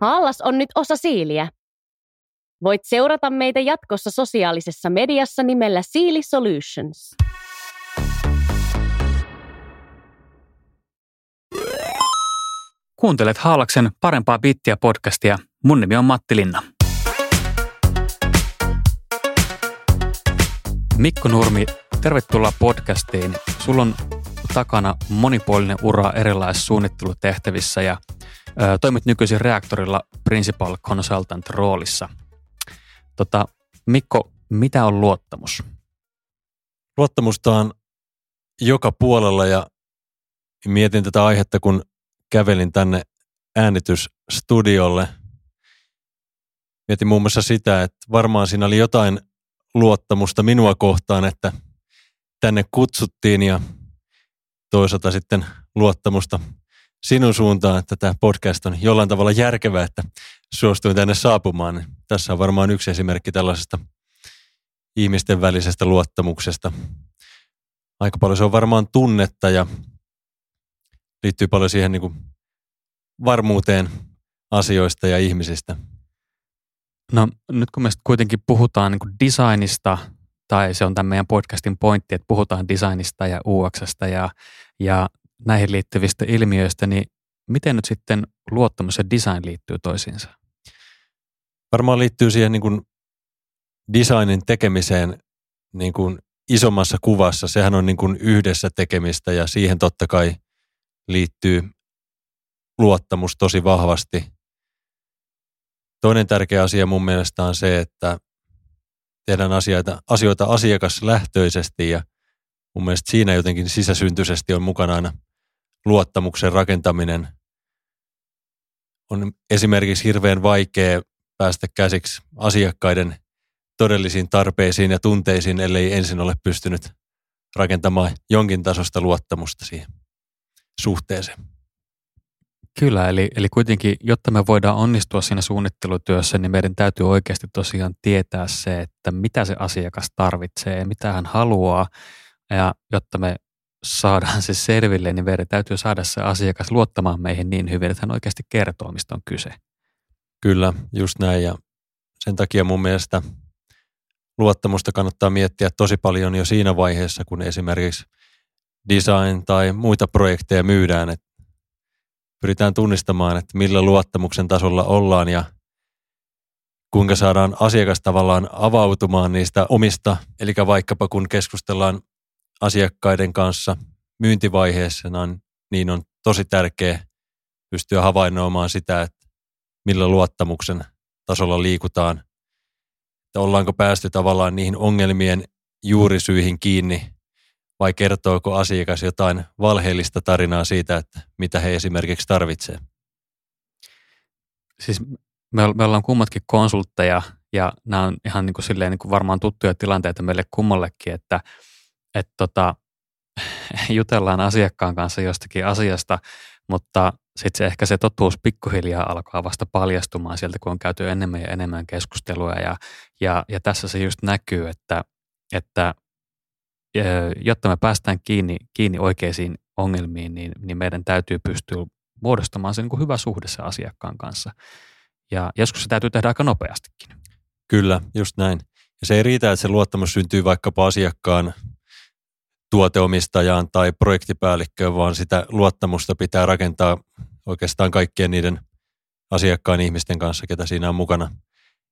Haallas 0.00 0.40
on 0.40 0.58
nyt 0.58 0.68
osa 0.74 0.96
Siiliä. 0.96 1.48
Voit 2.64 2.80
seurata 2.84 3.30
meitä 3.30 3.60
jatkossa 3.60 4.10
sosiaalisessa 4.10 4.90
mediassa 4.90 5.42
nimellä 5.42 5.82
Siili 5.82 6.22
Solutions. 6.22 7.14
Kuuntelet 12.96 13.38
Haalaksen 13.38 13.90
parempaa 14.00 14.38
bittiä 14.38 14.76
podcastia. 14.76 15.38
Mun 15.64 15.80
nimi 15.80 15.96
on 15.96 16.04
Matti 16.04 16.36
Linna. 16.36 16.62
Mikko 20.96 21.28
Nurmi, 21.28 21.66
tervetuloa 22.00 22.52
podcastiin. 22.58 23.36
Sulla 23.58 23.82
on 23.82 23.94
takana 24.54 24.94
monipuolinen 25.08 25.76
ura 25.82 26.12
erilaisissa 26.12 26.66
suunnittelutehtävissä 26.66 27.82
ja 27.82 27.96
toimit 28.80 29.06
nykyisin 29.06 29.40
reaktorilla 29.40 30.02
Principal 30.24 30.76
Consultant 30.76 31.50
roolissa. 31.50 32.08
Tota, 33.16 33.48
Mikko, 33.86 34.32
mitä 34.50 34.86
on 34.86 35.00
luottamus? 35.00 35.62
Luottamusta 36.98 37.56
on 37.56 37.72
joka 38.60 38.92
puolella 38.92 39.46
ja 39.46 39.66
mietin 40.66 41.04
tätä 41.04 41.24
aihetta, 41.24 41.60
kun 41.60 41.82
kävelin 42.30 42.72
tänne 42.72 43.02
äänitysstudiolle. 43.56 45.08
Mietin 46.88 47.08
muun 47.08 47.22
muassa 47.22 47.42
sitä, 47.42 47.82
että 47.82 47.98
varmaan 48.10 48.46
siinä 48.46 48.66
oli 48.66 48.76
jotain 48.76 49.20
luottamusta 49.74 50.42
minua 50.42 50.74
kohtaan, 50.74 51.24
että 51.24 51.52
tänne 52.40 52.64
kutsuttiin 52.70 53.42
ja 53.42 53.60
toisaalta 54.70 55.10
sitten 55.10 55.46
luottamusta 55.74 56.40
sinun 57.06 57.34
suuntaan, 57.34 57.78
että 57.78 57.96
tämä 57.96 58.14
podcast 58.20 58.66
on 58.66 58.82
jollain 58.82 59.08
tavalla 59.08 59.32
järkevää, 59.32 59.84
että 59.84 60.02
suostuin 60.54 60.96
tänne 60.96 61.14
saapumaan. 61.14 61.84
Tässä 62.08 62.32
on 62.32 62.38
varmaan 62.38 62.70
yksi 62.70 62.90
esimerkki 62.90 63.32
tällaisesta 63.32 63.78
ihmisten 64.96 65.40
välisestä 65.40 65.84
luottamuksesta. 65.84 66.72
Aika 68.00 68.18
paljon 68.18 68.36
se 68.36 68.44
on 68.44 68.52
varmaan 68.52 68.88
tunnetta 68.92 69.50
ja 69.50 69.66
liittyy 71.22 71.46
paljon 71.48 71.70
siihen 71.70 71.92
niin 71.92 72.00
kuin 72.00 72.14
varmuuteen 73.24 73.88
asioista 74.50 75.08
ja 75.08 75.18
ihmisistä. 75.18 75.76
No 77.12 77.28
nyt 77.52 77.70
kun 77.70 77.82
me 77.82 77.90
kuitenkin 78.04 78.42
puhutaan 78.46 78.92
niin 78.92 79.16
designista, 79.24 79.98
tai 80.48 80.74
se 80.74 80.84
on 80.84 80.94
tämän 80.94 81.10
meidän 81.10 81.26
podcastin 81.26 81.78
pointti, 81.78 82.14
että 82.14 82.24
puhutaan 82.28 82.68
designista 82.68 83.26
ja 83.26 83.40
UXsta 83.46 84.06
ja, 84.06 84.30
ja 84.80 85.08
näihin 85.44 85.72
liittyvistä 85.72 86.24
ilmiöistä, 86.28 86.86
niin 86.86 87.04
miten 87.50 87.76
nyt 87.76 87.84
sitten 87.84 88.26
luottamus 88.50 88.98
ja 88.98 89.10
design 89.10 89.44
liittyy 89.44 89.78
toisiinsa? 89.82 90.28
Varmaan 91.72 91.98
liittyy 91.98 92.30
siihen 92.30 92.52
niin 92.52 92.62
kuin 92.62 92.80
designin 93.92 94.46
tekemiseen 94.46 95.18
niin 95.74 95.92
kuin 95.92 96.18
isommassa 96.50 96.98
kuvassa. 97.00 97.48
Sehän 97.48 97.74
on 97.74 97.86
niin 97.86 97.96
kuin 97.96 98.16
yhdessä 98.16 98.68
tekemistä 98.76 99.32
ja 99.32 99.46
siihen 99.46 99.78
totta 99.78 100.06
kai 100.06 100.34
liittyy 101.08 101.62
luottamus 102.78 103.36
tosi 103.38 103.64
vahvasti. 103.64 104.32
Toinen 106.00 106.26
tärkeä 106.26 106.62
asia 106.62 106.86
mun 106.86 107.04
mielestä 107.04 107.42
on 107.42 107.54
se, 107.54 107.80
että 107.80 108.18
tehdään 109.26 109.52
asioita, 109.52 110.02
asioita 110.10 110.44
asiakaslähtöisesti 110.44 111.90
ja 111.90 112.02
mun 112.74 112.84
mielestä 112.84 113.10
siinä 113.10 113.34
jotenkin 113.34 113.68
sisäsyntyisesti 113.68 114.54
on 114.54 114.62
mukana 114.62 114.94
aina 114.94 115.12
luottamuksen 115.86 116.52
rakentaminen. 116.52 117.28
On 119.10 119.32
esimerkiksi 119.50 120.04
hirveän 120.04 120.42
vaikea 120.42 121.02
päästä 121.38 121.66
käsiksi 121.76 122.22
asiakkaiden 122.36 123.16
todellisiin 123.78 124.28
tarpeisiin 124.28 124.90
ja 124.90 124.98
tunteisiin, 124.98 125.60
ellei 125.60 125.92
ensin 125.92 126.20
ole 126.20 126.34
pystynyt 126.42 126.90
rakentamaan 127.56 128.12
jonkin 128.30 128.62
tasosta 128.62 129.00
luottamusta 129.00 129.64
siihen 129.64 129.88
suhteeseen. 130.80 131.38
Kyllä, 132.78 133.08
eli, 133.08 133.28
eli 133.36 133.48
kuitenkin, 133.48 133.96
jotta 134.00 134.30
me 134.30 134.46
voidaan 134.46 134.76
onnistua 134.76 135.20
siinä 135.20 135.42
suunnittelutyössä, 135.42 136.38
niin 136.38 136.50
meidän 136.50 136.74
täytyy 136.74 137.08
oikeasti 137.08 137.46
tosiaan 137.52 137.94
tietää 138.02 138.48
se, 138.48 138.80
että 138.80 139.10
mitä 139.10 139.44
se 139.44 139.56
asiakas 139.58 140.06
tarvitsee, 140.16 140.84
mitä 140.84 141.12
hän 141.12 141.26
haluaa, 141.26 141.86
ja 142.50 142.74
jotta 142.92 143.18
me 143.18 143.36
saadaan 143.84 144.42
se 144.42 144.54
selville, 144.54 145.12
niin 145.12 145.24
meidän 145.24 145.48
täytyy 145.48 145.76
saada 145.76 146.04
se 146.04 146.20
asiakas 146.20 146.70
luottamaan 146.70 147.20
meihin 147.20 147.50
niin 147.50 147.70
hyvin, 147.70 147.90
että 147.90 148.02
hän 148.02 148.10
oikeasti 148.10 148.42
kertoo, 148.48 148.92
mistä 148.92 149.14
on 149.14 149.20
kyse. 149.24 149.50
Kyllä, 150.40 150.72
just 150.92 151.18
näin, 151.18 151.42
ja 151.42 151.54
sen 152.24 152.36
takia 152.36 152.64
mun 152.64 152.82
mielestä 152.82 153.22
luottamusta 154.38 154.92
kannattaa 154.92 155.30
miettiä 155.30 155.70
tosi 155.76 155.96
paljon 155.96 156.34
jo 156.34 156.44
siinä 156.44 156.76
vaiheessa, 156.76 157.24
kun 157.24 157.42
esimerkiksi 157.42 158.04
design 158.88 159.44
tai 159.46 159.72
muita 159.72 160.08
projekteja 160.08 160.62
myydään, 160.62 161.10
että 161.10 161.26
pyritään 162.40 162.74
tunnistamaan, 162.74 163.36
että 163.36 163.58
millä 163.58 163.82
luottamuksen 163.82 164.48
tasolla 164.48 164.84
ollaan 164.84 165.28
ja 165.28 165.44
kuinka 166.90 167.16
saadaan 167.16 167.56
asiakas 167.60 168.00
tavallaan 168.00 168.48
avautumaan 168.52 169.32
niistä 169.32 169.66
omista, 169.68 170.16
eli 170.40 170.54
vaikkapa 170.66 171.08
kun 171.08 171.28
keskustellaan 171.28 172.00
asiakkaiden 172.60 173.32
kanssa 173.32 173.76
myyntivaiheessa, 174.18 175.08
niin 175.70 175.90
on 175.90 176.02
tosi 176.22 176.44
tärkeää 176.44 177.04
pystyä 177.70 178.02
havainnoimaan 178.02 178.70
sitä, 178.70 179.02
että 179.02 179.26
millä 179.84 180.08
luottamuksen 180.08 180.84
tasolla 181.26 181.62
liikutaan, 181.62 182.18
että 183.26 183.40
ollaanko 183.40 183.72
päästy 183.72 184.10
tavallaan 184.10 184.56
niihin 184.56 184.76
ongelmien 184.76 185.44
juurisyihin 185.84 186.58
kiinni 186.58 187.14
vai 187.80 187.94
kertooko 187.94 188.54
asiakas 188.54 189.02
jotain 189.02 189.44
valheellista 189.58 190.22
tarinaa 190.22 190.64
siitä, 190.64 190.96
että 190.96 191.20
mitä 191.38 191.60
he 191.60 191.76
esimerkiksi 191.76 192.26
tarvitsee? 192.26 192.78
Siis 194.80 195.00
me, 195.52 195.74
me 195.74 195.84
ollaan 195.84 196.02
kummatkin 196.02 196.42
konsultteja 196.46 197.22
ja 197.52 197.72
nämä 197.84 198.02
on 198.02 198.16
ihan 198.24 198.46
niin 198.46 198.54
kuin 198.54 198.64
silleen 198.64 198.90
niin 198.90 198.98
kuin 198.98 199.10
varmaan 199.10 199.40
tuttuja 199.40 199.74
tilanteita 199.74 200.22
meille 200.22 200.44
kummallekin, 200.50 201.12
että, 201.12 201.40
että 202.18 202.32
tota, 202.36 202.74
jutellaan 203.88 204.40
asiakkaan 204.40 204.94
kanssa 204.94 205.20
jostakin 205.20 205.66
asiasta, 205.66 206.18
mutta 206.68 207.12
sitten 207.36 207.58
se 207.58 207.66
ehkä 207.66 207.86
se 207.86 207.98
totuus 207.98 208.38
pikkuhiljaa 208.42 209.12
alkaa 209.12 209.44
vasta 209.44 209.66
paljastumaan 209.66 210.38
sieltä, 210.38 210.58
kun 210.60 210.72
on 210.72 210.78
käyty 210.78 211.10
enemmän 211.10 211.40
ja 211.40 211.48
enemmän 211.48 211.86
keskustelua 211.86 212.52
ja, 212.52 212.76
ja, 213.20 213.44
ja 213.48 213.60
tässä 213.60 213.88
se 213.88 213.98
just 213.98 214.18
näkyy, 214.22 214.68
että, 214.68 215.04
että 215.52 215.94
jotta 217.40 217.68
me 217.68 217.76
päästään 217.76 218.18
kiinni, 218.24 218.56
kiinni 218.74 218.98
oikeisiin 218.98 219.54
ongelmiin, 219.76 220.34
niin, 220.34 220.52
niin 220.58 220.78
meidän 220.78 221.04
täytyy 221.04 221.38
pystyä 221.38 221.86
muodostamaan 222.22 222.74
se 222.74 222.82
niin 222.82 222.90
kuin 222.90 223.00
hyvä 223.00 223.16
suhde 223.16 223.48
se 223.48 223.62
asiakkaan 223.62 224.18
kanssa. 224.18 224.52
Ja 225.30 225.50
joskus 225.58 225.82
se 225.82 225.88
täytyy 225.88 226.10
tehdä 226.10 226.28
aika 226.28 226.44
nopeastikin. 226.44 227.16
Kyllä, 227.68 228.00
just 228.14 228.36
näin. 228.36 228.60
Ja 229.00 229.06
se 229.06 229.14
ei 229.14 229.22
riitä, 229.22 229.52
että 229.52 229.62
se 229.62 229.68
luottamus 229.68 230.12
syntyy 230.12 230.44
vaikkapa 230.44 230.86
asiakkaan 230.86 231.54
tuoteomistajaan 232.70 233.70
tai 233.70 233.92
projektipäällikköön, 233.92 234.94
vaan 234.94 235.14
sitä 235.14 235.46
luottamusta 235.48 236.14
pitää 236.14 236.46
rakentaa 236.46 236.98
oikeastaan 237.46 237.90
kaikkien 237.90 238.30
niiden 238.30 238.60
asiakkaan 239.30 239.80
ihmisten 239.80 240.18
kanssa, 240.18 240.46
ketä 240.46 240.66
siinä 240.66 240.88
on 240.88 240.94
mukana. 240.94 241.30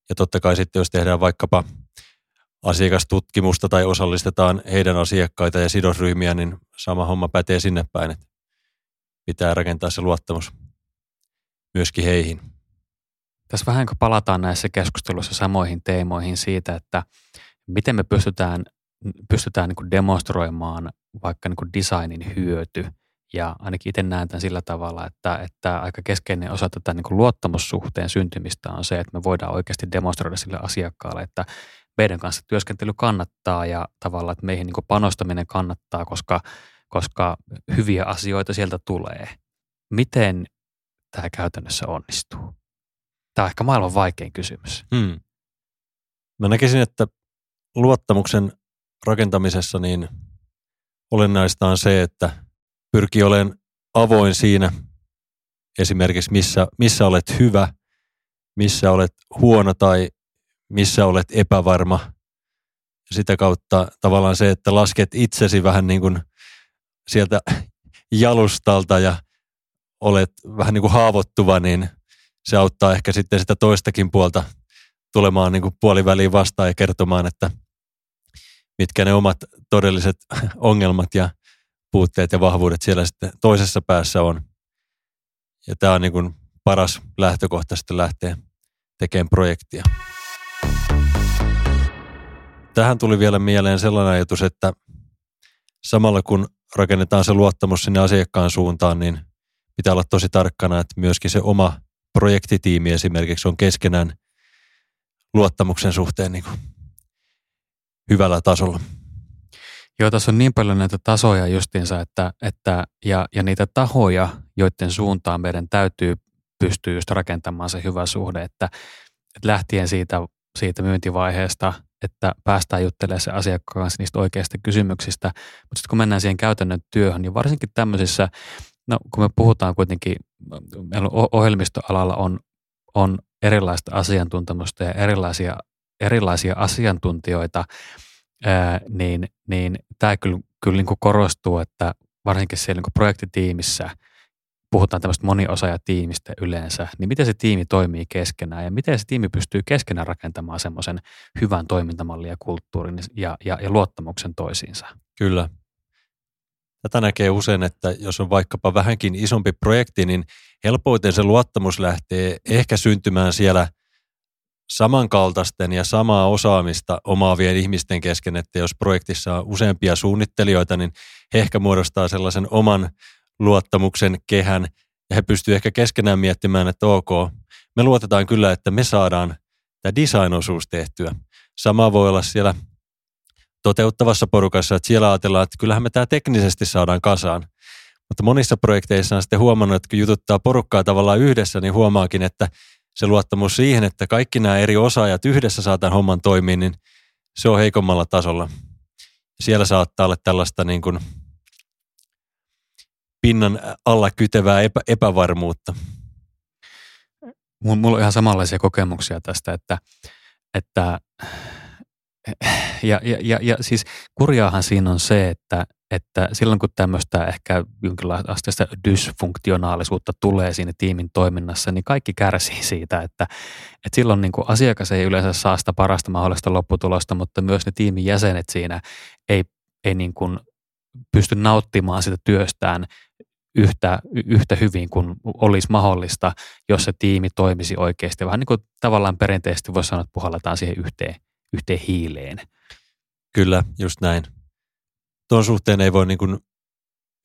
Ja 0.09 0.15
totta 0.15 0.41
kai 0.41 0.57
sitten, 0.57 0.81
jos 0.81 0.91
tehdään 0.91 1.21
vaikkapa 1.21 1.65
asiakastutkimusta 2.63 3.69
tai 3.69 3.85
osallistetaan 3.85 4.63
heidän 4.73 4.97
asiakkaita 4.97 5.59
ja 5.59 5.69
sidosryhmiä, 5.69 6.35
niin 6.35 6.57
sama 6.77 7.07
homma 7.07 7.29
pätee 7.29 7.61
sinne 7.61 7.85
päin, 7.93 8.11
että 8.11 8.27
pitää 9.27 9.55
rakentaa 9.55 9.91
se 9.91 10.01
luottamus 10.01 10.53
myöskin 11.75 12.05
heihin. 12.05 12.41
Tässä 13.49 13.67
vähän 13.67 13.87
kun 13.87 13.97
palataan 13.99 14.41
näissä 14.41 14.69
keskusteluissa 14.69 15.35
samoihin 15.35 15.83
teemoihin 15.83 16.37
siitä, 16.37 16.75
että 16.75 17.03
miten 17.67 17.97
me 17.97 18.03
pystytään, 18.03 18.65
pystytään 19.31 19.69
niin 19.69 19.91
demonstroimaan 19.91 20.93
vaikka 21.23 21.49
niin 21.49 21.73
designin 21.75 22.37
hyöty. 22.37 22.87
Ja 23.33 23.57
ainakin 23.59 23.91
itse 23.91 24.03
näen 24.03 24.29
tämän 24.29 24.41
sillä 24.41 24.63
tavalla, 24.65 25.07
että, 25.07 25.37
että 25.37 25.81
aika 25.81 26.03
keskeinen 26.05 26.53
osa 26.53 26.69
tätä 26.71 26.95
niin 26.95 27.05
luottamussuhteen 27.11 28.09
syntymistä 28.09 28.71
on 28.71 28.85
se, 28.85 29.01
että 29.01 29.19
me 29.19 29.23
voidaan 29.23 29.55
oikeasti 29.55 29.87
demonstroida 29.93 30.37
sille 30.37 30.59
asiakkaalle, 30.63 31.23
että 31.23 31.45
meidän 31.99 32.19
kanssa 32.19 32.43
työskentely 32.47 32.93
kannattaa 32.97 33.67
ja 33.67 33.89
tavallaan, 34.01 34.33
että 34.33 34.47
meihin 34.47 34.67
niin 34.67 34.85
panostaminen 34.89 35.47
kannattaa, 35.47 36.05
koska, 36.05 36.41
koska 36.89 37.37
hyviä 37.77 38.05
asioita 38.05 38.55
sieltä 38.55 38.79
tulee. 38.87 39.29
Miten 39.91 40.47
tämä 41.17 41.29
käytännössä 41.37 41.87
onnistuu? 41.87 42.55
Tämä 43.35 43.45
on 43.45 43.51
ehkä 43.51 43.65
maailman 43.65 43.95
vaikein 43.95 44.33
kysymys. 44.33 44.85
Hmm. 44.95 45.21
Mä 46.41 46.49
näkisin, 46.49 46.81
että 46.81 47.07
luottamuksen 47.77 48.53
rakentamisessa 49.07 49.79
niin 49.79 50.09
olennaista 51.11 51.67
on 51.67 51.79
se, 51.79 52.03
että 52.03 52.45
pyrkii 52.93 53.23
olemaan 53.23 53.59
avoin 53.95 54.35
siinä 54.35 54.73
esimerkiksi 55.79 56.33
missä, 56.33 56.67
missä 56.79 57.07
olet 57.07 57.39
hyvä 57.39 57.69
missä 58.57 58.91
olet 58.91 59.15
huono 59.41 59.75
tai 59.75 60.09
missä 60.69 61.07
olet 61.07 61.27
epävarma. 61.31 62.13
Sitä 63.11 63.37
kautta 63.37 63.89
tavallaan 64.01 64.37
se, 64.37 64.51
että 64.51 64.75
lasket 64.75 65.15
itsesi 65.15 65.63
vähän 65.63 65.87
niin 65.87 66.01
kuin 66.01 66.19
sieltä 67.09 67.41
jalustalta 68.13 68.99
ja 68.99 69.17
olet 70.01 70.33
vähän 70.57 70.75
niin 70.75 70.83
kuin 70.83 70.93
haavoittuva, 70.93 71.61
niin 71.61 71.89
se 72.45 72.57
auttaa 72.57 72.93
ehkä 72.95 73.13
sitten 73.13 73.39
sitä 73.39 73.57
toistakin 73.57 74.11
puolta 74.11 74.45
tulemaan 75.13 75.53
niin 75.53 75.63
kuin 75.63 75.77
puoliväliin 75.81 76.33
vastaan 76.33 76.69
ja 76.69 76.75
kertomaan, 76.75 77.27
että 77.27 77.51
mitkä 78.79 79.05
ne 79.05 79.15
omat 79.15 79.37
todelliset 79.71 80.17
ongelmat 80.57 81.15
ja 81.15 81.31
puutteet 81.93 82.33
ja 82.33 82.41
vahvuudet 82.41 82.83
siellä 82.83 83.07
sitten 83.07 83.33
toisessa 83.41 83.83
päässä 83.83 84.23
on. 84.23 84.43
Ja 85.67 85.75
tämä 85.79 85.95
on 85.95 86.01
niin 86.01 86.13
kuin 86.13 86.35
paras 86.65 87.01
lähtökohta 87.19 87.77
sitten 87.77 87.97
lähteä 87.97 88.37
tekemään 88.99 89.29
projektia. 89.29 89.83
Tähän 92.75 92.99
tuli 92.99 93.19
vielä 93.19 93.39
mieleen 93.39 93.79
sellainen 93.79 94.13
ajatus, 94.13 94.43
että 94.43 94.73
samalla 95.85 96.23
kun 96.23 96.49
rakennetaan 96.77 97.25
se 97.25 97.33
luottamus 97.33 97.83
sinne 97.83 98.01
asiakkaan 98.01 98.51
suuntaan, 98.51 98.99
niin 98.99 99.21
pitää 99.77 99.93
olla 99.93 100.05
tosi 100.11 100.29
tarkkana, 100.29 100.81
että 100.81 101.01
myöskin 101.01 101.31
se 101.31 101.41
oma 101.43 101.81
projektitiimi 102.13 102.91
esimerkiksi 102.91 103.49
on 103.49 103.57
keskenään 103.57 104.13
luottamuksen 105.35 105.93
suhteen 105.93 106.33
niin 106.33 106.45
kuin 106.45 106.74
hyvällä 108.11 108.41
tasolla. 108.41 108.81
Joo, 109.99 110.11
tässä 110.11 110.31
on 110.31 110.39
niin 110.39 110.55
paljon 110.55 110.79
näitä 110.79 110.99
tasoja 111.05 111.47
justiinsa, 111.47 112.01
että, 112.01 112.33
että 112.43 112.85
ja, 113.05 113.27
ja 113.35 113.43
niitä 113.43 113.67
tahoja, 113.75 114.29
joiden 114.57 114.91
suuntaan 114.91 115.41
meidän 115.41 115.69
täytyy 115.69 116.15
pystyä 116.59 116.95
just 116.95 117.11
rakentamaan 117.11 117.71
se 117.71 117.85
hyvä 117.85 118.07
suhde, 118.07 118.43
että, 118.43 118.69
että 119.37 119.49
lähtien 119.49 119.89
siitä, 119.89 120.21
siitä 120.59 120.83
myyntivaiheesta, 120.83 121.73
että 122.03 122.33
päästään 122.45 122.83
juttelemaan 122.83 123.21
se 123.21 123.31
asiakkaan 123.31 123.83
kanssa 123.85 124.03
niistä 124.03 124.19
oikeista 124.19 124.59
kysymyksistä, 124.63 125.29
mutta 125.29 125.77
sitten 125.77 125.89
kun 125.89 125.99
mennään 125.99 126.21
siihen 126.21 126.37
käytännön 126.37 126.81
työhön, 126.91 127.23
niin 127.23 127.35
varsinkin 127.35 127.69
tämmöisissä, 127.75 128.29
no 128.87 128.97
kun 129.15 129.25
me 129.25 129.29
puhutaan 129.37 129.75
kuitenkin, 129.75 130.17
meillä 130.91 131.09
ohjelmistoalalla 131.33 132.17
on, 132.17 132.41
on 132.95 133.19
erilaista 133.43 133.95
asiantuntemusta 133.95 134.85
ja 134.85 134.93
erilaisia, 134.93 135.57
erilaisia 136.07 136.55
asiantuntijoita, 136.57 137.65
niin, 138.89 139.29
niin 139.49 139.79
tämä 139.99 140.17
kyllä, 140.17 140.39
kyllä 140.65 140.77
niin 140.77 140.87
kuin 140.87 140.99
korostuu, 141.01 141.59
että 141.59 141.95
varsinkin 142.25 142.59
siellä 142.59 142.79
niin 142.79 142.83
kuin 142.83 142.93
projektitiimissä 142.95 143.91
puhutaan 144.71 145.03
tämmöistä 145.03 145.27
moniosaajatiimistä 145.27 146.33
yleensä, 146.41 146.89
niin 146.99 147.09
miten 147.09 147.27
se 147.27 147.35
tiimi 147.35 147.65
toimii 147.65 148.05
keskenään 148.09 148.65
ja 148.65 148.71
miten 148.71 148.99
se 148.99 149.05
tiimi 149.07 149.29
pystyy 149.29 149.61
keskenään 149.67 150.07
rakentamaan 150.07 150.61
semmoisen 150.61 150.99
hyvän 151.41 151.67
toimintamallin 151.67 152.29
ja 152.29 152.37
kulttuurin 152.39 152.99
ja, 153.17 153.37
ja, 153.45 153.59
ja 153.63 153.71
luottamuksen 153.71 154.35
toisiinsa. 154.35 154.87
Kyllä. 155.19 155.49
Tätä 156.83 157.01
näkee 157.01 157.31
usein, 157.31 157.63
että 157.63 157.95
jos 157.99 158.21
on 158.21 158.31
vaikkapa 158.31 158.75
vähänkin 158.75 159.15
isompi 159.15 159.53
projekti, 159.53 160.07
niin 160.07 160.25
helpoiten 160.65 161.13
se 161.13 161.23
luottamus 161.23 161.79
lähtee 161.79 162.37
ehkä 162.45 162.77
syntymään 162.77 163.33
siellä– 163.33 163.69
samankaltaisten 164.71 165.73
ja 165.73 165.85
samaa 165.85 166.29
osaamista 166.29 166.99
omaavien 167.05 167.57
ihmisten 167.57 168.01
kesken, 168.01 168.37
että 168.37 168.59
jos 168.59 168.71
projektissa 168.79 169.35
on 169.35 169.45
useampia 169.47 169.97
suunnittelijoita, 169.97 170.77
niin 170.77 170.93
he 171.35 171.39
ehkä 171.39 171.59
muodostaa 171.59 172.09
sellaisen 172.09 172.47
oman 172.51 172.91
luottamuksen 173.39 174.19
kehän 174.27 174.67
ja 175.11 175.17
he 175.17 175.23
pystyvät 175.23 175.57
ehkä 175.57 175.71
keskenään 175.71 176.19
miettimään, 176.19 176.69
että 176.69 176.87
ok, 176.87 177.11
me 177.77 177.83
luotetaan 177.83 178.27
kyllä, 178.27 178.53
että 178.53 178.71
me 178.71 178.85
saadaan 178.85 179.37
tämä 179.83 179.97
design-osuus 179.97 180.69
tehtyä. 180.69 181.15
Sama 181.59 181.93
voi 181.93 182.09
olla 182.09 182.23
siellä 182.23 182.55
toteuttavassa 183.63 184.27
porukassa, 184.27 184.75
että 184.75 184.87
siellä 184.87 185.11
ajatellaan, 185.11 185.43
että 185.43 185.57
kyllähän 185.59 185.83
me 185.83 185.91
tämä 185.91 186.07
teknisesti 186.07 186.67
saadaan 186.67 187.01
kasaan. 187.01 187.47
Mutta 188.09 188.23
monissa 188.23 188.57
projekteissa 188.57 189.17
on 189.17 189.23
sitten 189.23 189.39
huomannut, 189.39 189.77
että 189.77 189.89
kun 189.91 189.99
jututtaa 189.99 190.39
porukkaa 190.39 190.85
tavallaan 190.85 191.19
yhdessä, 191.19 191.61
niin 191.61 191.73
huomaakin, 191.73 192.23
että 192.23 192.49
se 192.95 193.07
luottamus 193.07 193.57
siihen, 193.57 193.85
että 193.85 194.07
kaikki 194.07 194.41
nämä 194.41 194.59
eri 194.59 194.77
osaajat 194.77 195.25
yhdessä 195.25 195.63
saataan 195.63 195.93
homman 195.93 196.21
toimia, 196.21 196.57
niin 196.57 196.75
se 197.37 197.49
on 197.49 197.59
heikommalla 197.59 198.05
tasolla. 198.05 198.49
Siellä 199.41 199.65
saattaa 199.65 200.07
olla 200.07 200.17
tällaista 200.25 200.65
niin 200.65 200.81
kuin 200.81 200.99
pinnan 203.21 203.61
alla 203.87 204.11
kytevää 204.11 204.63
epä, 204.63 204.81
epävarmuutta. 204.89 205.75
Mulla 207.65 207.97
on 207.97 208.01
ihan 208.01 208.13
samanlaisia 208.13 208.59
kokemuksia 208.59 209.21
tästä, 209.21 209.53
että, 209.53 209.79
että 210.55 211.01
ja, 212.83 213.01
ja, 213.03 213.19
ja, 213.23 213.39
ja 213.43 213.57
siis 213.61 213.85
kurjaahan 214.15 214.63
siinä 214.63 214.91
on 214.91 215.01
se, 215.01 215.31
että 215.31 215.67
että 215.95 216.29
silloin 216.33 216.59
kun 216.59 216.69
tämmöistä 216.77 217.25
ehkä 217.25 217.65
jonkinlaista 217.83 218.67
dysfunktionaalisuutta 218.89 220.13
tulee 220.21 220.53
siinä 220.53 220.73
tiimin 220.79 221.11
toiminnassa, 221.13 221.73
niin 221.73 221.85
kaikki 221.85 222.13
kärsii 222.17 222.63
siitä, 222.63 223.01
että, 223.01 223.25
että 223.75 223.97
silloin 223.97 224.21
niin 224.21 224.33
kuin 224.33 224.45
asiakas 224.49 224.93
ei 224.93 225.05
yleensä 225.05 225.33
saa 225.33 225.57
sitä 225.57 225.73
parasta 225.73 226.11
mahdollista 226.11 226.53
lopputulosta, 226.53 227.15
mutta 227.15 227.43
myös 227.43 227.67
ne 227.67 227.73
tiimin 227.75 228.05
jäsenet 228.05 228.49
siinä 228.53 228.81
ei, 229.29 229.45
ei 229.85 229.95
niin 229.95 230.15
kuin 230.15 230.39
pysty 231.13 231.35
nauttimaan 231.35 232.03
sitä 232.03 232.17
työstään 232.25 232.85
yhtä, 233.55 233.99
yhtä 234.27 234.57
hyvin 234.57 234.91
kuin 234.91 235.15
olisi 235.25 235.69
mahdollista, 235.71 236.33
jos 236.69 236.85
se 236.85 236.93
tiimi 236.99 237.29
toimisi 237.31 237.75
oikeasti. 237.77 238.27
Vähän 238.27 238.41
niin 238.41 238.47
kuin 238.47 238.59
tavallaan 238.81 239.19
perinteisesti 239.19 239.75
voisi 239.75 239.89
sanoa, 239.89 240.01
että 240.01 240.13
puhalletaan 240.13 240.57
siihen 240.57 240.77
yhteen, 240.79 241.15
yhteen 241.53 241.79
hiileen. 241.79 242.39
Kyllä, 243.35 243.65
just 243.79 244.01
näin 244.01 244.23
tuon 245.29 245.45
suhteen 245.45 245.81
ei 245.81 245.93
voi 245.93 246.07
niin 246.07 246.19
kuin 246.19 246.39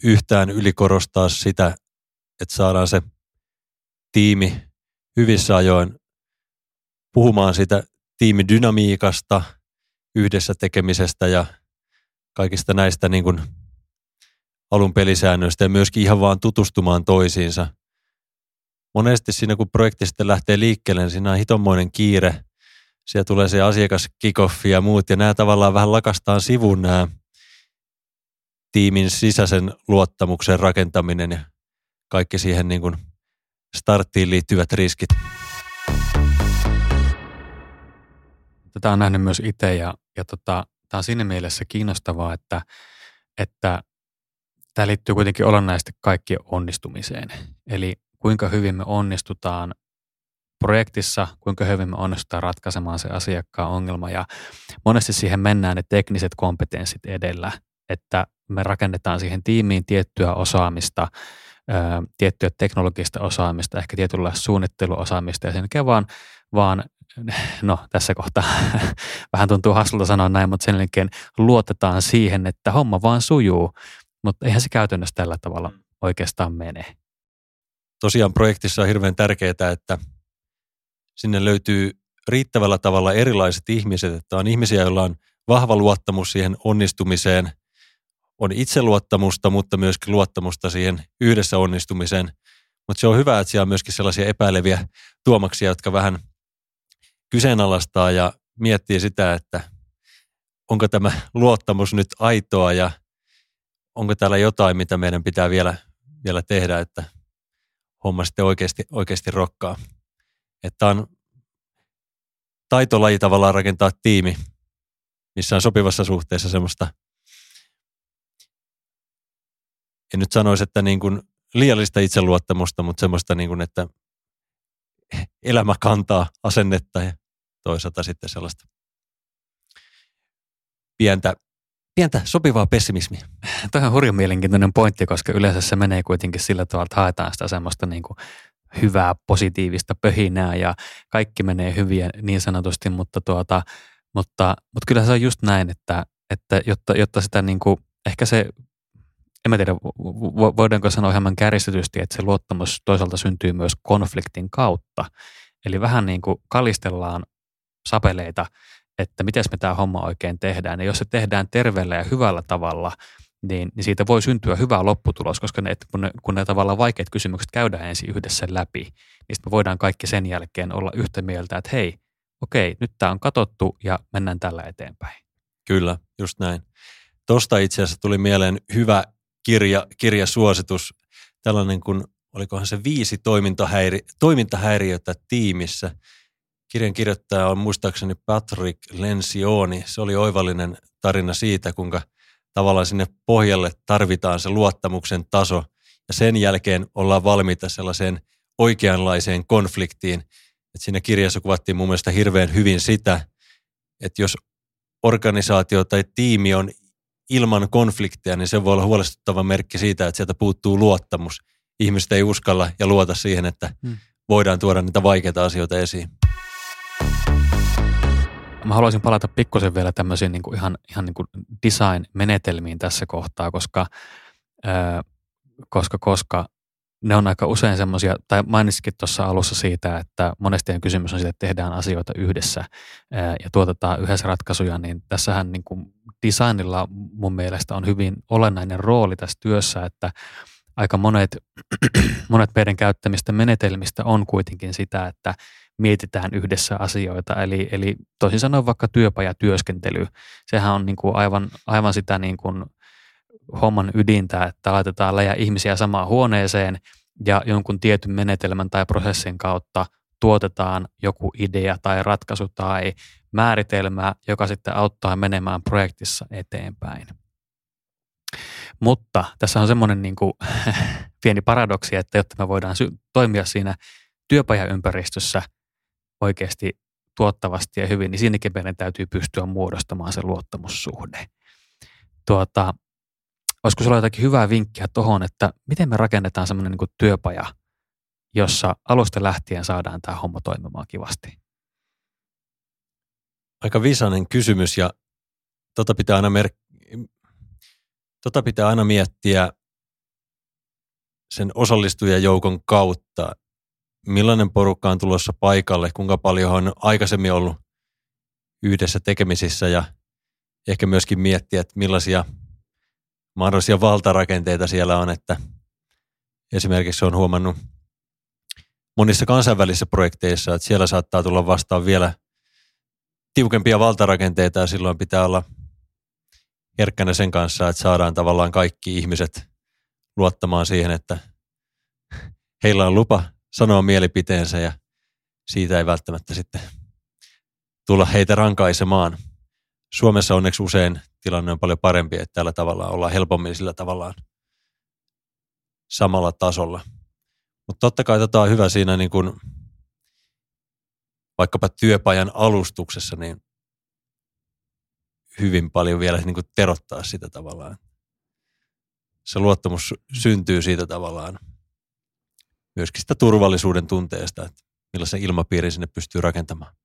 yhtään 0.03 0.49
ylikorostaa 0.49 1.29
sitä, 1.29 1.75
että 2.41 2.55
saadaan 2.55 2.87
se 2.87 3.01
tiimi 4.11 4.63
hyvissä 5.17 5.55
ajoin 5.55 5.99
puhumaan 7.13 7.53
siitä 7.53 7.83
tiimidynamiikasta, 8.17 9.41
yhdessä 10.15 10.53
tekemisestä 10.59 11.27
ja 11.27 11.45
kaikista 12.33 12.73
näistä 12.73 13.09
niin 13.09 13.23
kuin 13.23 13.41
alun 14.71 14.93
pelisäännöistä 14.93 15.65
ja 15.65 15.69
myöskin 15.69 16.03
ihan 16.03 16.19
vaan 16.19 16.39
tutustumaan 16.39 17.05
toisiinsa. 17.05 17.67
Monesti 18.95 19.31
siinä, 19.31 19.55
kun 19.55 19.69
projekti 19.69 20.05
sitten 20.05 20.27
lähtee 20.27 20.59
liikkeelle, 20.59 21.01
niin 21.01 21.11
siinä 21.11 21.31
on 21.31 21.37
hitonmoinen 21.37 21.91
kiire. 21.91 22.43
Siellä 23.07 23.25
tulee 23.25 23.47
se 23.47 23.61
asiakas 23.61 24.09
ja 24.63 24.81
muut, 24.81 25.09
ja 25.09 25.15
nämä 25.15 25.33
tavallaan 25.33 25.73
vähän 25.73 25.91
lakastaan 25.91 26.41
sivun 26.41 26.81
nämä 26.81 27.07
tiimin 28.71 29.09
sisäisen 29.09 29.73
luottamuksen 29.87 30.59
rakentaminen 30.59 31.31
ja 31.31 31.39
kaikki 32.09 32.37
siihen 32.39 32.67
niin 32.67 32.81
kuin 32.81 32.95
starttiin 33.77 34.29
liittyvät 34.29 34.73
riskit. 34.73 35.09
Tätä 38.73 38.91
on 38.91 38.99
nähnyt 38.99 39.21
myös 39.21 39.41
itse 39.45 39.75
ja, 39.75 39.93
ja 40.17 40.25
tota, 40.25 40.67
tämä 40.89 40.99
on 40.99 41.03
siinä 41.03 41.23
mielessä 41.23 41.65
kiinnostavaa, 41.67 42.33
että, 42.33 42.61
että 43.37 43.83
tämä 44.73 44.87
liittyy 44.87 45.15
kuitenkin 45.15 45.45
olennaisesti 45.45 45.91
kaikkien 46.01 46.39
onnistumiseen. 46.45 47.29
Eli 47.69 47.95
kuinka 48.19 48.49
hyvin 48.49 48.75
me 48.75 48.83
onnistutaan 48.87 49.75
projektissa, 50.59 51.27
kuinka 51.39 51.65
hyvin 51.65 51.89
me 51.89 51.95
onnistutaan 51.95 52.43
ratkaisemaan 52.43 52.99
se 52.99 53.09
asiakkaan 53.09 53.71
ongelma. 53.71 54.09
Ja 54.09 54.25
monesti 54.85 55.13
siihen 55.13 55.39
mennään 55.39 55.75
ne 55.75 55.83
tekniset 55.89 56.31
kompetenssit 56.37 57.05
edellä, 57.05 57.51
että 57.89 58.27
me 58.49 58.63
rakennetaan 58.63 59.19
siihen 59.19 59.43
tiimiin 59.43 59.85
tiettyä 59.85 60.33
osaamista, 60.33 61.07
tiettyä 62.17 62.49
teknologista 62.57 63.19
osaamista, 63.19 63.79
ehkä 63.79 63.95
tietynlaista 63.95 64.41
suunnitteluosaamista 64.41 65.47
ja 65.47 65.53
sen 65.53 65.59
jälkeen 65.59 65.85
vaan, 65.85 66.05
vaan 66.53 66.83
no 67.61 67.79
tässä 67.89 68.15
kohtaa 68.15 68.43
vähän 69.33 69.47
tuntuu 69.47 69.73
hassulta 69.73 70.05
sanoa 70.05 70.29
näin, 70.29 70.49
mutta 70.49 70.65
sen 70.65 70.75
jälkeen 70.75 71.09
luotetaan 71.37 72.01
siihen, 72.01 72.47
että 72.47 72.71
homma 72.71 73.01
vaan 73.01 73.21
sujuu, 73.21 73.71
mutta 74.23 74.45
eihän 74.45 74.61
se 74.61 74.69
käytännössä 74.69 75.15
tällä 75.15 75.35
tavalla 75.41 75.69
mm. 75.69 75.79
oikeastaan 76.01 76.53
mene. 76.53 76.85
Tosiaan 78.01 78.33
projektissa 78.33 78.81
on 78.81 78.87
hirveän 78.87 79.15
tärkeää, 79.15 79.71
että 79.71 79.97
sinne 81.17 81.45
löytyy 81.45 81.91
riittävällä 82.27 82.77
tavalla 82.77 83.13
erilaiset 83.13 83.69
ihmiset, 83.69 84.13
että 84.13 84.37
on 84.37 84.47
ihmisiä, 84.47 84.81
joilla 84.81 85.03
on 85.03 85.15
vahva 85.47 85.75
luottamus 85.75 86.31
siihen 86.31 86.55
onnistumiseen, 86.63 87.51
on 88.39 88.51
itseluottamusta, 88.51 89.49
mutta 89.49 89.77
myöskin 89.77 90.11
luottamusta 90.11 90.69
siihen 90.69 91.03
yhdessä 91.21 91.57
onnistumiseen. 91.57 92.31
Mutta 92.87 93.01
se 93.01 93.07
on 93.07 93.17
hyvä, 93.17 93.39
että 93.39 93.51
siellä 93.51 93.63
on 93.63 93.67
myöskin 93.67 93.93
sellaisia 93.93 94.25
epäileviä 94.25 94.87
tuomaksia, 95.23 95.69
jotka 95.69 95.93
vähän 95.93 96.19
kyseenalaistaa 97.29 98.11
ja 98.11 98.33
miettii 98.59 98.99
sitä, 98.99 99.33
että 99.33 99.61
onko 100.69 100.87
tämä 100.87 101.11
luottamus 101.33 101.93
nyt 101.93 102.07
aitoa 102.19 102.73
ja 102.73 102.91
onko 103.95 104.15
täällä 104.15 104.37
jotain, 104.37 104.77
mitä 104.77 104.97
meidän 104.97 105.23
pitää 105.23 105.49
vielä, 105.49 105.75
vielä 106.23 106.41
tehdä, 106.41 106.79
että 106.79 107.03
homma 108.03 108.25
sitten 108.25 108.45
oikeasti, 108.45 108.83
oikeasti 108.91 109.31
rokkaa. 109.31 109.77
Että 110.63 110.87
on 110.87 111.07
taitolaji 112.69 113.19
tavallaan 113.19 113.55
rakentaa 113.55 113.91
tiimi, 114.01 114.37
missä 115.35 115.55
on 115.55 115.61
sopivassa 115.61 116.03
suhteessa 116.03 116.49
semmoista, 116.49 116.93
en 120.13 120.19
nyt 120.19 120.31
sanoisi, 120.31 120.63
että 120.63 120.81
niin 120.81 120.99
kuin 120.99 121.21
liiallista 121.53 121.99
itseluottamusta, 121.99 122.83
mutta 122.83 123.01
semmoista, 123.01 123.35
niin 123.35 123.49
kuin, 123.49 123.61
että 123.61 123.87
elämä 125.43 125.75
kantaa 125.79 126.27
asennetta 126.43 127.03
ja 127.03 127.13
toisaalta 127.63 128.03
sitten 128.03 128.29
sellaista 128.29 128.67
pientä, 130.97 131.33
pientä 131.95 132.21
sopivaa 132.23 132.67
pessimismiä. 132.67 133.21
Tämä 133.71 133.87
on 133.87 133.93
hurjan 133.93 134.15
mielenkiintoinen 134.15 134.73
pointti, 134.73 135.05
koska 135.05 135.31
yleensä 135.31 135.61
se 135.61 135.75
menee 135.75 136.03
kuitenkin 136.03 136.41
sillä 136.41 136.65
tavalla, 136.65 136.85
että 136.85 136.95
haetaan 136.95 137.31
sitä 137.31 137.47
semmoista 137.47 137.85
niin 137.85 138.03
kuin 138.03 138.17
hyvää, 138.81 139.15
positiivista 139.27 139.95
pöhinää 140.01 140.55
ja 140.55 140.75
kaikki 141.09 141.43
menee 141.43 141.75
hyviä 141.75 142.09
niin 142.21 142.41
sanotusti, 142.41 142.89
mutta, 142.89 143.21
tuota, 143.21 143.61
mutta, 144.15 144.55
mutta 144.73 144.85
kyllä 144.87 145.05
se 145.05 145.11
on 145.11 145.21
just 145.21 145.41
näin, 145.41 145.69
että, 145.69 146.05
että 146.29 146.61
jotta, 146.65 146.93
jotta 146.93 147.21
sitä 147.21 147.41
niin 147.41 147.59
kuin, 147.59 147.77
ehkä 148.05 148.25
se, 148.25 148.49
en 149.45 149.49
mä 149.49 149.57
tiedä, 149.57 149.75
voidaanko 150.57 150.89
sanoa 150.89 151.11
hieman 151.11 151.35
kärjistetysti, 151.35 152.01
että 152.01 152.15
se 152.15 152.21
luottamus 152.21 152.81
toisaalta 152.85 153.17
syntyy 153.17 153.53
myös 153.53 153.71
konfliktin 153.81 154.49
kautta. 154.49 155.05
Eli 155.65 155.81
vähän 155.81 156.05
niin 156.05 156.21
kuin 156.21 156.37
kalistellaan 156.49 157.23
sapeleita, 157.89 158.45
että 158.99 159.23
miten 159.23 159.43
me 159.51 159.57
tämä 159.57 159.73
homma 159.73 160.01
oikein 160.01 160.39
tehdään. 160.39 160.79
Ja 160.79 160.85
jos 160.85 160.97
se 160.97 161.05
tehdään 161.05 161.47
terveellä 161.51 161.95
ja 161.95 162.03
hyvällä 162.03 162.41
tavalla, 162.41 162.91
niin, 163.41 163.69
niin 163.75 163.83
siitä 163.83 164.07
voi 164.07 164.21
syntyä 164.21 164.55
hyvä 164.55 164.85
lopputulos, 164.85 165.39
koska 165.39 165.61
ne, 165.61 165.75
kun, 165.91 166.01
ne, 166.01 166.11
kun 166.23 166.35
ne 166.35 166.45
tavallaan 166.45 166.77
vaikeat 166.77 167.09
kysymykset 167.09 167.51
käydään 167.51 167.85
ensin 167.85 168.09
yhdessä 168.09 168.47
läpi, 168.49 168.81
niin 168.81 169.35
me 169.45 169.51
voidaan 169.51 169.77
kaikki 169.77 170.07
sen 170.07 170.25
jälkeen 170.25 170.75
olla 170.75 170.91
yhtä 170.93 171.21
mieltä, 171.21 171.57
että 171.57 171.69
hei, 171.73 171.99
okei, 172.41 172.77
nyt 172.79 172.91
tämä 172.97 173.11
on 173.11 173.19
katottu 173.19 173.77
ja 173.83 173.99
mennään 174.13 174.39
tällä 174.39 174.63
eteenpäin. 174.63 175.23
Kyllä, 175.67 175.97
just 176.19 176.39
näin. 176.39 176.61
Tuosta 177.27 177.57
itse 177.57 177.83
asiassa 177.83 178.01
tuli 178.01 178.17
mieleen 178.17 178.57
hyvä 178.73 179.03
kirja, 179.43 179.87
kirjasuositus, 179.97 180.93
tällainen 181.43 181.79
kuin, 181.79 182.03
olikohan 182.33 182.67
se 182.67 182.83
viisi 182.83 183.17
toimintahäiri, 183.17 183.99
toimintahäiriötä 184.19 185.13
tiimissä. 185.27 185.95
Kirjan 186.71 186.93
kirjoittaja 186.93 187.47
on 187.47 187.57
muistaakseni 187.57 188.15
Patrick 188.25 188.79
Lencioni. 188.91 189.83
Se 189.85 190.01
oli 190.01 190.15
oivallinen 190.15 190.77
tarina 191.01 191.33
siitä, 191.33 191.73
kuinka– 191.73 192.01
tavallaan 192.53 192.85
sinne 192.85 193.07
pohjalle 193.25 193.71
tarvitaan 193.85 194.39
se 194.39 194.49
luottamuksen 194.49 195.25
taso 195.25 195.63
ja 196.07 196.13
sen 196.13 196.37
jälkeen 196.37 196.87
ollaan 196.95 197.23
valmiita 197.23 197.69
sellaiseen 197.69 198.21
oikeanlaiseen 198.57 199.47
konfliktiin. 199.47 200.19
Et 200.75 200.81
siinä 200.81 201.01
kirjassa 201.01 201.41
kuvattiin 201.41 201.75
mun 201.75 201.87
mielestä 201.87 202.11
hirveän 202.11 202.53
hyvin 202.53 202.79
sitä, 202.79 203.27
että 204.01 204.21
jos 204.21 204.37
organisaatio 205.03 205.83
tai 205.83 206.03
tiimi 206.15 206.53
on 206.53 206.71
ilman 207.29 207.69
konflikteja, 207.69 208.35
niin 208.35 208.47
se 208.47 208.63
voi 208.63 208.73
olla 208.73 208.85
huolestuttava 208.85 209.43
merkki 209.43 209.77
siitä, 209.77 210.07
että 210.07 210.17
sieltä 210.17 210.33
puuttuu 210.33 210.79
luottamus. 210.79 211.39
Ihmiset 211.79 212.11
ei 212.11 212.23
uskalla 212.23 212.71
ja 212.79 212.87
luota 212.87 213.15
siihen, 213.15 213.45
että 213.45 213.73
hmm. 213.87 213.97
voidaan 214.29 214.59
tuoda 214.59 214.81
niitä 214.81 215.03
vaikeita 215.03 215.45
asioita 215.45 215.77
esiin. 215.77 216.09
Mä 218.65 218.75
haluaisin 218.75 219.01
palata 219.01 219.27
pikkusen 219.27 219.75
vielä 219.75 219.91
tämmöisiin 219.91 220.31
niin 220.31 220.41
kuin 220.41 220.55
ihan, 220.55 220.77
ihan 220.89 221.05
niin 221.05 221.13
kuin 221.13 221.27
design-menetelmiin 221.65 222.79
tässä 222.79 223.05
kohtaa, 223.05 223.51
koska, 223.51 223.85
ää, 224.63 225.01
koska, 225.69 225.97
koska 225.97 226.45
ne 227.03 227.15
on 227.15 227.27
aika 227.27 227.45
usein 227.45 227.77
semmoisia, 227.77 228.15
tai 228.27 228.43
mainitsikin 228.47 228.93
tuossa 228.99 229.25
alussa 229.25 229.55
siitä, 229.55 229.97
että 229.97 230.33
monesti 230.39 230.79
kysymys 230.81 231.13
on 231.13 231.19
siitä, 231.19 231.29
että 231.29 231.47
tehdään 231.47 231.73
asioita 231.73 232.13
yhdessä 232.15 232.65
ja 233.43 233.49
tuotetaan 233.51 234.01
yhdessä 234.01 234.27
ratkaisuja, 234.27 234.77
niin 234.77 235.03
tässähän 235.09 235.51
niin 235.51 235.63
kuin 235.63 235.85
designilla 236.25 236.87
mun 236.91 237.33
mielestä 237.33 237.75
on 237.75 237.85
hyvin 237.85 238.15
olennainen 238.29 238.79
rooli 238.79 239.15
tässä 239.15 239.37
työssä, 239.39 239.85
että 239.85 240.11
aika 240.77 240.97
monet, 240.97 241.37
monet 242.29 242.49
meidän 242.55 242.75
käyttämistä 242.75 243.31
menetelmistä 243.31 244.03
on 244.05 244.25
kuitenkin 244.25 244.73
sitä, 244.73 245.07
että 245.07 245.33
mietitään 245.77 246.29
yhdessä 246.33 246.75
asioita. 246.79 247.43
Eli, 247.43 247.69
eli 247.71 247.95
toisin 248.19 248.39
sanoen 248.39 248.65
vaikka 248.65 248.87
työpajatyöskentely, 248.87 250.07
sehän 250.45 250.73
on 250.73 250.85
niin 250.85 250.95
kuin 250.95 251.15
aivan, 251.15 251.49
aivan 251.67 251.93
sitä 251.93 252.19
niin 252.19 252.37
kuin 252.37 252.65
homman 253.61 253.91
ydintä, 253.93 254.43
että 254.43 254.71
laitetaan 254.71 255.15
läjä 255.15 255.33
ihmisiä 255.33 255.75
samaan 255.75 256.07
huoneeseen 256.07 256.77
ja 257.25 257.41
jonkun 257.45 257.79
tietyn 257.79 258.11
menetelmän 258.11 258.69
tai 258.69 258.85
prosessin 258.85 259.37
kautta 259.37 259.85
tuotetaan 260.19 260.87
joku 261.03 261.31
idea 261.39 261.77
tai 261.81 262.03
ratkaisu 262.03 262.47
tai 262.47 262.93
määritelmä, 263.31 264.15
joka 264.27 264.47
sitten 264.47 264.75
auttaa 264.75 265.15
menemään 265.15 265.63
projektissa 265.63 266.25
eteenpäin. 266.31 267.07
Mutta 268.79 269.25
tässä 269.39 269.61
on 269.61 269.67
semmoinen 269.67 270.01
niin 270.01 270.15
kuin, 270.15 270.33
pieni 271.23 271.41
paradoksi, 271.41 271.95
että 271.95 272.17
jotta 272.17 272.35
me 272.39 272.47
voidaan 272.47 272.75
sy- 272.75 272.99
toimia 273.13 273.45
siinä 273.45 273.75
työpajaympäristössä– 274.27 275.41
oikeasti 276.21 276.79
tuottavasti 277.17 277.79
ja 277.79 277.87
hyvin, 277.87 278.11
niin 278.11 278.19
siinäkin 278.19 278.51
meidän 278.55 278.75
täytyy 278.75 279.05
pystyä 279.05 279.45
muodostamaan 279.45 280.13
se 280.13 280.21
luottamussuhde. 280.23 281.25
Tuota, 282.27 282.73
olisiko 283.63 283.83
sinulla 283.83 283.97
jotakin 283.97 284.23
hyvää 284.23 284.49
vinkkiä 284.49 284.85
tuohon, 284.93 285.23
että 285.23 285.53
miten 285.67 285.89
me 285.89 285.97
rakennetaan 285.97 286.47
semmoinen 286.47 286.71
niin 286.71 286.89
työpaja, 286.97 287.53
jossa 288.35 288.75
alusta 288.89 289.23
lähtien 289.23 289.65
saadaan 289.65 290.01
tämä 290.01 290.17
homma 290.17 290.39
toimimaan 290.43 290.85
kivasti? 290.87 291.39
Aika 293.63 293.81
visainen 293.81 294.29
kysymys 294.29 294.77
ja 294.77 294.89
tota 295.75 295.95
pitää 295.95 296.15
aina, 296.15 296.29
mer- 296.29 296.49
tota 298.23 298.43
pitää 298.43 298.67
aina 298.67 298.83
miettiä 298.83 299.49
sen 301.33 301.51
osallistujajoukon 301.55 302.59
kautta, 302.65 303.31
millainen 304.07 304.51
porukka 304.51 304.89
on 304.89 304.97
tulossa 304.97 305.33
paikalle, 305.39 305.89
kuinka 305.95 306.17
paljon 306.17 306.51
on 306.51 306.73
aikaisemmin 306.75 307.33
ollut 307.33 307.57
yhdessä 308.63 308.99
tekemisissä 308.99 309.67
ja 309.67 309.83
ehkä 310.67 310.85
myöskin 310.85 311.19
miettiä, 311.19 311.61
että 311.61 311.73
millaisia 311.75 312.25
mahdollisia 313.39 313.81
valtarakenteita 313.81 314.67
siellä 314.67 314.97
on, 314.97 315.09
että 315.09 315.37
esimerkiksi 316.53 317.05
on 317.05 317.15
huomannut 317.15 317.57
monissa 318.97 319.25
kansainvälisissä 319.25 319.85
projekteissa, 319.85 320.55
että 320.55 320.67
siellä 320.67 320.87
saattaa 320.87 321.23
tulla 321.23 321.45
vastaan 321.45 321.85
vielä 321.85 322.13
tiukempia 323.33 323.79
valtarakenteita 323.79 324.59
ja 324.59 324.67
silloin 324.67 324.97
pitää 324.97 325.25
olla 325.25 325.43
herkkänä 326.77 327.13
sen 327.13 327.31
kanssa, 327.31 327.69
että 327.69 327.81
saadaan 327.81 328.13
tavallaan 328.13 328.51
kaikki 328.51 328.97
ihmiset 328.97 329.47
luottamaan 330.17 330.65
siihen, 330.65 330.91
että 330.91 331.17
heillä 332.63 332.87
on 332.87 332.95
lupa 332.95 333.23
sanoa 333.51 333.81
mielipiteensä 333.81 334.59
ja 334.59 334.71
siitä 335.51 335.77
ei 335.77 335.85
välttämättä 335.85 336.33
sitten 336.33 336.61
tulla 337.87 338.05
heitä 338.05 338.35
rankaisemaan. 338.35 339.17
Suomessa 339.93 340.35
onneksi 340.35 340.63
usein 340.63 341.01
tilanne 341.21 341.51
on 341.51 341.59
paljon 341.59 341.79
parempi, 341.79 342.15
että 342.15 342.33
tällä 342.33 342.53
tavalla 342.53 342.87
ollaan 342.87 343.11
helpommin 343.11 343.55
sillä 343.55 343.73
tavallaan 343.73 344.13
samalla 345.89 346.31
tasolla. 346.31 346.81
Mutta 347.67 347.79
totta 347.79 348.03
kai 348.03 348.19
tota 348.19 348.41
on 348.41 348.49
hyvä 348.49 348.69
siinä 348.69 348.97
niin 348.97 349.09
kuin 349.09 349.33
vaikkapa 351.37 351.69
työpajan 351.69 352.31
alustuksessa, 352.33 353.15
niin 353.15 353.43
hyvin 355.39 355.71
paljon 355.71 355.99
vielä 355.99 356.17
niin 356.17 356.33
kuin 356.33 356.45
terottaa 356.55 357.03
sitä 357.03 357.29
tavallaan. 357.29 357.77
Se 359.25 359.39
luottamus 359.39 359.93
syntyy 360.21 360.61
siitä 360.61 360.87
tavallaan 360.87 361.39
myöskin 362.75 363.01
sitä 363.01 363.15
turvallisuuden 363.15 363.87
tunteesta, 363.87 364.45
että 364.45 364.63
millaisen 364.93 365.21
ilmapiirin 365.21 365.71
sinne 365.71 365.87
pystyy 365.87 366.21
rakentamaan. 366.21 366.75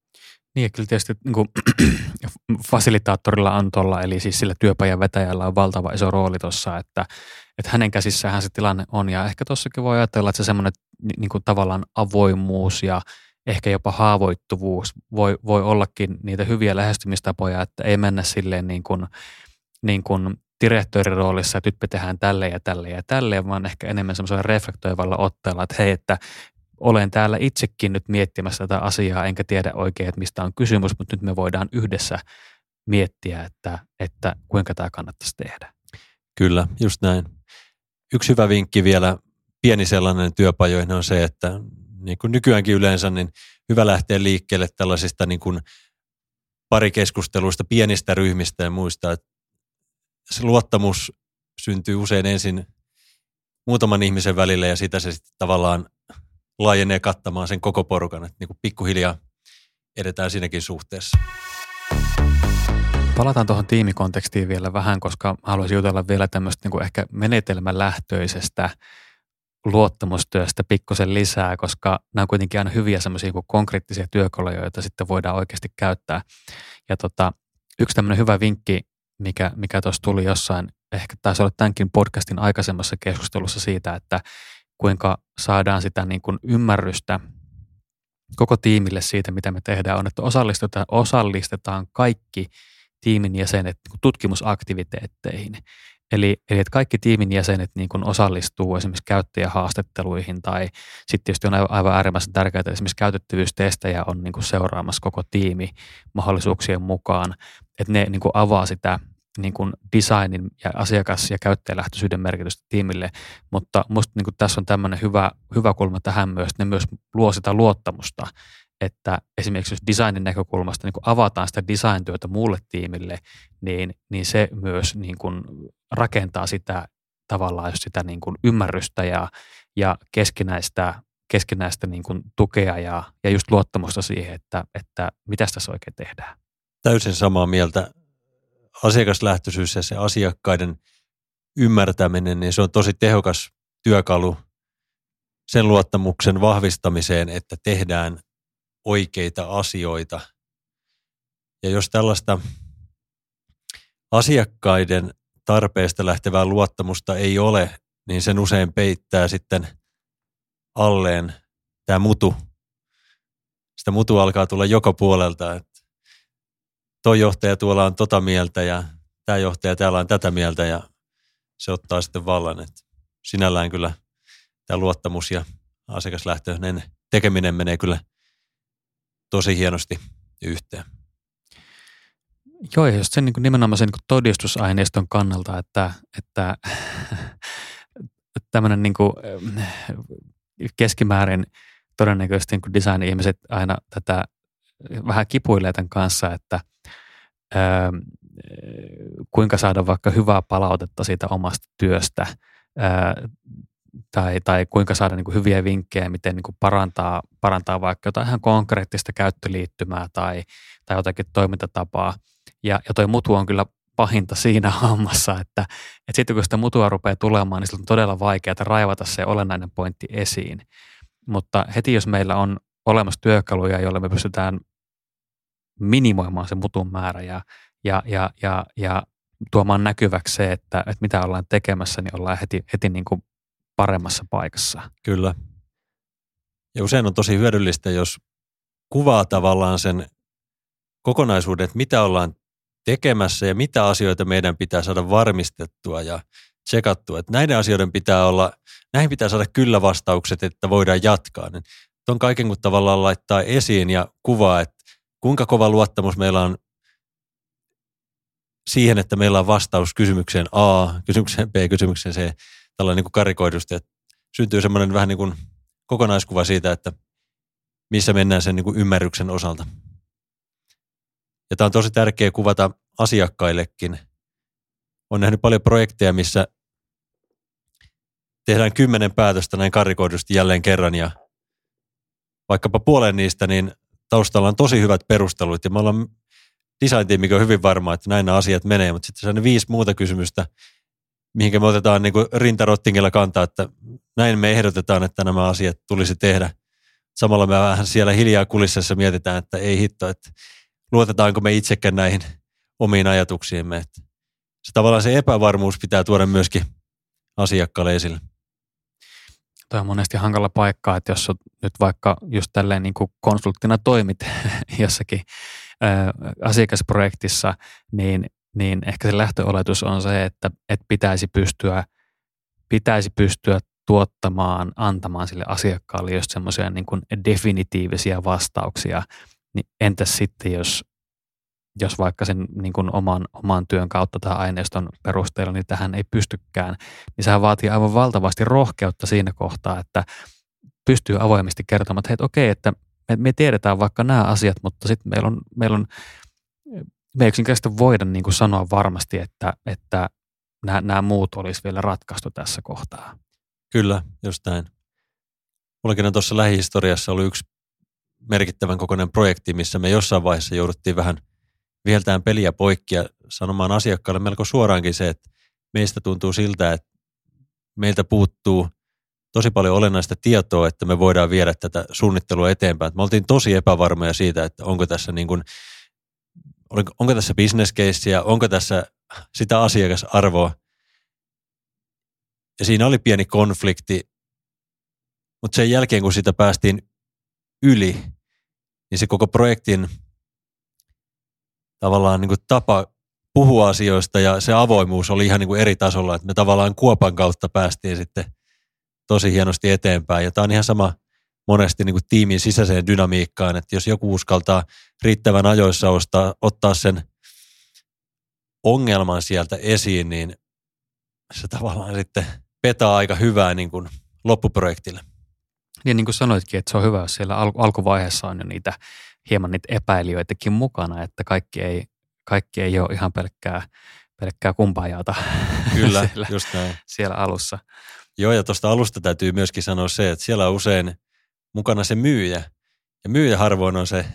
Niin 0.54 0.72
kyllä 0.72 0.86
tietysti 0.86 1.12
niin 1.24 1.32
kuin, 1.32 1.48
fasilitaattorilla 2.70 3.56
Antolla, 3.56 4.02
eli 4.02 4.20
siis 4.20 4.38
sillä 4.38 4.54
työpajan 4.60 5.00
vetäjällä 5.00 5.46
on 5.46 5.54
valtava 5.54 5.92
iso 5.92 6.10
rooli 6.10 6.38
tuossa, 6.40 6.78
että, 6.78 7.06
että 7.58 7.70
hänen 7.70 7.90
käsissähän 7.90 8.42
se 8.42 8.48
tilanne 8.52 8.84
on. 8.92 9.08
Ja 9.08 9.24
ehkä 9.24 9.44
tuossakin 9.44 9.84
voi 9.84 9.96
ajatella, 9.96 10.30
että 10.30 10.36
se 10.36 10.44
semmoinen 10.44 10.72
niin 11.16 11.28
kuin 11.28 11.44
tavallaan 11.44 11.84
avoimuus 11.94 12.82
ja 12.82 13.00
ehkä 13.46 13.70
jopa 13.70 13.90
haavoittuvuus 13.90 14.92
voi, 15.12 15.38
voi 15.46 15.62
ollakin 15.62 16.18
niitä 16.22 16.44
hyviä 16.44 16.76
lähestymistapoja, 16.76 17.62
että 17.62 17.84
ei 17.84 17.96
mennä 17.96 18.22
silleen 18.22 18.66
niin 18.66 18.82
kuin, 18.82 19.06
niin 19.82 20.02
kuin 20.02 20.34
direktöörin 20.64 21.16
roolissa, 21.16 21.58
että 21.58 21.68
nyt 21.68 21.76
me 21.82 21.88
tehdään 21.88 22.18
tälle 22.18 22.48
ja 22.48 22.60
tälle 22.60 22.90
ja 22.90 23.02
tälle, 23.06 23.46
vaan 23.46 23.66
ehkä 23.66 23.86
enemmän 23.86 24.16
semmoisella 24.16 24.42
reflektoivalla 24.42 25.16
otteella, 25.16 25.62
että 25.62 25.74
hei, 25.78 25.90
että 25.90 26.18
olen 26.80 27.10
täällä 27.10 27.36
itsekin 27.40 27.92
nyt 27.92 28.08
miettimässä 28.08 28.64
tätä 28.64 28.78
asiaa, 28.78 29.26
enkä 29.26 29.44
tiedä 29.44 29.72
oikein, 29.74 30.08
että 30.08 30.18
mistä 30.18 30.44
on 30.44 30.54
kysymys, 30.54 30.92
mutta 30.98 31.16
nyt 31.16 31.22
me 31.22 31.36
voidaan 31.36 31.68
yhdessä 31.72 32.18
miettiä, 32.86 33.44
että, 33.44 33.78
että 34.00 34.36
kuinka 34.48 34.74
tämä 34.74 34.90
kannattaisi 34.90 35.34
tehdä. 35.36 35.72
Kyllä, 36.38 36.66
just 36.80 37.02
näin. 37.02 37.24
Yksi 38.14 38.28
hyvä 38.28 38.48
vinkki 38.48 38.84
vielä, 38.84 39.18
pieni 39.62 39.86
sellainen 39.86 40.34
työpajoihin 40.34 40.92
on 40.92 41.04
se, 41.04 41.24
että 41.24 41.60
niin 42.00 42.18
kuin 42.18 42.32
nykyäänkin 42.32 42.74
yleensä, 42.74 43.10
niin 43.10 43.28
hyvä 43.68 43.86
lähteä 43.86 44.22
liikkeelle 44.22 44.68
tällaisista 44.76 45.26
niin 45.26 45.40
kuin 45.40 45.60
parikeskusteluista, 46.68 47.64
pienistä 47.64 48.14
ryhmistä 48.14 48.64
ja 48.64 48.70
muista. 48.70 49.12
Että 49.12 49.26
se 50.30 50.42
luottamus 50.42 51.12
syntyy 51.60 51.94
usein 51.94 52.26
ensin 52.26 52.66
muutaman 53.66 54.02
ihmisen 54.02 54.36
välillä 54.36 54.66
ja 54.66 54.76
sitä 54.76 55.00
se 55.00 55.12
sitten 55.12 55.34
tavallaan 55.38 55.88
laajenee 56.58 57.00
kattamaan 57.00 57.48
sen 57.48 57.60
koko 57.60 57.84
porukan. 57.84 58.24
Että 58.24 58.36
niin 58.40 58.48
kuin 58.48 58.58
pikkuhiljaa 58.62 59.16
edetään 59.96 60.30
siinäkin 60.30 60.62
suhteessa. 60.62 61.18
Palataan 63.16 63.46
tuohon 63.46 63.66
tiimikontekstiin 63.66 64.48
vielä 64.48 64.72
vähän, 64.72 65.00
koska 65.00 65.36
haluaisin 65.42 65.74
jutella 65.74 66.08
vielä 66.08 66.28
tämmöistä 66.28 66.60
niin 66.66 66.70
kuin 66.70 66.82
ehkä 66.82 67.06
menetelmälähtöisestä 67.12 68.70
luottamustyöstä 69.64 70.64
pikkusen 70.64 71.14
lisää, 71.14 71.56
koska 71.56 72.00
nämä 72.14 72.22
on 72.22 72.28
kuitenkin 72.28 72.60
aina 72.60 72.70
hyviä 72.70 73.00
semmoisia 73.00 73.32
konkreettisia 73.46 74.06
työkaluja, 74.10 74.60
joita 74.60 74.82
sitten 74.82 75.08
voidaan 75.08 75.36
oikeasti 75.36 75.68
käyttää. 75.76 76.20
Ja 76.88 76.96
tota, 76.96 77.32
yksi 77.80 77.94
tämmöinen 77.94 78.18
hyvä 78.18 78.40
vinkki, 78.40 78.80
mikä, 79.18 79.50
mikä 79.56 79.80
tuossa 79.80 80.02
tuli 80.02 80.24
jossain, 80.24 80.68
ehkä 80.92 81.14
taisi 81.22 81.42
olla 81.42 81.52
tämänkin 81.56 81.90
podcastin 81.90 82.38
aikaisemmassa 82.38 82.96
keskustelussa 83.00 83.60
siitä, 83.60 83.94
että 83.94 84.20
kuinka 84.78 85.18
saadaan 85.40 85.82
sitä 85.82 86.04
niin 86.04 86.20
kuin 86.20 86.38
ymmärrystä 86.42 87.20
koko 88.36 88.56
tiimille 88.56 89.00
siitä, 89.00 89.30
mitä 89.30 89.50
me 89.50 89.60
tehdään, 89.64 89.98
on, 89.98 90.06
että 90.06 90.22
osallistetaan, 90.22 90.84
osallistetaan 90.90 91.86
kaikki 91.92 92.46
tiimin 93.00 93.36
jäsenet 93.36 93.78
niin 93.88 93.98
tutkimusaktiviteetteihin. 94.00 95.56
Eli, 96.12 96.36
eli 96.50 96.60
että 96.60 96.70
kaikki 96.70 96.98
tiimin 96.98 97.32
jäsenet 97.32 97.70
niin 97.74 97.88
kuin 97.88 98.04
osallistuu 98.04 98.76
esimerkiksi 98.76 99.02
käyttäjähaastatteluihin 99.06 100.42
tai 100.42 100.68
sitten 101.06 101.24
tietysti 101.24 101.46
on 101.46 101.54
aivan 101.70 101.92
äärimmäisen 101.92 102.32
tärkeää, 102.32 102.60
että 102.60 102.70
esimerkiksi 102.70 102.96
käytettävyystestejä 102.96 104.04
on 104.06 104.22
niin 104.22 104.32
kuin 104.32 104.44
seuraamassa 104.44 105.00
koko 105.02 105.22
tiimi 105.30 105.70
mahdollisuuksien 106.12 106.82
mukaan, 106.82 107.34
että 107.80 107.92
ne 107.92 108.06
niin 108.08 108.20
kuin 108.20 108.32
avaa 108.34 108.66
sitä 108.66 108.98
niin 109.38 109.54
kuin 109.54 109.72
designin 109.96 110.50
ja 110.64 110.70
asiakas- 110.74 111.30
ja 111.30 111.38
käyttäjälähtöisyyden 111.40 112.20
merkitystä 112.20 112.64
tiimille, 112.68 113.10
mutta 113.52 113.84
minusta 113.88 114.12
niin 114.14 114.34
tässä 114.38 114.60
on 114.60 114.66
tämmöinen 114.66 115.00
hyvä, 115.02 115.30
hyvä 115.54 115.74
kulma 115.74 116.00
tähän 116.00 116.28
myös, 116.28 116.50
että 116.50 116.64
ne 116.64 116.68
myös 116.68 116.84
luo 117.14 117.32
sitä 117.32 117.52
luottamusta, 117.54 118.26
että 118.80 119.18
esimerkiksi 119.38 119.74
jos 119.74 119.86
designin 119.86 120.24
näkökulmasta 120.24 120.86
niin 120.86 120.92
kun 120.92 121.02
avataan 121.06 121.48
sitä 121.48 121.68
design-työtä 121.68 122.28
muulle 122.28 122.58
tiimille, 122.68 123.18
niin, 123.60 123.94
niin 124.10 124.26
se 124.26 124.48
myös 124.52 124.94
niin 124.94 125.18
kuin 125.18 125.42
rakentaa 125.90 126.46
sitä 126.46 126.88
tavallaan 127.28 127.70
just 127.70 127.82
sitä 127.82 128.02
niin 128.02 128.20
kuin 128.20 128.36
ymmärrystä 128.44 129.04
ja, 129.04 129.28
ja 129.76 129.98
keskinäistä, 130.12 131.02
keskinäistä 131.30 131.86
niin 131.86 132.02
kuin 132.02 132.22
tukea 132.36 132.78
ja, 132.78 133.02
ja 133.24 133.30
just 133.30 133.50
luottamusta 133.50 134.02
siihen, 134.02 134.34
että, 134.34 134.64
että 134.74 135.08
mitä 135.28 135.46
tässä 135.54 135.72
oikein 135.72 135.94
tehdään. 135.96 136.36
Täysin 136.82 137.14
samaa 137.14 137.46
mieltä. 137.46 137.90
Asiakaslähtöisyys 138.82 139.74
ja 139.74 139.82
se 139.82 139.96
asiakkaiden 139.96 140.78
ymmärtäminen, 141.56 142.40
niin 142.40 142.52
se 142.52 142.62
on 142.62 142.70
tosi 142.70 142.92
tehokas 142.92 143.50
työkalu 143.82 144.36
sen 145.48 145.68
luottamuksen 145.68 146.40
vahvistamiseen, 146.40 147.28
että 147.28 147.56
tehdään 147.62 148.20
oikeita 148.84 149.46
asioita. 149.58 150.20
Ja 151.62 151.70
jos 151.70 151.90
tällaista 151.90 152.38
asiakkaiden 154.10 155.14
tarpeesta 155.44 156.06
lähtevää 156.06 156.44
luottamusta 156.44 157.16
ei 157.16 157.38
ole, 157.38 157.80
niin 158.08 158.22
sen 158.22 158.38
usein 158.38 158.72
peittää 158.72 159.28
sitten 159.28 159.68
alleen 160.74 161.34
tämä 161.86 161.98
mutu. 161.98 162.34
Sitä 163.78 163.90
mutu 163.90 164.18
alkaa 164.18 164.46
tulla 164.46 164.64
joka 164.64 164.92
puolelta, 164.92 165.54
että 165.54 165.73
toi 167.04 167.20
johtaja 167.20 167.56
tuolla 167.56 167.84
on 167.84 167.94
tota 167.94 168.20
mieltä 168.20 168.62
ja 168.62 168.84
tämä 169.26 169.38
johtaja 169.38 169.76
täällä 169.76 169.98
on 169.98 170.06
tätä 170.06 170.30
mieltä 170.30 170.64
ja 170.66 170.80
se 171.58 171.72
ottaa 171.72 172.02
sitten 172.02 172.26
vallan. 172.26 172.60
Että 172.60 172.82
sinällään 173.24 173.70
kyllä 173.70 173.92
tämä 174.66 174.78
luottamus 174.78 175.30
ja 175.30 175.44
asiakaslähtöinen 175.88 176.82
tekeminen 177.10 177.54
menee 177.54 177.76
kyllä 177.76 178.00
tosi 179.30 179.56
hienosti 179.56 180.00
yhteen. 180.44 180.84
Joo, 182.76 182.86
ja 182.86 182.96
just 182.96 183.12
sen 183.12 183.24
niin 183.24 183.32
kuin 183.32 183.42
nimenomaan 183.42 183.78
sen 183.78 183.86
niin 183.86 183.92
kuin 183.92 184.04
todistusaineiston 184.08 185.08
kannalta, 185.08 185.58
että, 185.58 185.92
että 186.18 186.56
tämmöinen 188.50 188.82
niin 188.82 188.94
kuin 188.94 189.12
keskimäärin 190.76 191.46
todennäköisesti 191.96 192.56
niin 192.56 192.74
design-ihmiset 192.74 193.38
aina 193.48 193.76
tätä 193.90 194.24
vähän 195.06 195.26
kipuilee 195.26 195.72
tämän 195.72 195.88
kanssa, 195.88 196.32
että 196.32 196.60
ö, 197.54 197.58
kuinka 199.30 199.58
saada 199.58 199.86
vaikka 199.86 200.10
hyvää 200.10 200.42
palautetta 200.42 201.04
siitä 201.04 201.26
omasta 201.30 201.68
työstä 201.78 202.26
ö, 202.78 203.28
tai, 204.12 204.40
tai 204.44 204.66
kuinka 204.70 204.94
saada 204.94 205.16
niin 205.16 205.24
kuin 205.24 205.34
hyviä 205.34 205.64
vinkkejä, 205.64 206.08
miten 206.08 206.36
niin 206.36 206.42
kuin 206.42 206.56
parantaa, 206.60 207.22
parantaa 207.40 207.80
vaikka 207.80 208.08
jotain 208.08 208.26
ihan 208.26 208.40
konkreettista 208.40 209.12
käyttöliittymää 209.12 210.06
tai, 210.12 210.42
tai 210.86 210.96
jotakin 210.96 211.26
toimintatapaa. 211.32 212.14
Ja, 212.62 212.80
ja 212.88 212.94
toi 212.94 213.06
mutu 213.06 213.34
on 213.34 213.46
kyllä 213.46 213.66
pahinta 213.96 214.34
siinä 214.34 214.70
hommassa, 214.82 215.32
että, 215.32 215.62
että 216.08 216.16
sitten 216.16 216.36
kun 216.36 216.44
sitä 216.44 216.56
mutua 216.56 216.88
rupeaa 216.88 217.16
tulemaan, 217.16 217.62
niin 217.62 217.80
on 217.80 217.86
todella 217.86 218.18
vaikeaa 218.18 218.54
raivata 218.60 219.04
se 219.04 219.26
olennainen 219.26 219.70
pointti 219.70 220.06
esiin. 220.10 220.60
Mutta 221.26 221.64
heti 221.76 221.92
jos 221.92 222.06
meillä 222.06 222.36
on 222.36 222.56
olemassa 222.86 223.20
työkaluja, 223.20 223.80
joilla 223.80 224.00
me 224.00 224.08
pystytään 224.08 224.60
minimoimaan 225.80 226.48
se 226.48 226.54
mutun 226.54 226.92
määrä 226.92 227.22
ja, 227.22 227.42
ja, 227.84 228.02
ja, 228.06 228.30
ja, 228.42 228.64
ja 228.76 229.02
tuomaan 229.50 229.84
näkyväksi 229.84 230.34
se, 230.34 230.52
että, 230.52 230.78
että 230.78 230.98
mitä 231.00 231.22
ollaan 231.22 231.44
tekemässä, 231.48 232.02
niin 232.02 232.20
ollaan 232.20 232.38
heti, 232.38 232.64
heti 232.72 232.88
niin 232.88 233.04
kuin 233.04 233.22
paremmassa 233.76 234.24
paikassa. 234.30 234.90
Kyllä. 235.02 235.34
Ja 236.74 236.84
usein 236.84 237.06
on 237.06 237.14
tosi 237.14 237.38
hyödyllistä, 237.38 237.90
jos 237.90 238.16
kuvaa 238.92 239.24
tavallaan 239.24 239.78
sen 239.78 240.06
kokonaisuuden, 241.02 241.64
että 241.64 241.76
mitä 241.76 242.02
ollaan 242.02 242.34
tekemässä 242.84 243.46
ja 243.46 243.54
mitä 243.54 243.86
asioita 243.86 244.24
meidän 244.24 244.56
pitää 244.56 244.82
saada 244.82 245.10
varmistettua 245.10 246.02
ja 246.02 246.20
tsekattua. 246.64 247.18
Että 247.18 247.32
näiden 247.32 247.56
asioiden 247.56 247.92
pitää 247.92 248.26
olla, 248.26 248.52
näihin 248.92 249.10
pitää 249.10 249.28
saada 249.28 249.44
kyllä 249.52 249.82
vastaukset, 249.82 250.42
että 250.42 250.70
voidaan 250.70 251.02
jatkaa. 251.02 251.50
Niin 251.50 251.62
tuon 252.06 252.18
kaiken 252.18 252.48
kun 252.48 252.56
tavallaan 252.60 253.02
laittaa 253.02 253.42
esiin 253.42 253.90
ja 253.90 254.08
kuvaa, 254.22 254.60
että 254.60 254.73
kuinka 255.24 255.46
kova 255.46 255.70
luottamus 255.70 256.16
meillä 256.16 256.40
on 256.40 256.58
siihen, 258.70 258.98
että 258.98 259.16
meillä 259.16 259.38
on 259.38 259.46
vastaus 259.46 259.94
kysymykseen 259.94 260.46
A, 260.52 261.00
kysymykseen 261.06 261.52
B, 261.52 261.54
kysymykseen 261.70 262.14
C, 262.14 262.36
tällainen 262.76 263.04
niin 263.04 263.12
karikoidusti, 263.12 263.74
että 263.74 263.90
syntyy 264.36 264.60
semmoinen 264.60 264.92
vähän 264.92 265.08
niin 265.08 265.18
kuin 265.18 265.34
kokonaiskuva 265.86 266.44
siitä, 266.44 266.72
että 266.72 266.92
missä 267.90 268.12
mennään 268.12 268.42
sen 268.42 268.56
niin 268.56 268.64
kuin 268.64 268.76
ymmärryksen 268.76 269.30
osalta. 269.30 269.66
Ja 271.50 271.56
tämä 271.56 271.66
on 271.66 271.72
tosi 271.72 271.90
tärkeä 271.90 272.30
kuvata 272.30 272.70
asiakkaillekin. 272.98 273.98
Olen 275.10 275.20
nähnyt 275.20 275.40
paljon 275.40 275.62
projekteja, 275.62 276.12
missä 276.12 276.48
tehdään 278.44 278.72
kymmenen 278.72 279.14
päätöstä 279.14 279.56
näin 279.56 279.72
karikoidusti 279.72 280.34
jälleen 280.34 280.62
kerran 280.62 280.94
ja 280.94 281.10
vaikkapa 282.48 282.80
puolen 282.80 283.16
niistä, 283.16 283.46
niin 283.46 283.72
taustalla 284.14 284.48
on 284.48 284.56
tosi 284.56 284.80
hyvät 284.80 285.00
perustelut 285.08 285.64
ja 285.64 285.70
me 285.70 285.78
ollaan 285.78 286.06
design 286.84 287.20
mikä 287.20 287.34
on 287.34 287.40
hyvin 287.40 287.62
varma, 287.62 287.94
että 287.94 288.10
näin 288.10 288.26
nämä 288.26 288.38
asiat 288.38 288.64
menee, 288.64 288.92
mutta 288.92 289.06
sitten 289.06 289.34
se 289.34 289.42
viisi 289.42 289.66
muuta 289.68 289.94
kysymystä, 289.94 290.46
mihinkä 291.36 291.60
me 291.60 291.66
otetaan 291.66 292.02
niin 292.02 292.12
kuin 292.12 292.26
rintarottingilla 292.32 293.10
kantaa, 293.10 293.42
että 293.42 293.68
näin 294.16 294.38
me 294.38 294.52
ehdotetaan, 294.52 295.02
että 295.02 295.24
nämä 295.24 295.48
asiat 295.48 295.76
tulisi 295.88 296.16
tehdä. 296.16 296.50
Samalla 297.16 297.46
me 297.46 297.54
vähän 297.54 297.86
siellä 297.86 298.12
hiljaa 298.12 298.46
kulissassa 298.46 298.94
mietitään, 298.94 299.36
että 299.36 299.58
ei 299.58 299.78
hitto, 299.78 300.08
että 300.08 300.30
luotetaanko 300.92 301.40
me 301.40 301.52
itsekään 301.52 301.94
näihin 301.94 302.20
omiin 302.78 303.06
ajatuksiimme. 303.06 303.76
Että 303.76 304.00
se 304.64 304.72
tavallaan 304.74 305.02
se 305.02 305.18
epävarmuus 305.18 305.78
pitää 305.78 306.04
tuoda 306.04 306.26
myöskin 306.26 306.62
asiakkaalle 307.36 307.94
esille. 307.94 308.20
Tuo 309.74 309.80
on 309.80 309.86
monesti 309.86 310.16
hankala 310.16 310.48
paikka, 310.48 310.96
että 310.96 311.12
jos 311.12 311.28
nyt 311.62 311.72
vaikka 311.80 312.16
just 312.26 312.50
tälleen 312.52 312.82
niin 312.82 312.94
kuin 312.94 313.10
konsulttina 313.20 313.78
toimit 313.78 314.18
jossakin 314.78 315.20
ää, 315.80 316.12
asiakasprojektissa, 316.42 317.54
niin 317.92 318.26
niin 318.56 318.88
ehkä 318.88 319.10
se 319.10 319.16
lähtöoletus 319.16 319.82
on 319.82 320.02
se, 320.02 320.24
että, 320.24 320.50
että 320.68 320.84
pitäisi, 320.88 321.26
pystyä, 321.26 321.84
pitäisi 322.68 323.10
pystyä 323.10 323.58
tuottamaan, 323.86 324.72
antamaan 324.76 325.28
sille 325.28 325.44
asiakkaalle 325.48 326.14
just 326.14 326.30
semmoisia 326.30 326.70
niin 326.70 326.86
kuin 326.86 327.02
definitiivisia 327.24 328.24
vastauksia, 328.24 329.02
niin 329.54 329.66
entäs 329.80 330.16
sitten, 330.16 330.52
jos, 330.52 330.84
jos 331.80 331.98
vaikka 331.98 332.24
sen 332.24 332.46
niin 332.62 332.72
kuin 332.72 332.94
oman, 332.96 333.24
oman 333.32 333.66
työn 333.68 333.88
kautta 333.88 334.18
tai 334.20 334.36
aineiston 334.36 334.88
perusteella, 335.02 335.52
niin 335.52 335.66
tähän 335.66 335.94
ei 335.94 336.04
pystykään, 336.10 336.76
niin 337.16 337.24
sehän 337.24 337.42
vaatii 337.42 337.68
aivan 337.68 337.94
valtavasti 337.94 338.44
rohkeutta 338.44 339.06
siinä 339.06 339.32
kohtaa, 339.32 339.78
että 339.78 340.04
pystyy 340.84 341.16
avoimesti 341.20 341.64
kertomaan, 341.66 341.98
että 342.00 342.08
hei, 342.08 342.16
okei, 342.20 342.48
että 342.48 342.72
me, 343.08 343.16
me 343.16 343.32
tiedetään 343.32 343.78
vaikka 343.78 344.04
nämä 344.04 344.22
asiat, 344.22 344.56
mutta 344.62 344.88
sitten 344.88 345.10
meillä 345.10 345.26
on, 345.26 345.40
meillä 345.56 345.74
on, 345.74 345.86
me 347.14 347.24
ei 347.24 347.28
yksinkertaisesti 347.28 347.78
voida 347.78 348.04
niin 348.04 348.22
kuin 348.22 348.34
sanoa 348.34 348.66
varmasti, 348.70 349.18
että, 349.18 349.52
että 349.66 350.10
nämä, 350.66 350.80
nämä 350.80 351.02
muut 351.02 351.34
olisi 351.34 351.60
vielä 351.64 351.80
ratkaistu 351.80 352.30
tässä 352.30 352.60
kohtaa. 352.64 353.18
Kyllä, 353.72 354.02
just 354.22 354.46
näin. 354.46 354.64
Mullakin 355.84 356.06
on 356.06 356.12
tuossa 356.12 356.36
lähihistoriassa 356.36 357.12
ollut 357.12 357.26
yksi 357.26 357.44
merkittävän 358.28 358.78
kokoinen 358.78 359.12
projekti, 359.12 359.52
missä 359.52 359.78
me 359.78 359.90
jossain 359.90 360.22
vaiheessa 360.22 360.54
jouduttiin 360.54 360.96
vähän 360.96 361.16
vieltään 361.84 362.22
peliä 362.22 362.52
poikki 362.52 362.94
ja 362.94 363.08
sanomaan 363.28 363.72
asiakkaalle 363.72 364.18
melko 364.18 364.44
suoraankin 364.44 364.94
se, 364.94 365.08
että 365.08 365.30
meistä 365.74 366.00
tuntuu 366.00 366.32
siltä, 366.32 366.72
että 366.72 366.88
meiltä 367.76 368.04
puuttuu 368.04 368.68
tosi 369.32 369.50
paljon 369.50 369.76
olennaista 369.76 370.14
tietoa, 370.16 370.68
että 370.68 370.86
me 370.86 370.98
voidaan 370.98 371.30
viedä 371.30 371.54
tätä 371.54 371.84
suunnittelua 371.92 372.50
eteenpäin. 372.50 372.92
Me 372.96 373.02
oltiin 373.02 373.26
tosi 373.26 373.54
epävarmoja 373.54 374.12
siitä, 374.12 374.44
että 374.44 374.64
onko 374.64 374.86
tässä, 374.86 375.12
niin 375.12 375.26
kuin, 375.26 375.42
onko 376.98 377.14
tässä 377.14 377.34
ja 378.06 378.22
onko 378.22 378.48
tässä 378.48 378.86
sitä 379.34 379.60
asiakasarvoa. 379.60 380.54
Ja 382.60 382.64
siinä 382.64 382.86
oli 382.86 382.98
pieni 382.98 383.24
konflikti, 383.24 384.00
mutta 385.42 385.56
sen 385.56 385.70
jälkeen 385.70 386.02
kun 386.02 386.12
sitä 386.12 386.32
päästiin 386.32 386.90
yli, 387.62 387.92
niin 388.90 388.98
se 388.98 389.06
koko 389.06 389.26
projektin 389.26 389.88
tavallaan 391.80 392.20
niin 392.20 392.28
kuin 392.28 392.40
tapa 392.48 392.86
puhua 393.34 393.68
asioista 393.68 394.20
ja 394.20 394.40
se 394.40 394.52
avoimuus 394.52 395.10
oli 395.10 395.26
ihan 395.26 395.40
niin 395.40 395.48
kuin 395.48 395.60
eri 395.60 395.76
tasolla, 395.76 396.14
että 396.14 396.26
me 396.26 396.34
tavallaan 396.34 396.74
kuopan 396.74 397.16
kautta 397.16 397.48
päästiin 397.48 397.96
sitten 397.96 398.24
tosi 399.06 399.32
hienosti 399.32 399.70
eteenpäin. 399.70 400.24
Ja 400.24 400.30
tämä 400.30 400.42
on 400.42 400.50
ihan 400.50 400.64
sama 400.64 400.94
monesti 401.48 401.84
niin 401.84 401.94
kuin 401.94 402.04
tiimin 402.08 402.40
sisäiseen 402.40 402.86
dynamiikkaan, 402.86 403.56
että 403.56 403.76
jos 403.76 403.86
joku 403.86 404.14
uskaltaa 404.14 404.64
riittävän 405.02 405.46
ajoissa 405.46 405.90
ostaa, 405.90 406.34
ottaa 406.42 406.74
sen 406.74 407.02
ongelman 408.64 409.22
sieltä 409.22 409.56
esiin, 409.56 410.08
niin 410.08 410.34
se 411.34 411.48
tavallaan 411.48 411.94
sitten 411.94 412.26
petaa 412.62 412.96
aika 412.96 413.14
hyvää 413.14 413.54
niin 413.54 413.70
kuin 413.70 413.88
loppuprojektille. 414.24 415.00
Niin, 415.84 415.96
niin 415.96 416.04
kuin 416.04 416.14
sanoitkin, 416.14 416.58
että 416.58 416.70
se 416.70 416.76
on 416.76 416.84
hyvä, 416.84 417.00
jos 417.00 417.14
siellä 417.14 417.36
al- 417.36 417.52
alkuvaiheessa 417.56 418.26
on 418.26 418.38
jo 418.38 418.44
niitä 418.44 418.72
hieman 419.30 419.50
niitä 419.50 419.74
epäilijöitäkin 419.74 420.52
mukana, 420.52 421.02
että 421.02 421.24
kaikki 421.24 421.60
ei, 421.60 421.84
kaikki 422.24 422.60
ei 422.60 422.78
ole 422.78 422.94
ihan 422.94 423.12
pelkkää, 423.12 423.62
pelkkää 424.20 424.52
kumpaajata 424.52 425.14
Kyllä, 425.74 426.08
siellä, 426.08 426.26
just 426.30 426.54
näin. 426.54 426.76
siellä 426.86 427.16
alussa. 427.16 427.58
Joo, 428.18 428.32
ja 428.32 428.44
tuosta 428.44 428.70
alusta 428.70 429.00
täytyy 429.00 429.32
myöskin 429.32 429.62
sanoa 429.62 429.88
se, 429.88 430.10
että 430.10 430.24
siellä 430.24 430.48
on 430.48 430.54
usein 430.54 430.94
mukana 431.54 431.84
se 431.84 431.94
myyjä. 431.94 432.42
Ja 433.04 433.10
myyjä 433.10 433.38
harvoin 433.38 433.76
on 433.76 433.86
se, 433.86 434.06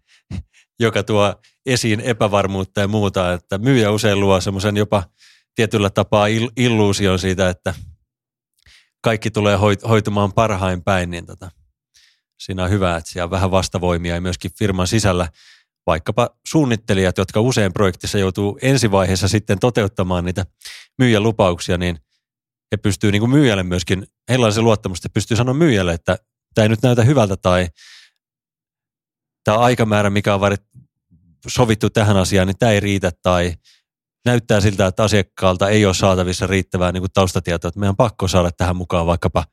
joka 0.80 1.02
tuo 1.02 1.34
esiin 1.66 2.00
epävarmuutta 2.00 2.80
ja 2.80 2.88
muuta. 2.88 3.32
Että 3.32 3.58
myyjä 3.58 3.90
usein 3.90 4.20
luo 4.20 4.40
semmoisen 4.40 4.76
jopa 4.76 5.02
tietyllä 5.54 5.90
tapaa 5.90 6.26
illuusion 6.56 7.18
siitä, 7.18 7.48
että 7.48 7.74
kaikki 9.00 9.30
tulee 9.30 9.58
hoitumaan 9.88 10.32
parhain 10.32 10.82
päin, 10.82 11.10
niin 11.10 11.26
tota, 11.26 11.50
siinä 12.38 12.64
on 12.64 12.70
hyvä, 12.70 12.96
että 12.96 13.10
siellä 13.10 13.24
on 13.24 13.30
vähän 13.30 13.50
vastavoimia 13.50 14.14
ja 14.14 14.20
myöskin 14.20 14.50
firman 14.58 14.86
sisällä. 14.86 15.28
Vaikkapa 15.86 16.30
suunnittelijat, 16.46 17.18
jotka 17.18 17.40
usein 17.40 17.72
projektissa 17.72 18.18
joutuu 18.18 18.58
ensivaiheessa 18.62 19.28
sitten 19.28 19.58
toteuttamaan 19.58 20.24
niitä 20.24 20.46
myyjän 20.98 21.22
lupauksia, 21.22 21.78
niin 21.78 21.98
he 22.72 22.76
pystyy 22.76 23.12
niin 23.12 23.20
kuin 23.20 23.30
myyjälle 23.30 23.62
myöskin, 23.62 24.06
heillä 24.28 24.46
on 24.46 24.52
se 24.52 24.60
luottamus, 24.60 24.98
että 24.98 25.08
pystyy 25.08 25.36
sanoa 25.36 25.54
myyjälle, 25.54 25.94
että 25.94 26.18
tämä 26.54 26.62
ei 26.62 26.68
nyt 26.68 26.82
näytä 26.82 27.02
hyvältä 27.02 27.36
tai 27.36 27.68
tämä 29.44 29.58
aikamäärä, 29.58 30.10
mikä 30.10 30.34
on 30.34 30.40
sovittu 31.48 31.90
tähän 31.90 32.16
asiaan, 32.16 32.46
niin 32.46 32.58
tämä 32.58 32.72
ei 32.72 32.80
riitä 32.80 33.12
tai 33.22 33.54
näyttää 34.24 34.60
siltä, 34.60 34.86
että 34.86 35.02
asiakkaalta 35.02 35.68
ei 35.68 35.86
ole 35.86 35.94
saatavissa 35.94 36.46
riittävää 36.46 36.92
niin 36.92 37.02
kuin 37.02 37.12
taustatietoa, 37.12 37.68
että 37.68 37.80
meidän 37.80 37.90
on 37.90 37.96
pakko 37.96 38.28
saada 38.28 38.50
tähän 38.50 38.76
mukaan 38.76 39.06
vaikkapa 39.06 39.44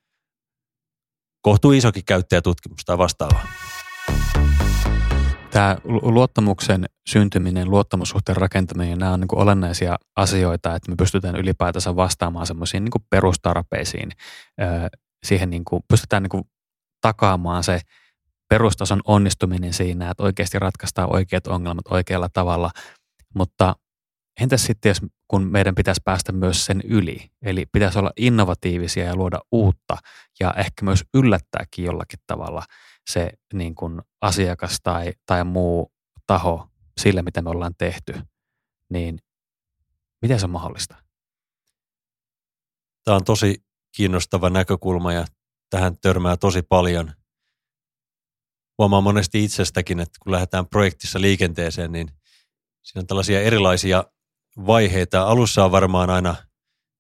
kohtuu 1.42 1.72
isokin 1.72 2.06
käyttäjätutkimus 2.06 2.86
tai 2.86 2.98
vastaavaa. 2.98 3.48
Tämä 5.52 5.78
luottamuksen 5.86 6.86
syntyminen, 7.10 7.70
luottamussuhteen 7.70 8.38
rakentaminen, 8.38 9.00
nämä 9.00 9.14
on 9.14 9.20
niin 9.20 9.36
olennaisia 9.36 9.96
asioita, 10.16 10.76
että 10.76 10.92
me 10.92 10.96
pystytään 10.96 11.36
ylipäätänsä 11.36 11.96
vastaamaan 11.96 12.48
semmoisiin 12.48 12.84
niin 12.84 13.06
perustarpeisiin. 13.10 14.12
Siihen 15.24 15.50
niin 15.50 15.66
kuin, 15.66 15.84
pystytään 15.88 16.24
niin 16.24 16.30
kuin 16.30 16.44
takaamaan 17.02 17.64
se 17.64 17.82
perustason 18.50 19.02
onnistuminen 19.06 19.74
siinä, 19.74 20.10
että 20.12 20.24
oikeasti 20.24 20.60
ratkaistaan 20.60 21.14
oikeat 21.16 21.48
ongelmat 21.48 21.86
oikealla 21.90 22.30
tavalla, 22.34 22.72
mutta 23.36 23.76
entäs 24.42 24.66
sitten, 24.66 24.90
jos 24.90 25.02
kun 25.28 25.48
meidän 25.52 25.76
pitäisi 25.76 26.02
päästä 26.06 26.32
myös 26.32 26.66
sen 26.66 26.82
yli, 26.84 27.32
eli 27.42 27.66
pitäisi 27.66 28.00
olla 28.00 28.12
innovatiivisia 28.18 29.06
ja 29.06 29.16
luoda 29.16 29.40
uutta 29.52 29.98
ja 30.40 30.54
ehkä 30.54 30.86
myös 30.86 31.04
yllättääkin 31.14 31.86
jollakin 31.86 32.20
tavalla 32.28 32.64
se 33.10 33.30
niin 33.54 33.76
kuin 33.76 34.02
asiakas 34.22 34.78
tai, 34.84 35.14
tai 35.26 35.44
muu 35.44 35.92
taho 36.28 36.68
sille, 37.02 37.22
mitä 37.22 37.42
me 37.42 37.50
ollaan 37.50 37.76
tehty, 37.78 38.14
niin 38.90 39.20
miten 40.22 40.40
se 40.40 40.46
on 40.46 40.50
mahdollista? 40.50 40.96
Tämä 43.04 43.18
on 43.18 43.24
tosi 43.24 43.64
kiinnostava 43.96 44.50
näkökulma 44.50 45.14
ja 45.14 45.26
tähän 45.70 45.98
törmää 45.98 46.38
tosi 46.38 46.62
paljon. 46.62 47.12
Huomaa 48.78 49.02
monesti 49.02 49.44
itsestäkin, 49.44 50.00
että 50.00 50.20
kun 50.24 50.32
lähdetään 50.32 50.68
projektissa 50.68 51.22
liikenteeseen, 51.22 51.92
niin 51.92 52.08
siinä 52.84 53.00
on 53.00 53.08
tällaisia 53.08 53.42
erilaisia 53.42 54.04
vaiheita. 54.58 55.24
Alussa 55.24 55.66
on 55.66 55.72
varmaan 55.72 56.10
aina 56.10 56.36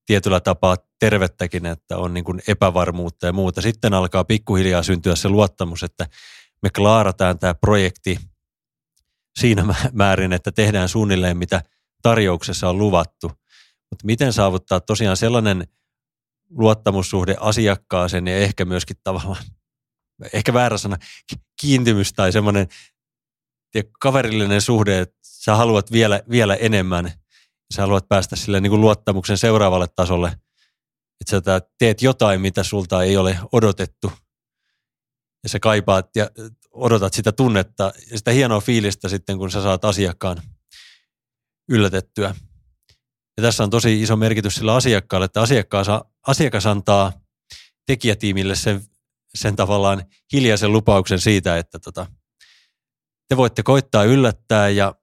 tietyllä 0.05 0.39
tapaa 0.39 0.77
tervettäkin, 0.99 1.65
että 1.65 1.97
on 1.97 2.13
niin 2.13 2.23
kuin 2.23 2.41
epävarmuutta 2.47 3.25
ja 3.25 3.33
muuta. 3.33 3.61
Sitten 3.61 3.93
alkaa 3.93 4.23
pikkuhiljaa 4.23 4.83
syntyä 4.83 5.15
se 5.15 5.29
luottamus, 5.29 5.83
että 5.83 6.07
me 6.61 6.69
klaarataan 6.69 7.39
tämä 7.39 7.53
projekti 7.53 8.19
siinä 9.39 9.65
määrin, 9.91 10.33
että 10.33 10.51
tehdään 10.51 10.89
suunnilleen 10.89 11.37
mitä 11.37 11.61
tarjouksessa 12.01 12.69
on 12.69 12.77
luvattu. 12.77 13.31
Mutta 13.89 14.05
miten 14.05 14.33
saavuttaa 14.33 14.79
tosiaan 14.79 15.17
sellainen 15.17 15.67
luottamussuhde 16.49 17.35
asiakkaaseen 17.39 18.27
ja 18.27 18.37
ehkä 18.37 18.65
myöskin 18.65 18.97
tavallaan, 19.03 19.43
ehkä 20.33 20.53
väärä 20.53 20.77
sana, 20.77 20.97
kiintymys 21.61 22.13
tai 22.13 22.31
semmoinen 22.31 22.67
kaverillinen 23.99 24.61
suhde, 24.61 24.99
että 24.99 25.17
sä 25.21 25.55
haluat 25.55 25.91
vielä, 25.91 26.21
vielä 26.29 26.55
enemmän, 26.55 27.11
sä 27.71 27.81
haluat 27.81 28.09
päästä 28.09 28.35
sille 28.35 28.61
niin 28.61 28.69
kuin 28.69 28.81
luottamuksen 28.81 29.37
seuraavalle 29.37 29.87
tasolle, 29.95 30.27
että 31.21 31.31
sä 31.31 31.61
teet 31.79 32.01
jotain, 32.01 32.41
mitä 32.41 32.63
sulta 32.63 33.03
ei 33.03 33.17
ole 33.17 33.39
odotettu, 33.51 34.11
ja 35.43 35.49
sä 35.49 35.59
kaipaat 35.59 36.15
ja 36.15 36.29
odotat 36.71 37.13
sitä 37.13 37.31
tunnetta 37.31 37.91
ja 38.11 38.17
sitä 38.17 38.31
hienoa 38.31 38.61
fiilistä 38.61 39.09
sitten, 39.09 39.37
kun 39.37 39.51
sä 39.51 39.63
saat 39.63 39.85
asiakkaan 39.85 40.41
yllätettyä. 41.69 42.35
Ja 43.37 43.43
tässä 43.43 43.63
on 43.63 43.69
tosi 43.69 44.01
iso 44.01 44.15
merkitys 44.15 44.55
sillä 44.55 44.75
asiakkaalle, 44.75 45.25
että 45.25 45.41
asiakas 46.27 46.65
antaa 46.65 47.13
tekijätiimille 47.85 48.55
sen, 48.55 48.81
sen 49.35 49.55
tavallaan 49.55 50.03
hiljaisen 50.33 50.71
lupauksen 50.71 51.19
siitä, 51.19 51.57
että 51.57 51.79
tota, 51.79 52.05
te 53.29 53.37
voitte 53.37 53.63
koittaa 53.63 54.03
yllättää 54.03 54.69
ja 54.69 54.95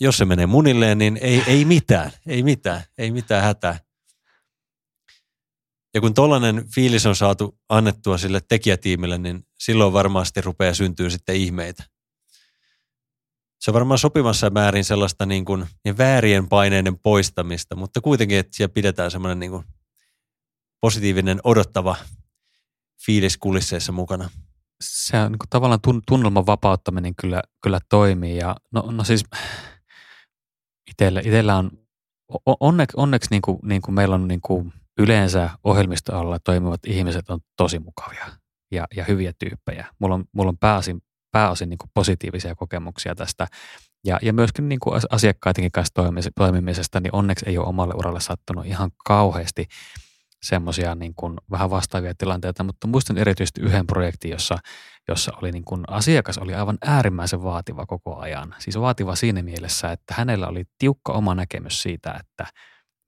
jos 0.00 0.16
se 0.16 0.24
menee 0.24 0.46
munilleen, 0.46 0.98
niin 0.98 1.18
ei, 1.20 1.42
ei 1.46 1.64
mitään, 1.64 2.10
ei 2.26 2.42
mitään, 2.42 2.82
ei 2.98 3.10
mitään 3.10 3.44
hätää. 3.44 3.80
Ja 5.94 6.00
kun 6.00 6.14
tollainen 6.14 6.64
fiilis 6.74 7.06
on 7.06 7.16
saatu 7.16 7.58
annettua 7.68 8.18
sille 8.18 8.40
tekijätiimille, 8.48 9.18
niin 9.18 9.46
silloin 9.58 9.92
varmasti 9.92 10.40
rupeaa 10.40 10.74
syntyä 10.74 11.10
sitten 11.10 11.36
ihmeitä. 11.36 11.84
Se 13.60 13.70
on 13.70 13.74
varmaan 13.74 13.98
sopimassa 13.98 14.50
määrin 14.50 14.84
sellaista 14.84 15.26
niin 15.26 15.44
kuin, 15.44 15.66
väärien 15.98 16.48
paineiden 16.48 16.98
poistamista, 16.98 17.76
mutta 17.76 18.00
kuitenkin, 18.00 18.38
että 18.38 18.56
siellä 18.56 18.72
pidetään 18.72 19.10
semmoinen 19.10 19.38
niin 19.38 19.64
positiivinen 20.80 21.40
odottava 21.44 21.96
fiilis 23.06 23.36
kulisseissa 23.36 23.92
mukana. 23.92 24.30
Se 24.80 25.18
on 25.18 25.32
niin 25.32 25.38
kuin 25.38 25.48
tavallaan 25.50 25.80
tunnelman 26.06 26.46
vapauttaminen 26.46 27.14
kyllä, 27.14 27.42
kyllä 27.62 27.80
toimii. 27.88 28.36
Ja 28.36 28.56
no, 28.72 28.90
no 28.90 29.04
siis 29.04 29.24
itsellä, 30.90 31.20
itsellä 31.20 31.56
on, 31.56 31.70
onneksi, 32.60 32.96
onneksi 32.96 33.30
niin 33.30 33.42
kuin, 33.42 33.58
niin 33.62 33.82
kuin 33.82 33.94
meillä 33.94 34.14
on 34.14 34.28
niin 34.28 34.40
kuin 34.40 34.72
yleensä 34.98 35.50
ohjelmistoalla 35.64 36.38
toimivat 36.38 36.80
ihmiset 36.86 37.30
on 37.30 37.40
tosi 37.56 37.78
mukavia 37.78 38.26
ja, 38.72 38.86
ja 38.96 39.04
hyviä 39.04 39.32
tyyppejä. 39.38 39.86
Mulla 39.98 40.14
on, 40.14 40.24
mulla 40.32 40.48
on 40.48 40.58
pääosin, 40.58 41.02
pääosin 41.32 41.68
niin 41.68 41.78
kuin 41.78 41.90
positiivisia 41.94 42.54
kokemuksia 42.54 43.14
tästä. 43.14 43.46
Ja, 44.06 44.18
ja 44.22 44.32
myöskin 44.32 44.68
niin 44.68 44.80
kuin 44.80 45.00
asiakkaidenkin 45.10 45.72
kanssa 45.72 46.02
toimimisesta, 46.36 47.00
niin 47.00 47.14
onneksi 47.14 47.44
ei 47.48 47.58
ole 47.58 47.66
omalle 47.66 47.94
uralle 47.96 48.20
sattunut 48.20 48.66
ihan 48.66 48.90
kauheasti 49.04 49.66
semmoisia 50.46 50.94
niin 50.94 51.14
kuin 51.14 51.36
vähän 51.50 51.70
vastaavia 51.70 52.14
tilanteita, 52.14 52.64
mutta 52.64 52.86
muistan 52.86 53.18
erityisesti 53.18 53.60
yhden 53.60 53.86
projektin, 53.86 54.30
jossa, 54.30 54.58
jossa 55.08 55.32
oli 55.42 55.52
niin 55.52 55.64
kuin 55.64 55.84
asiakas 55.88 56.38
oli 56.38 56.54
aivan 56.54 56.78
äärimmäisen 56.82 57.42
vaativa 57.42 57.86
koko 57.86 58.16
ajan. 58.16 58.54
Siis 58.58 58.80
vaativa 58.80 59.16
siinä 59.16 59.42
mielessä, 59.42 59.92
että 59.92 60.14
hänellä 60.16 60.48
oli 60.48 60.64
tiukka 60.78 61.12
oma 61.12 61.34
näkemys 61.34 61.82
siitä, 61.82 62.20
että 62.20 62.46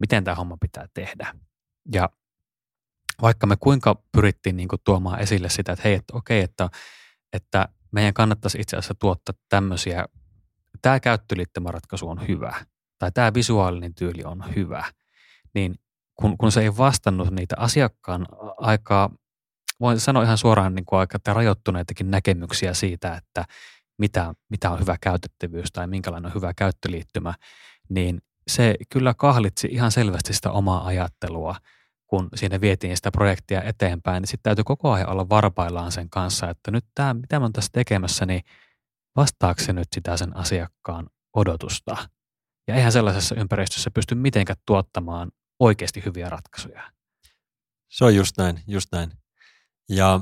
miten 0.00 0.24
tämä 0.24 0.34
homma 0.34 0.56
pitää 0.60 0.86
tehdä. 0.94 1.34
Ja 1.92 2.08
vaikka 3.22 3.46
me 3.46 3.56
kuinka 3.60 4.02
pyrittiin 4.12 4.56
niin 4.56 4.68
kuin 4.68 4.80
tuomaan 4.84 5.20
esille 5.20 5.48
sitä, 5.48 5.72
että 5.72 5.82
hei, 5.88 5.94
että 5.94 6.16
okei, 6.16 6.42
että, 6.42 6.68
että 7.32 7.68
meidän 7.92 8.14
kannattaisi 8.14 8.60
itse 8.60 8.76
asiassa 8.76 8.94
tuottaa 8.94 9.34
tämmöisiä, 9.48 10.04
tämä 10.82 11.00
käyttöliittymäratkaisu 11.00 12.08
on 12.08 12.28
hyvä, 12.28 12.64
tai 12.98 13.12
tämä 13.12 13.34
visuaalinen 13.34 13.94
tyyli 13.94 14.24
on 14.24 14.44
hyvä, 14.56 14.84
niin 15.54 15.74
kun, 16.20 16.38
kun 16.38 16.52
se 16.52 16.60
ei 16.60 16.76
vastannut 16.76 17.30
niitä 17.30 17.56
asiakkaan 17.58 18.26
aikaa, 18.56 19.10
voin 19.80 20.00
sanoa 20.00 20.22
ihan 20.22 20.38
suoraan 20.38 20.74
niin 20.74 20.84
kuin 20.84 21.00
aika 21.00 21.18
rajoittuneitakin 21.26 22.10
näkemyksiä 22.10 22.74
siitä, 22.74 23.14
että 23.14 23.44
mitä, 23.98 24.34
mitä 24.50 24.70
on 24.70 24.80
hyvä 24.80 24.96
käytettävyys 25.00 25.72
tai 25.72 25.86
minkälainen 25.86 26.26
on 26.26 26.34
hyvä 26.34 26.54
käyttöliittymä, 26.54 27.34
niin 27.88 28.22
se 28.48 28.74
kyllä 28.92 29.14
kahlitsi 29.14 29.68
ihan 29.70 29.90
selvästi 29.90 30.32
sitä 30.32 30.50
omaa 30.50 30.86
ajattelua, 30.86 31.56
kun 32.06 32.28
siinä 32.34 32.60
vietiin 32.60 32.96
sitä 32.96 33.10
projektia 33.10 33.62
eteenpäin, 33.62 34.20
niin 34.20 34.28
sitten 34.28 34.42
täytyy 34.42 34.64
koko 34.64 34.92
ajan 34.92 35.08
olla 35.08 35.28
varpaillaan 35.28 35.92
sen 35.92 36.10
kanssa, 36.10 36.50
että 36.50 36.70
nyt 36.70 36.84
tämä, 36.94 37.14
mitä 37.14 37.38
mä 37.38 37.44
oon 37.44 37.52
tässä 37.52 37.70
tekemässä, 37.72 38.26
niin 38.26 38.42
vastaako 39.16 39.60
se 39.62 39.72
nyt 39.72 39.88
sitä 39.94 40.16
sen 40.16 40.36
asiakkaan 40.36 41.06
odotusta? 41.36 41.96
Ja 42.68 42.74
eihän 42.74 42.92
sellaisessa 42.92 43.34
ympäristössä 43.34 43.90
pysty 43.90 44.14
mitenkään 44.14 44.58
tuottamaan 44.66 45.30
oikeasti 45.60 46.02
hyviä 46.04 46.30
ratkaisuja. 46.30 46.92
Se 47.88 48.04
on 48.04 48.14
just 48.14 48.36
näin, 48.38 48.62
just 48.66 48.88
näin. 48.92 49.12
Ja 49.88 50.20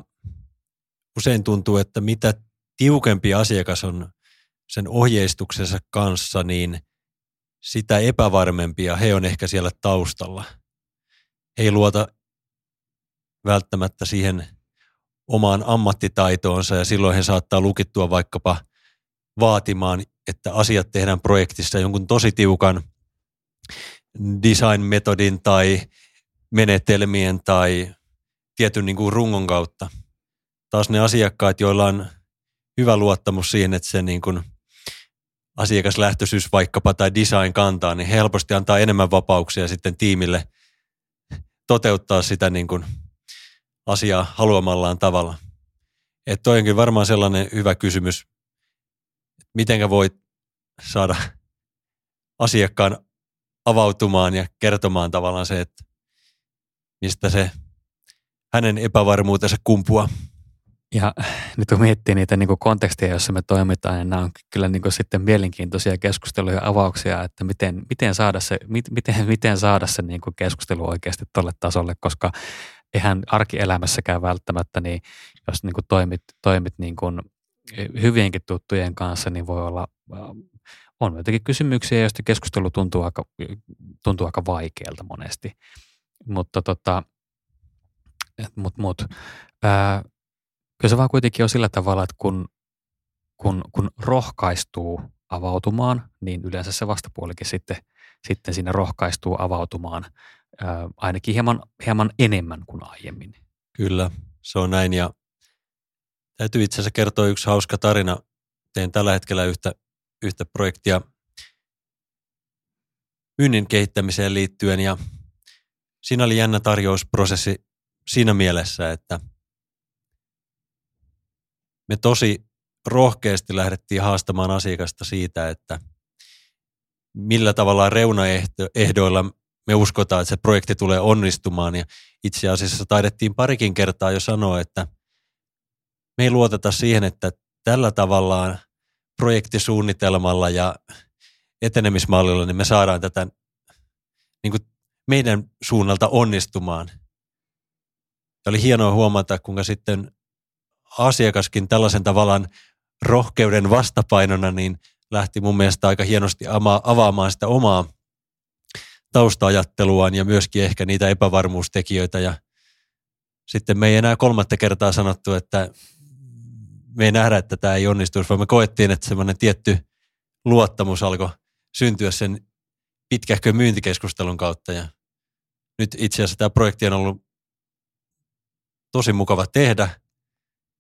usein 1.19 1.45
tuntuu, 1.45 1.77
että 1.77 2.01
mitä 2.01 2.35
tiukempi 2.77 3.35
asiakas 3.35 3.85
on 3.85 4.13
sen 4.69 4.89
ohjeistuksensa 4.89 5.79
kanssa, 5.91 6.43
niin 6.43 6.81
sitä 7.63 7.99
epävarmempia 7.99 8.97
he 8.97 9.15
on 9.15 9.25
ehkä 9.25 9.47
siellä 9.47 9.71
taustalla. 9.81 10.45
He 11.59 11.65
ei 11.65 11.71
luota 11.71 12.09
välttämättä 13.47 14.05
siihen 14.05 14.47
omaan 15.29 15.65
ammattitaitoonsa 15.67 16.77
ja 16.77 16.85
silloin 16.85 17.17
he 17.17 17.23
saattaa 17.23 17.61
lukittua 17.61 18.11
vaikkapa 18.11 18.57
vaatimaan, 19.41 20.03
että 20.29 20.55
asiat 20.55 20.91
tehdään 20.91 21.21
projektissa 21.21 21.79
jonkun 21.79 22.07
tosi 22.07 22.33
tiukan 22.33 22.83
design-metodin 24.43 25.43
tai 25.43 25.81
menetelmien 26.51 27.41
tai 27.45 27.95
tietyn 28.57 28.87
niin 28.87 28.97
kuin 28.97 29.13
rungon 29.13 29.47
kautta. 29.47 29.91
Taas 30.71 30.91
ne 30.91 31.01
asiakkaat, 31.01 31.61
joilla 31.61 31.85
on 31.85 32.07
hyvä 32.81 32.97
luottamus 32.97 33.51
siihen, 33.51 33.75
että 33.75 33.89
se 33.89 34.03
niin 34.03 34.21
kuin 34.21 34.43
asiakaslähtöisyys 35.57 36.53
vaikkapa 36.53 36.95
tai 36.95 37.15
design 37.15 37.53
kantaa, 37.53 37.95
niin 37.95 38.09
helposti 38.09 38.55
antaa 38.55 38.79
enemmän 38.79 39.11
vapauksia 39.11 39.69
sitten 39.69 39.97
tiimille 39.97 40.49
toteuttaa 41.67 42.23
sitä 42.23 42.51
niin 42.51 42.69
kuin 42.69 42.85
asiaa 43.87 44.27
haluamallaan 44.35 44.99
tavalla. 44.99 45.39
Että 46.27 46.43
toi 46.43 46.59
onkin 46.59 46.77
varmaan 46.77 47.07
sellainen 47.07 47.49
hyvä 47.53 47.75
kysymys, 47.75 48.27
mitenkä 49.55 49.91
voit 49.91 50.15
saada 50.83 51.17
asiakkaan 52.39 53.06
avautumaan 53.67 54.35
ja 54.35 54.47
kertomaan 54.59 55.11
tavallaan 55.11 55.47
se, 55.47 55.61
että 55.61 55.85
mistä 57.01 57.31
se 57.31 57.51
hänen 58.55 58.79
epävarmuutensa 58.79 59.57
kumpua. 59.65 60.09
Ja 60.95 61.13
nyt 61.57 61.69
kun 61.69 61.81
miettii 61.81 62.15
niitä 62.15 62.37
niin 62.37 62.47
kuin 62.47 62.59
konteksteja, 62.59 63.11
joissa 63.11 63.33
me 63.33 63.43
toimitaan, 63.43 63.95
niin 63.99 64.11
nämä 64.11 64.23
on 64.23 64.31
kyllä 64.53 64.69
niin 64.69 64.83
kuin 64.83 64.93
sitten 64.93 65.23
mielenkiintoisia 65.23 65.99
keskusteluja 65.99 66.57
ja 66.57 66.69
avauksia, 66.69 67.23
että 67.23 67.45
miten, 67.45 67.83
miten 67.91 68.15
saada 68.15 68.41
se, 68.41 68.59
miten, 68.69 69.27
miten 69.27 69.59
saada 69.59 69.87
se 69.87 70.03
niin 70.03 70.21
kuin 70.21 70.35
keskustelu 70.37 70.89
oikeasti 70.89 71.25
tuolle 71.35 71.51
tasolle, 71.61 71.95
koska 72.01 72.33
eihän 72.95 73.23
arkielämässäkään 73.27 74.23
välttämättä, 74.23 74.81
niin 74.81 75.01
jos 75.49 75.65
niin 75.65 75.73
kuin 75.73 75.85
toimit, 75.89 76.23
toimit 76.43 76.75
niin 76.79 76.97
kuin 76.97 77.21
hyvienkin 78.03 78.43
tuttujen 78.47 78.95
kanssa, 78.95 79.31
niin 79.31 79.47
voi 79.47 79.67
olla 79.67 79.89
on 81.01 81.17
jotenkin 81.17 81.45
kysymyksiä, 81.45 82.01
joista 82.01 82.23
keskustelu 82.23 82.71
tuntuu 82.71 83.03
aika, 83.03 83.25
tuntuu 84.05 84.27
aika 84.27 84.43
vaikealta 84.47 85.05
monesti. 85.05 85.53
Mutta 86.27 86.63
tota, 86.63 87.03
mut, 88.57 88.79
mut, 88.79 89.03
ää, 89.63 90.03
kyllä 90.79 90.91
se 90.91 90.97
vaan 90.97 91.09
kuitenkin 91.09 91.43
on 91.43 91.49
sillä 91.49 91.69
tavalla, 91.69 92.03
että 92.03 92.15
kun, 92.19 92.49
kun, 93.37 93.63
kun 93.73 93.91
rohkaistuu 93.99 95.01
avautumaan, 95.29 96.11
niin 96.21 96.45
yleensä 96.45 96.73
se 96.73 96.87
vastapuolikin 96.87 97.47
sitten, 97.47 97.77
sitten 98.27 98.55
siinä 98.55 98.73
rohkaistuu 98.73 99.37
avautumaan 99.39 100.05
ää, 100.61 100.89
ainakin 100.97 101.35
hieman, 101.35 101.63
hieman 101.87 102.11
enemmän 102.19 102.63
kuin 102.67 102.83
aiemmin. 102.85 103.35
Kyllä, 103.73 104.11
se 104.43 104.59
on 104.59 104.71
näin 104.71 104.93
ja 104.93 105.11
täytyy 106.37 106.63
itse 106.63 106.75
asiassa 106.75 106.91
kertoa 106.91 107.27
yksi 107.27 107.47
hauska 107.47 107.79
tarina. 107.79 108.17
Teen 108.75 108.93
tällä 108.93 109.13
hetkellä 109.13 109.45
yhtä 109.45 109.73
yhtä 110.23 110.45
projektia 110.45 111.01
myynnin 113.39 113.69
kehittämiseen 113.69 114.35
liittyen 114.35 114.81
ja 114.81 114.99
siinä 116.03 116.25
oli 116.25 116.37
jännä 116.37 116.61
tarjousprosessi 116.61 117.67
siinä 118.09 118.35
mielessä, 118.35 118.93
että 118.93 119.21
me 121.89 121.97
tosi 121.97 122.47
rohkeasti 122.87 123.57
lähdettiin 123.57 124.03
haastamaan 124.03 124.51
asiakasta 124.51 125.05
siitä, 125.05 125.49
että 125.49 125.81
millä 127.17 127.55
tavalla 127.55 127.91
reunaehdoilla 127.91 129.25
me 129.67 129.75
uskotaan, 129.75 130.23
että 130.23 130.29
se 130.29 130.37
projekti 130.37 130.75
tulee 130.75 131.01
onnistumaan. 131.01 131.75
Ja 131.75 131.85
itse 132.25 132.49
asiassa 132.49 132.87
taidettiin 132.87 133.35
parikin 133.35 133.75
kertaa 133.75 134.11
jo 134.11 134.21
sanoa, 134.21 134.61
että 134.61 134.87
me 136.19 136.25
ei 136.25 136.31
luoteta 136.31 136.73
siihen, 136.73 137.05
että 137.05 137.33
tällä 137.65 137.93
tavallaan 137.93 138.59
projektisuunnitelmalla 139.17 140.51
ja 140.51 140.75
etenemismallilla, 141.63 142.47
niin 142.47 142.57
me 142.57 142.65
saadaan 142.65 143.01
tätä 143.01 143.27
niin 144.43 144.51
kuin 144.51 144.63
meidän 145.09 145.51
suunnalta 145.63 146.09
onnistumaan. 146.09 146.91
Ja 148.47 148.51
oli 148.51 148.63
hienoa 148.63 148.93
huomata, 148.93 149.39
kuinka 149.39 149.65
sitten 149.65 150.13
asiakaskin 150.99 151.69
tällaisen 151.69 152.05
tavallaan 152.05 152.49
rohkeuden 153.03 153.71
vastapainona 153.71 154.51
niin 154.51 154.79
lähti 155.11 155.41
mun 155.41 155.57
mielestä 155.57 155.89
aika 155.89 156.05
hienosti 156.05 156.45
avaamaan 156.85 157.31
sitä 157.31 157.47
omaa 157.47 157.85
taustaajatteluaan 159.13 160.15
ja 160.15 160.25
myöskin 160.25 160.63
ehkä 160.63 160.87
niitä 160.87 161.09
epävarmuustekijöitä. 161.09 162.19
Ja 162.19 162.35
sitten 163.47 163.79
me 163.79 163.89
ei 163.89 163.97
enää 163.97 164.17
kolmatta 164.17 164.57
kertaa 164.57 164.93
sanottu, 164.93 165.33
että 165.33 165.71
me 166.97 167.05
ei 167.05 167.13
nähdä, 167.13 167.37
että 167.37 167.57
tämä 167.57 167.75
ei 167.75 167.87
onnistuisi, 167.87 168.29
vaan 168.29 168.41
me 168.41 168.47
koettiin, 168.47 168.91
että 168.91 169.09
semmoinen 169.09 169.39
tietty 169.39 169.79
luottamus 170.45 171.03
alkoi 171.03 171.29
syntyä 171.77 172.11
sen 172.11 172.47
pitkähkön 173.09 173.57
myyntikeskustelun 173.57 174.37
kautta. 174.37 174.73
Ja 174.73 174.89
nyt 175.79 175.97
itse 175.99 176.23
asiassa 176.23 176.37
tämä 176.37 176.51
projekti 176.51 176.87
on 176.87 176.93
ollut 176.93 177.27
tosi 178.93 179.13
mukava 179.13 179.47
tehdä. 179.47 180.01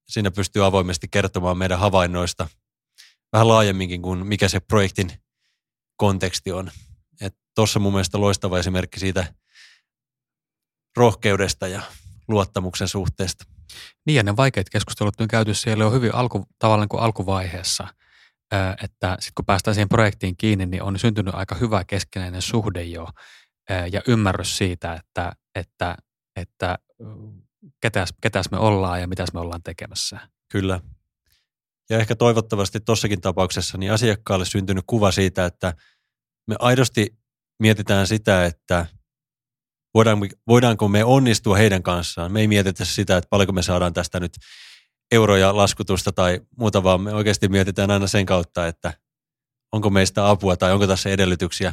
Siinä 0.08 0.30
pystyy 0.30 0.66
avoimesti 0.66 1.08
kertomaan 1.08 1.58
meidän 1.58 1.78
havainnoista 1.78 2.48
vähän 3.32 3.48
laajemminkin 3.48 4.02
kuin 4.02 4.26
mikä 4.26 4.48
se 4.48 4.60
projektin 4.60 5.12
konteksti 5.96 6.52
on. 6.52 6.70
Tuossa 7.54 7.78
mun 7.78 7.92
mielestä 7.92 8.20
loistava 8.20 8.58
esimerkki 8.58 9.00
siitä 9.00 9.34
rohkeudesta 10.96 11.68
ja 11.68 11.82
luottamuksen 12.28 12.88
suhteesta. 12.88 13.44
Niin 14.06 14.16
ja 14.16 14.22
ne 14.22 14.36
vaikeat 14.36 14.70
keskustelut 14.70 15.20
on 15.20 15.28
käyty 15.28 15.54
siellä 15.54 15.84
jo 15.84 15.90
hyvin 15.90 16.14
alku, 16.14 16.46
tavallaan 16.58 16.88
kuin 16.88 17.02
alkuvaiheessa, 17.02 17.88
että 18.82 19.16
sitten 19.20 19.32
kun 19.34 19.44
päästään 19.44 19.74
siihen 19.74 19.88
projektiin 19.88 20.36
kiinni, 20.36 20.66
niin 20.66 20.82
on 20.82 20.98
syntynyt 20.98 21.34
aika 21.34 21.54
hyvä 21.54 21.84
keskinäinen 21.84 22.42
suhde 22.42 22.82
jo 22.82 23.08
ja 23.92 24.02
ymmärrys 24.08 24.56
siitä, 24.56 24.94
että, 24.94 25.32
että, 25.54 25.96
että 26.36 26.78
ketäs, 27.80 28.14
ketäs 28.20 28.50
me 28.50 28.58
ollaan 28.58 29.00
ja 29.00 29.06
mitäs 29.06 29.32
me 29.32 29.40
ollaan 29.40 29.62
tekemässä. 29.62 30.18
Kyllä. 30.52 30.80
Ja 31.90 31.98
ehkä 31.98 32.16
toivottavasti 32.16 32.80
tuossakin 32.80 33.20
tapauksessa 33.20 33.78
niin 33.78 33.92
asiakkaalle 33.92 34.44
syntynyt 34.44 34.84
kuva 34.86 35.12
siitä, 35.12 35.46
että 35.46 35.74
me 36.46 36.56
aidosti 36.58 37.18
mietitään 37.58 38.06
sitä, 38.06 38.44
että 38.44 38.86
voidaanko 40.48 40.88
me 40.88 41.04
onnistua 41.04 41.56
heidän 41.56 41.82
kanssaan. 41.82 42.32
Me 42.32 42.40
ei 42.40 42.48
mietitä 42.48 42.84
sitä, 42.84 43.16
että 43.16 43.28
paljonko 43.28 43.52
me 43.52 43.62
saadaan 43.62 43.92
tästä 43.92 44.20
nyt 44.20 44.32
euroja 45.12 45.56
laskutusta 45.56 46.12
tai 46.12 46.40
muuta, 46.58 46.82
vaan 46.82 47.00
me 47.00 47.14
oikeasti 47.14 47.48
mietitään 47.48 47.90
aina 47.90 48.06
sen 48.06 48.26
kautta, 48.26 48.66
että 48.66 48.92
onko 49.72 49.90
meistä 49.90 50.30
apua 50.30 50.56
tai 50.56 50.72
onko 50.72 50.86
tässä 50.86 51.10
edellytyksiä 51.10 51.72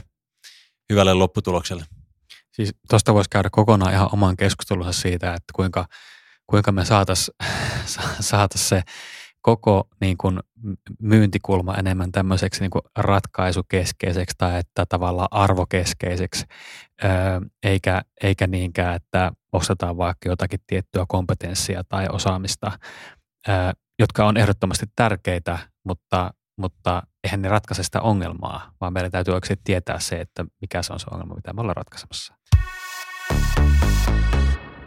hyvälle 0.89 1.13
lopputulokselle. 1.13 1.85
Siis 2.51 2.75
tuosta 2.89 3.13
voisi 3.13 3.29
käydä 3.29 3.49
kokonaan 3.49 3.93
ihan 3.93 4.09
oman 4.13 4.37
keskustelunsa 4.37 4.91
siitä, 4.91 5.33
että 5.33 5.53
kuinka, 5.55 5.85
kuinka 6.47 6.71
me 6.71 6.85
saataisiin 6.85 7.35
saatais 8.19 8.69
se 8.69 8.83
koko 9.43 9.87
niin 10.01 10.17
kuin 10.17 10.39
myyntikulma 11.01 11.75
enemmän 11.75 12.11
tämmöiseksi 12.11 12.61
niin 12.61 12.71
kuin 12.71 12.81
ratkaisukeskeiseksi 12.97 14.35
tai 14.37 14.59
että 14.59 14.85
tavallaan 14.85 15.27
arvokeskeiseksi, 15.31 16.45
eikä, 17.63 18.01
eikä 18.23 18.47
niinkään, 18.47 18.95
että 18.95 19.31
ostetaan 19.53 19.97
vaikka 19.97 20.29
jotakin 20.29 20.59
tiettyä 20.67 21.05
kompetenssia 21.07 21.83
tai 21.89 22.07
osaamista, 22.11 22.71
jotka 23.99 24.25
on 24.25 24.37
ehdottomasti 24.37 24.85
tärkeitä, 24.95 25.59
mutta, 25.85 26.33
mutta 26.57 27.03
eihän 27.23 27.41
ne 27.41 27.49
ratkaise 27.49 27.83
sitä 27.83 28.01
ongelmaa, 28.01 28.71
vaan 28.81 28.93
meidän 28.93 29.11
täytyy 29.11 29.33
oikeasti 29.33 29.61
tietää 29.63 29.99
se, 29.99 30.21
että 30.21 30.45
mikä 30.61 30.83
se 30.83 30.93
on 30.93 30.99
se 30.99 31.05
ongelma, 31.11 31.35
mitä 31.35 31.53
me 31.53 31.61
ollaan 31.61 31.75
ratkaisemassa. 31.75 32.33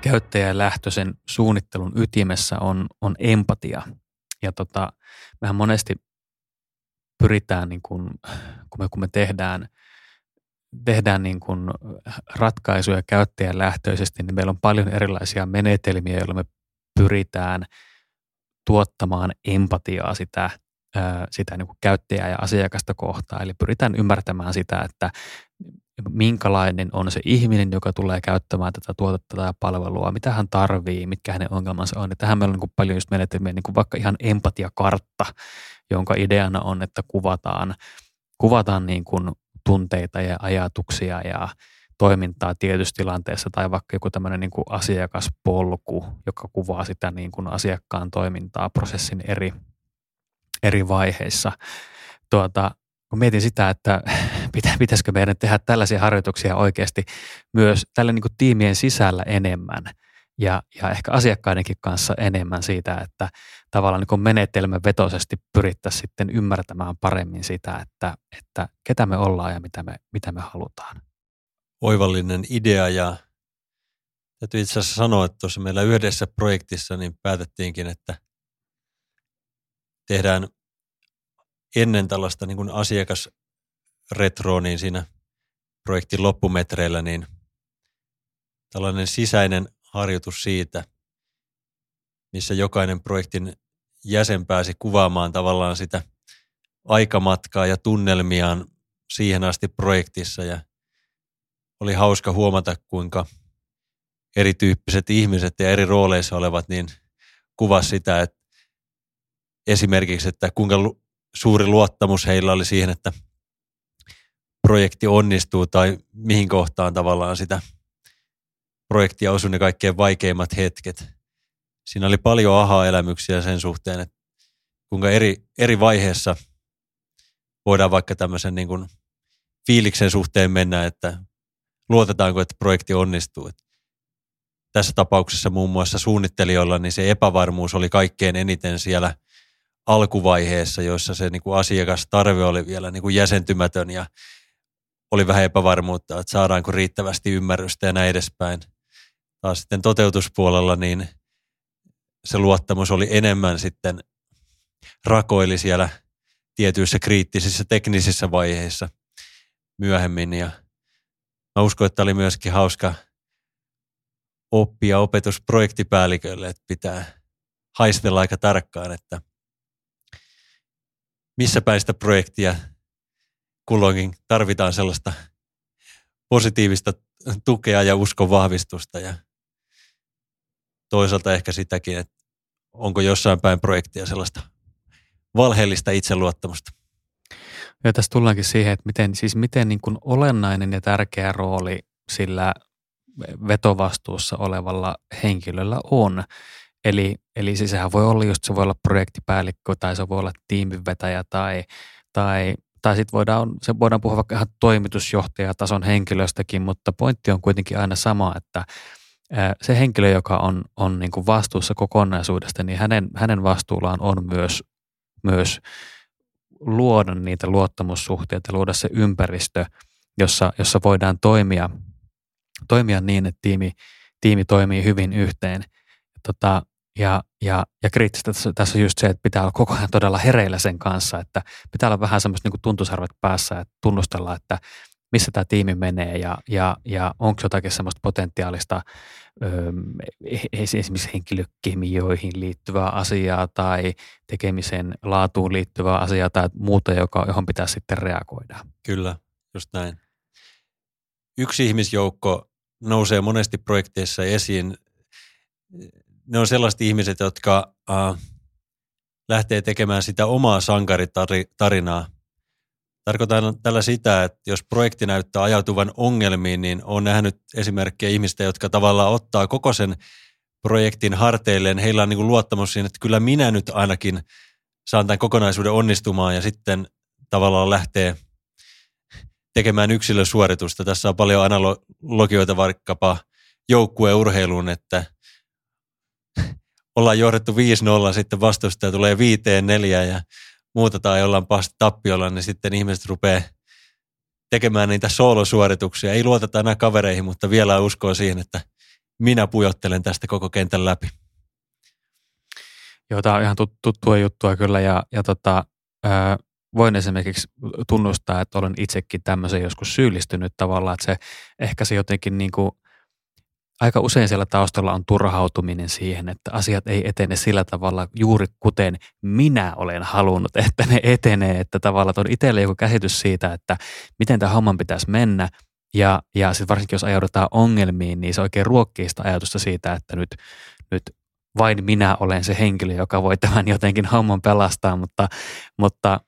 Käyttäjälähtöisen 0.00 1.14
suunnittelun 1.28 1.92
ytimessä 1.96 2.58
on, 2.58 2.86
on 3.00 3.14
empatia– 3.18 3.82
ja 4.46 4.52
tota, 4.52 4.92
mehän 5.40 5.56
monesti 5.56 5.94
pyritään, 7.18 7.68
niin 7.68 7.80
kun, 7.82 8.10
kun, 8.70 8.78
me, 8.78 8.86
kun 8.90 9.00
me 9.00 9.08
tehdään, 9.12 9.68
tehdään 10.84 11.22
niin 11.22 11.40
kun 11.40 11.70
ratkaisuja 12.36 13.02
käyttäjän 13.06 13.58
lähtöisesti, 13.58 14.22
niin 14.22 14.34
meillä 14.34 14.50
on 14.50 14.60
paljon 14.60 14.88
erilaisia 14.88 15.46
menetelmiä, 15.46 16.16
joilla 16.16 16.34
me 16.34 16.44
pyritään 16.98 17.64
tuottamaan 18.66 19.32
empatiaa 19.44 20.14
sitä, 20.14 20.50
sitä 21.30 21.56
niin 21.56 21.66
kuin 21.66 21.78
käyttäjää 21.80 22.28
ja 22.28 22.36
asiakasta 22.40 22.94
kohtaan. 22.94 23.42
Eli 23.42 23.54
pyritään 23.54 23.94
ymmärtämään 23.94 24.52
sitä, 24.52 24.80
että 24.80 25.10
minkälainen 26.08 26.88
on 26.92 27.10
se 27.10 27.20
ihminen, 27.24 27.72
joka 27.72 27.92
tulee 27.92 28.20
käyttämään 28.20 28.72
tätä 28.72 28.94
tuotetta 28.96 29.36
tai 29.36 29.52
palvelua, 29.60 30.12
mitä 30.12 30.32
hän 30.32 30.48
tarvii, 30.48 31.06
mitkä 31.06 31.32
hänen 31.32 31.52
ongelmansa 31.52 32.00
on. 32.00 32.10
Ja 32.10 32.16
tähän 32.16 32.38
meillä 32.38 32.54
on 32.54 32.60
niin 32.60 32.72
paljon 32.76 32.96
just 32.96 33.10
menetelmiä, 33.10 33.52
niin 33.52 33.62
kuin 33.62 33.74
vaikka 33.74 33.96
ihan 33.98 34.16
empatiakartta, 34.20 35.24
jonka 35.90 36.14
ideana 36.14 36.60
on, 36.60 36.82
että 36.82 37.02
kuvataan, 37.08 37.74
kuvataan 38.38 38.86
niin 38.86 39.04
kuin 39.04 39.30
tunteita 39.66 40.20
ja 40.20 40.36
ajatuksia 40.40 41.20
ja 41.20 41.48
toimintaa 41.98 42.54
tietyssä 42.54 42.94
tilanteessa 42.96 43.50
tai 43.52 43.70
vaikka 43.70 43.96
joku 43.96 44.10
tämmöinen 44.10 44.40
niin 44.40 44.50
kuin 44.50 44.64
asiakaspolku, 44.68 46.06
joka 46.26 46.48
kuvaa 46.52 46.84
sitä 46.84 47.10
niin 47.10 47.30
kuin 47.30 47.46
asiakkaan 47.46 48.10
toimintaa 48.10 48.70
prosessin 48.70 49.22
eri, 49.28 49.52
eri 50.62 50.88
vaiheissa. 50.88 51.52
Tuota, 52.30 52.70
kun 53.10 53.18
mietin 53.18 53.40
sitä, 53.40 53.70
että 53.70 54.02
pitäisikö 54.78 55.12
meidän 55.12 55.36
tehdä 55.38 55.58
tällaisia 55.58 56.00
harjoituksia 56.00 56.56
oikeasti 56.56 57.04
myös 57.52 57.86
tällä 57.94 58.12
niin 58.12 58.24
tiimien 58.38 58.76
sisällä 58.76 59.22
enemmän 59.22 59.84
ja, 60.38 60.62
ja 60.82 60.90
ehkä 60.90 61.12
asiakkaidenkin 61.12 61.76
kanssa 61.80 62.14
enemmän 62.18 62.62
siitä, 62.62 62.98
että 62.98 63.28
tavallaan 63.70 64.06
niin 64.10 64.20
menetelmävetoisesti 64.20 65.36
pyrittäisiin 65.52 66.00
sitten 66.00 66.30
ymmärtämään 66.30 66.96
paremmin 66.96 67.44
sitä, 67.44 67.78
että, 67.78 68.14
että 68.38 68.68
ketä 68.84 69.06
me 69.06 69.16
ollaan 69.16 69.52
ja 69.52 69.60
mitä 69.60 69.82
me, 69.82 69.94
mitä 70.12 70.32
me 70.32 70.40
halutaan. 70.40 71.02
Oivallinen 71.80 72.44
idea 72.50 72.88
ja 72.88 73.16
täytyy 74.38 74.60
itse 74.60 74.80
asiassa 74.80 74.94
sanoa, 74.94 75.24
että 75.24 75.36
tuossa 75.40 75.60
meillä 75.60 75.82
yhdessä 75.82 76.26
projektissa 76.26 76.96
niin 76.96 77.18
päätettiinkin, 77.22 77.86
että 77.86 78.18
tehdään 80.06 80.48
ennen 81.76 82.08
tällaista 82.08 82.46
niin 82.46 82.56
kuin 82.56 82.70
asiakasretroa, 84.10 84.60
niin 84.60 84.78
siinä 84.78 85.06
projektin 85.84 86.22
loppumetreillä, 86.22 87.02
niin 87.02 87.26
tällainen 88.72 89.06
sisäinen 89.06 89.68
harjoitus 89.92 90.42
siitä, 90.42 90.84
missä 92.32 92.54
jokainen 92.54 93.00
projektin 93.00 93.52
jäsen 94.04 94.46
pääsi 94.46 94.72
kuvaamaan 94.78 95.32
tavallaan 95.32 95.76
sitä 95.76 96.02
aikamatkaa 96.84 97.66
ja 97.66 97.76
tunnelmiaan 97.76 98.66
siihen 99.12 99.44
asti 99.44 99.68
projektissa. 99.68 100.44
Ja 100.44 100.60
oli 101.80 101.94
hauska 101.94 102.32
huomata, 102.32 102.76
kuinka 102.86 103.26
erityyppiset 104.36 105.10
ihmiset 105.10 105.54
ja 105.60 105.70
eri 105.70 105.84
rooleissa 105.84 106.36
olevat 106.36 106.68
niin 106.68 106.86
kuvasi 107.56 107.88
sitä, 107.88 108.22
että 108.22 108.38
esimerkiksi, 109.66 110.28
että 110.28 110.50
kuinka 110.54 110.76
suuri 111.36 111.66
luottamus 111.66 112.26
heillä 112.26 112.52
oli 112.52 112.64
siihen, 112.64 112.90
että 112.90 113.12
projekti 114.66 115.06
onnistuu 115.06 115.66
tai 115.66 115.98
mihin 116.12 116.48
kohtaan 116.48 116.94
tavallaan 116.94 117.36
sitä 117.36 117.62
projektia 118.88 119.32
osui 119.32 119.50
ne 119.50 119.58
kaikkein 119.58 119.96
vaikeimmat 119.96 120.56
hetket. 120.56 121.08
Siinä 121.86 122.06
oli 122.06 122.16
paljon 122.16 122.54
aha-elämyksiä 122.54 123.42
sen 123.42 123.60
suhteen, 123.60 124.00
että 124.00 124.16
kuinka 124.88 125.10
eri, 125.10 125.36
eri 125.58 125.80
vaiheessa 125.80 126.36
voidaan 127.66 127.90
vaikka 127.90 128.16
tämmöisen 128.16 128.54
niin 128.54 128.68
kuin 128.68 128.86
fiiliksen 129.66 130.10
suhteen 130.10 130.50
mennä, 130.50 130.86
että 130.86 131.18
luotetaanko, 131.88 132.40
että 132.40 132.54
projekti 132.58 132.94
onnistuu. 132.94 133.46
Että 133.46 133.62
tässä 134.72 134.92
tapauksessa 134.94 135.50
muun 135.50 135.70
muassa 135.70 135.98
suunnittelijoilla 135.98 136.78
niin 136.78 136.92
se 136.92 137.10
epävarmuus 137.10 137.74
oli 137.74 137.88
kaikkein 137.88 138.36
eniten 138.36 138.78
siellä– 138.78 139.14
alkuvaiheessa, 139.86 140.82
joissa 140.82 141.14
se 141.14 141.30
niin 141.30 141.42
kuin 141.42 141.58
asiakastarve 141.58 142.44
oli 142.44 142.66
vielä 142.66 142.90
niin 142.90 143.02
kuin 143.02 143.14
jäsentymätön 143.14 143.90
ja 143.90 144.06
oli 145.16 145.26
vähän 145.26 145.44
epävarmuutta, 145.44 146.20
että 146.20 146.30
saadaanko 146.30 146.72
riittävästi 146.72 147.30
ymmärrystä 147.30 147.86
ja 147.86 147.92
näin 147.92 148.10
edespäin. 148.10 148.60
Taas 149.40 149.58
sitten 149.58 149.82
toteutuspuolella 149.82 150.76
niin 150.76 151.08
se 152.24 152.38
luottamus 152.38 152.90
oli 152.90 153.08
enemmän 153.10 153.58
sitten 153.58 154.00
rakoili 155.06 155.58
siellä 155.58 155.88
tietyissä 156.54 156.98
kriittisissä 156.98 157.64
teknisissä 157.68 158.30
vaiheissa 158.30 158.88
myöhemmin 159.78 160.32
ja 160.32 160.50
mä 161.56 161.62
uskon, 161.62 161.86
että 161.86 162.02
oli 162.02 162.14
myöskin 162.14 162.52
hauska 162.52 162.94
oppia 164.50 164.98
opetusprojektipäällikölle, 164.98 166.48
että 166.48 166.62
pitää 166.66 167.04
haistella 167.78 168.20
aika 168.20 168.36
tarkkaan, 168.36 168.92
että 168.92 169.20
missä 171.36 171.60
päin 171.60 171.80
sitä 171.80 171.94
projektia 171.94 172.56
kulloinkin 173.66 174.14
tarvitaan 174.28 174.72
sellaista 174.72 175.12
positiivista 176.28 176.92
tukea 177.44 177.82
ja 177.82 177.96
uskon 177.96 178.30
vahvistusta 178.30 179.00
ja 179.00 179.14
toisaalta 180.88 181.34
ehkä 181.34 181.52
sitäkin, 181.52 181.98
että 181.98 182.14
onko 182.72 183.00
jossain 183.00 183.40
päin 183.40 183.60
projektia 183.60 184.06
sellaista 184.06 184.40
valheellista 185.36 185.90
itseluottamusta. 185.90 186.72
Ja 187.84 187.92
tässä 187.92 188.10
tullaankin 188.12 188.44
siihen, 188.44 188.72
että 188.72 188.82
miten, 188.86 189.14
siis 189.14 189.36
miten 189.36 189.68
niin 189.68 189.80
kuin 189.80 189.98
olennainen 190.04 190.72
ja 190.72 190.80
tärkeä 190.80 191.32
rooli 191.32 191.78
sillä 192.12 192.54
vetovastuussa 193.48 194.36
olevalla 194.36 194.96
henkilöllä 195.22 195.80
on. 195.90 196.24
Eli, 196.84 197.14
eli 197.36 197.56
siis 197.56 197.70
sehän 197.70 197.92
voi 197.92 198.06
olla 198.06 198.24
just, 198.24 198.44
se 198.44 198.54
voi 198.54 198.62
olla 198.62 198.74
projektipäällikkö 198.82 199.74
tai 199.80 199.96
se 199.96 200.08
voi 200.08 200.18
olla 200.18 200.32
tiiminvetäjä 200.48 201.24
tai, 201.30 201.64
tai, 202.12 202.54
tai 202.82 202.96
sitten 202.96 203.12
voidaan, 203.12 203.50
se 203.62 203.78
voidaan 203.78 204.00
puhua 204.00 204.16
vaikka 204.16 204.34
ihan 204.34 204.46
toimitusjohtajatason 204.60 205.82
henkilöstäkin, 205.82 206.62
mutta 206.62 206.92
pointti 206.92 207.30
on 207.30 207.40
kuitenkin 207.40 207.78
aina 207.78 207.96
sama, 207.96 208.34
että 208.36 208.64
se 209.62 209.78
henkilö, 209.78 210.10
joka 210.10 210.36
on, 210.36 210.64
on 210.76 210.98
niin 210.98 211.10
kuin 211.10 211.26
vastuussa 211.26 211.74
kokonaisuudesta, 211.74 212.62
niin 212.62 212.78
hänen, 212.78 213.08
hänen 213.14 213.42
vastuullaan 213.42 214.00
on 214.00 214.26
myös, 214.26 214.62
myös 215.22 215.60
luoda 216.60 217.14
niitä 217.14 217.46
luottamussuhteita, 217.46 218.52
luoda 218.52 218.72
se 218.72 218.88
ympäristö, 218.92 219.64
jossa, 220.18 220.52
jossa 220.58 220.80
voidaan 220.84 221.18
toimia, 221.20 221.70
toimia 222.68 223.00
niin, 223.00 223.26
että 223.26 223.38
tiimi, 223.42 223.72
tiimi 224.20 224.44
toimii 224.44 224.84
hyvin 224.84 225.12
yhteen. 225.12 225.62
Tota, 226.26 226.62
ja, 226.98 227.22
ja, 227.42 227.64
ja 227.82 227.90
kriittistä 227.90 228.32
tässä, 228.54 228.78
on 228.78 228.82
just 228.82 228.98
se, 228.98 229.06
että 229.06 229.22
pitää 229.22 229.42
olla 229.42 229.52
koko 229.52 229.74
ajan 229.74 229.88
todella 229.90 230.18
hereillä 230.18 230.58
sen 230.58 230.78
kanssa, 230.78 231.20
että 231.20 231.42
pitää 231.72 231.88
olla 231.88 232.00
vähän 232.00 232.20
semmoista 232.20 232.48
niin 232.48 232.60
tuntusarvet 232.62 233.10
päässä, 233.20 233.60
että 233.60 233.74
tunnustella, 233.82 234.34
että 234.34 234.58
missä 235.12 235.30
tämä 235.32 235.44
tiimi 235.48 235.74
menee 235.74 236.18
ja, 236.18 236.38
ja, 236.48 236.76
ja 236.84 237.14
onko 237.18 237.40
jotakin 237.42 237.70
semmoista 237.70 238.00
potentiaalista 238.02 238.82
öö, 239.42 239.72
esimerkiksi 240.52 241.10
henkilökemioihin 241.14 242.32
liittyvää 242.34 242.88
asiaa 242.88 243.48
tai 243.48 243.94
tekemisen 244.26 244.94
laatuun 245.02 245.52
liittyvää 245.52 245.98
asiaa 245.98 246.30
tai 246.30 246.48
muuta, 246.54 246.92
joka, 246.92 247.24
johon 247.28 247.46
pitää 247.46 247.66
sitten 247.66 247.98
reagoida. 247.98 248.58
Kyllä, 248.86 249.16
just 249.54 249.68
näin. 249.72 250.00
Yksi 251.38 251.66
ihmisjoukko 251.66 252.50
nousee 252.80 253.20
monesti 253.20 253.58
projekteissa 253.58 254.24
esiin 254.24 254.76
ne 256.26 256.38
on 256.38 256.46
sellaiset 256.46 256.80
ihmiset, 256.80 257.20
jotka 257.20 257.74
äh, 257.90 258.18
lähtee 259.28 259.62
tekemään 259.62 260.02
sitä 260.02 260.26
omaa 260.26 260.60
sankaritarinaa 260.60 262.06
Tarkoitan 263.06 263.62
tällä 263.62 263.82
sitä, 263.82 264.24
että 264.24 264.40
jos 264.46 264.64
projekti 264.64 265.06
näyttää 265.06 265.42
ajautuvan 265.42 265.92
ongelmiin, 265.96 266.60
niin 266.60 266.84
on 266.84 267.04
nähnyt 267.04 267.36
esimerkkejä 267.56 268.10
ihmistä, 268.10 268.44
jotka 268.44 268.68
tavallaan 268.68 269.12
ottaa 269.12 269.46
koko 269.46 269.72
sen 269.72 269.96
projektin 270.62 271.14
harteilleen. 271.14 271.78
Heillä 271.78 272.02
on 272.02 272.08
niin 272.08 272.16
kuin 272.16 272.28
luottamus 272.28 272.72
siihen, 272.72 272.86
että 272.86 272.98
kyllä 273.00 273.20
minä 273.20 273.50
nyt 273.50 273.70
ainakin 273.74 274.20
saan 274.90 275.06
tämän 275.06 275.18
kokonaisuuden 275.18 275.72
onnistumaan 275.72 276.34
ja 276.34 276.42
sitten 276.42 276.86
tavallaan 277.30 277.70
lähtee 277.70 278.16
tekemään 279.54 279.90
yksilösuoritusta. 279.90 280.84
Tässä 280.84 281.08
on 281.08 281.16
paljon 281.16 281.44
analogioita 281.44 282.56
vaikkapa 282.56 283.18
joukkueurheiluun, 283.68 284.68
että 284.68 285.04
ollaan 286.96 287.18
johdettu 287.18 287.52
5-0, 287.52 288.14
sitten 288.14 288.40
vastustaja 288.40 288.92
tulee 288.92 289.14
5-4 289.14 289.18
ja 290.08 290.20
muuta 290.74 291.00
tai 291.00 291.22
ollaan 291.22 291.46
pahasti 291.46 291.74
tappiolla, 291.78 292.30
niin 292.30 292.42
sitten 292.42 292.74
ihmiset 292.74 293.06
rupeaa 293.06 293.40
tekemään 294.50 294.88
niitä 294.88 295.08
soolosuorituksia. 295.08 296.12
Ei 296.12 296.24
luoteta 296.24 296.60
enää 296.60 296.76
kavereihin, 296.76 297.24
mutta 297.24 297.50
vielä 297.50 297.80
uskoo 297.80 298.14
siihen, 298.14 298.38
että 298.38 298.60
minä 299.18 299.46
pujottelen 299.46 300.02
tästä 300.02 300.26
koko 300.26 300.50
kentän 300.50 300.84
läpi. 300.84 301.08
Joo, 303.10 303.22
tämä 303.22 303.36
on 303.36 303.42
ihan 303.42 303.56
tuttua 303.82 304.18
juttua 304.18 304.56
kyllä 304.56 304.80
ja, 304.80 305.02
ja 305.12 305.22
tota, 305.22 305.64
ää, 306.04 306.36
voin 306.76 306.96
esimerkiksi 306.96 307.48
tunnustaa, 307.88 308.40
että 308.40 308.58
olen 308.58 308.74
itsekin 308.78 309.22
tämmöisen 309.22 309.62
joskus 309.62 309.94
syyllistynyt 309.94 310.52
tavallaan, 310.56 310.94
että 310.94 311.06
se 311.06 311.16
ehkä 311.58 311.84
se 311.84 311.94
jotenkin 311.94 312.38
niin 312.38 312.50
kuin, 312.50 312.70
aika 313.80 314.00
usein 314.00 314.28
siellä 314.28 314.46
taustalla 314.46 314.92
on 314.92 315.04
turhautuminen 315.06 315.88
siihen, 315.88 316.28
että 316.28 316.50
asiat 316.52 316.88
ei 316.88 317.08
etene 317.08 317.36
sillä 317.36 317.64
tavalla 317.64 318.08
juuri 318.18 318.46
kuten 318.60 318.96
minä 319.22 319.72
olen 319.76 320.02
halunnut, 320.02 320.56
että 320.56 320.84
ne 320.88 321.00
etenee, 321.02 321.60
että 321.60 321.80
tavallaan 321.80 322.14
on 322.16 322.30
itselle 322.30 322.62
joku 322.62 322.74
käsitys 322.74 323.20
siitä, 323.20 323.52
että 323.52 323.76
miten 324.18 324.38
tämä 324.38 324.52
homman 324.52 324.78
pitäisi 324.78 325.10
mennä. 325.10 325.48
Ja, 325.94 326.22
ja 326.34 326.52
sitten 326.52 326.68
varsinkin 326.68 326.94
jos 326.94 327.04
ajaudutaan 327.04 327.48
ongelmiin, 327.50 328.20
niin 328.20 328.34
se 328.34 328.40
oikein 328.40 328.66
ruokkii 328.66 329.08
sitä 329.08 329.22
ajatusta 329.22 329.58
siitä, 329.58 329.92
että 329.92 330.16
nyt, 330.16 330.36
nyt 330.90 331.02
vain 331.58 331.84
minä 331.84 332.16
olen 332.20 332.44
se 332.44 332.56
henkilö, 332.58 332.94
joka 332.94 333.22
voi 333.22 333.36
tämän 333.36 333.68
jotenkin 333.68 334.04
homman 334.04 334.42
pelastaa, 334.42 334.96
mutta, 334.96 335.28
mutta 335.78 336.20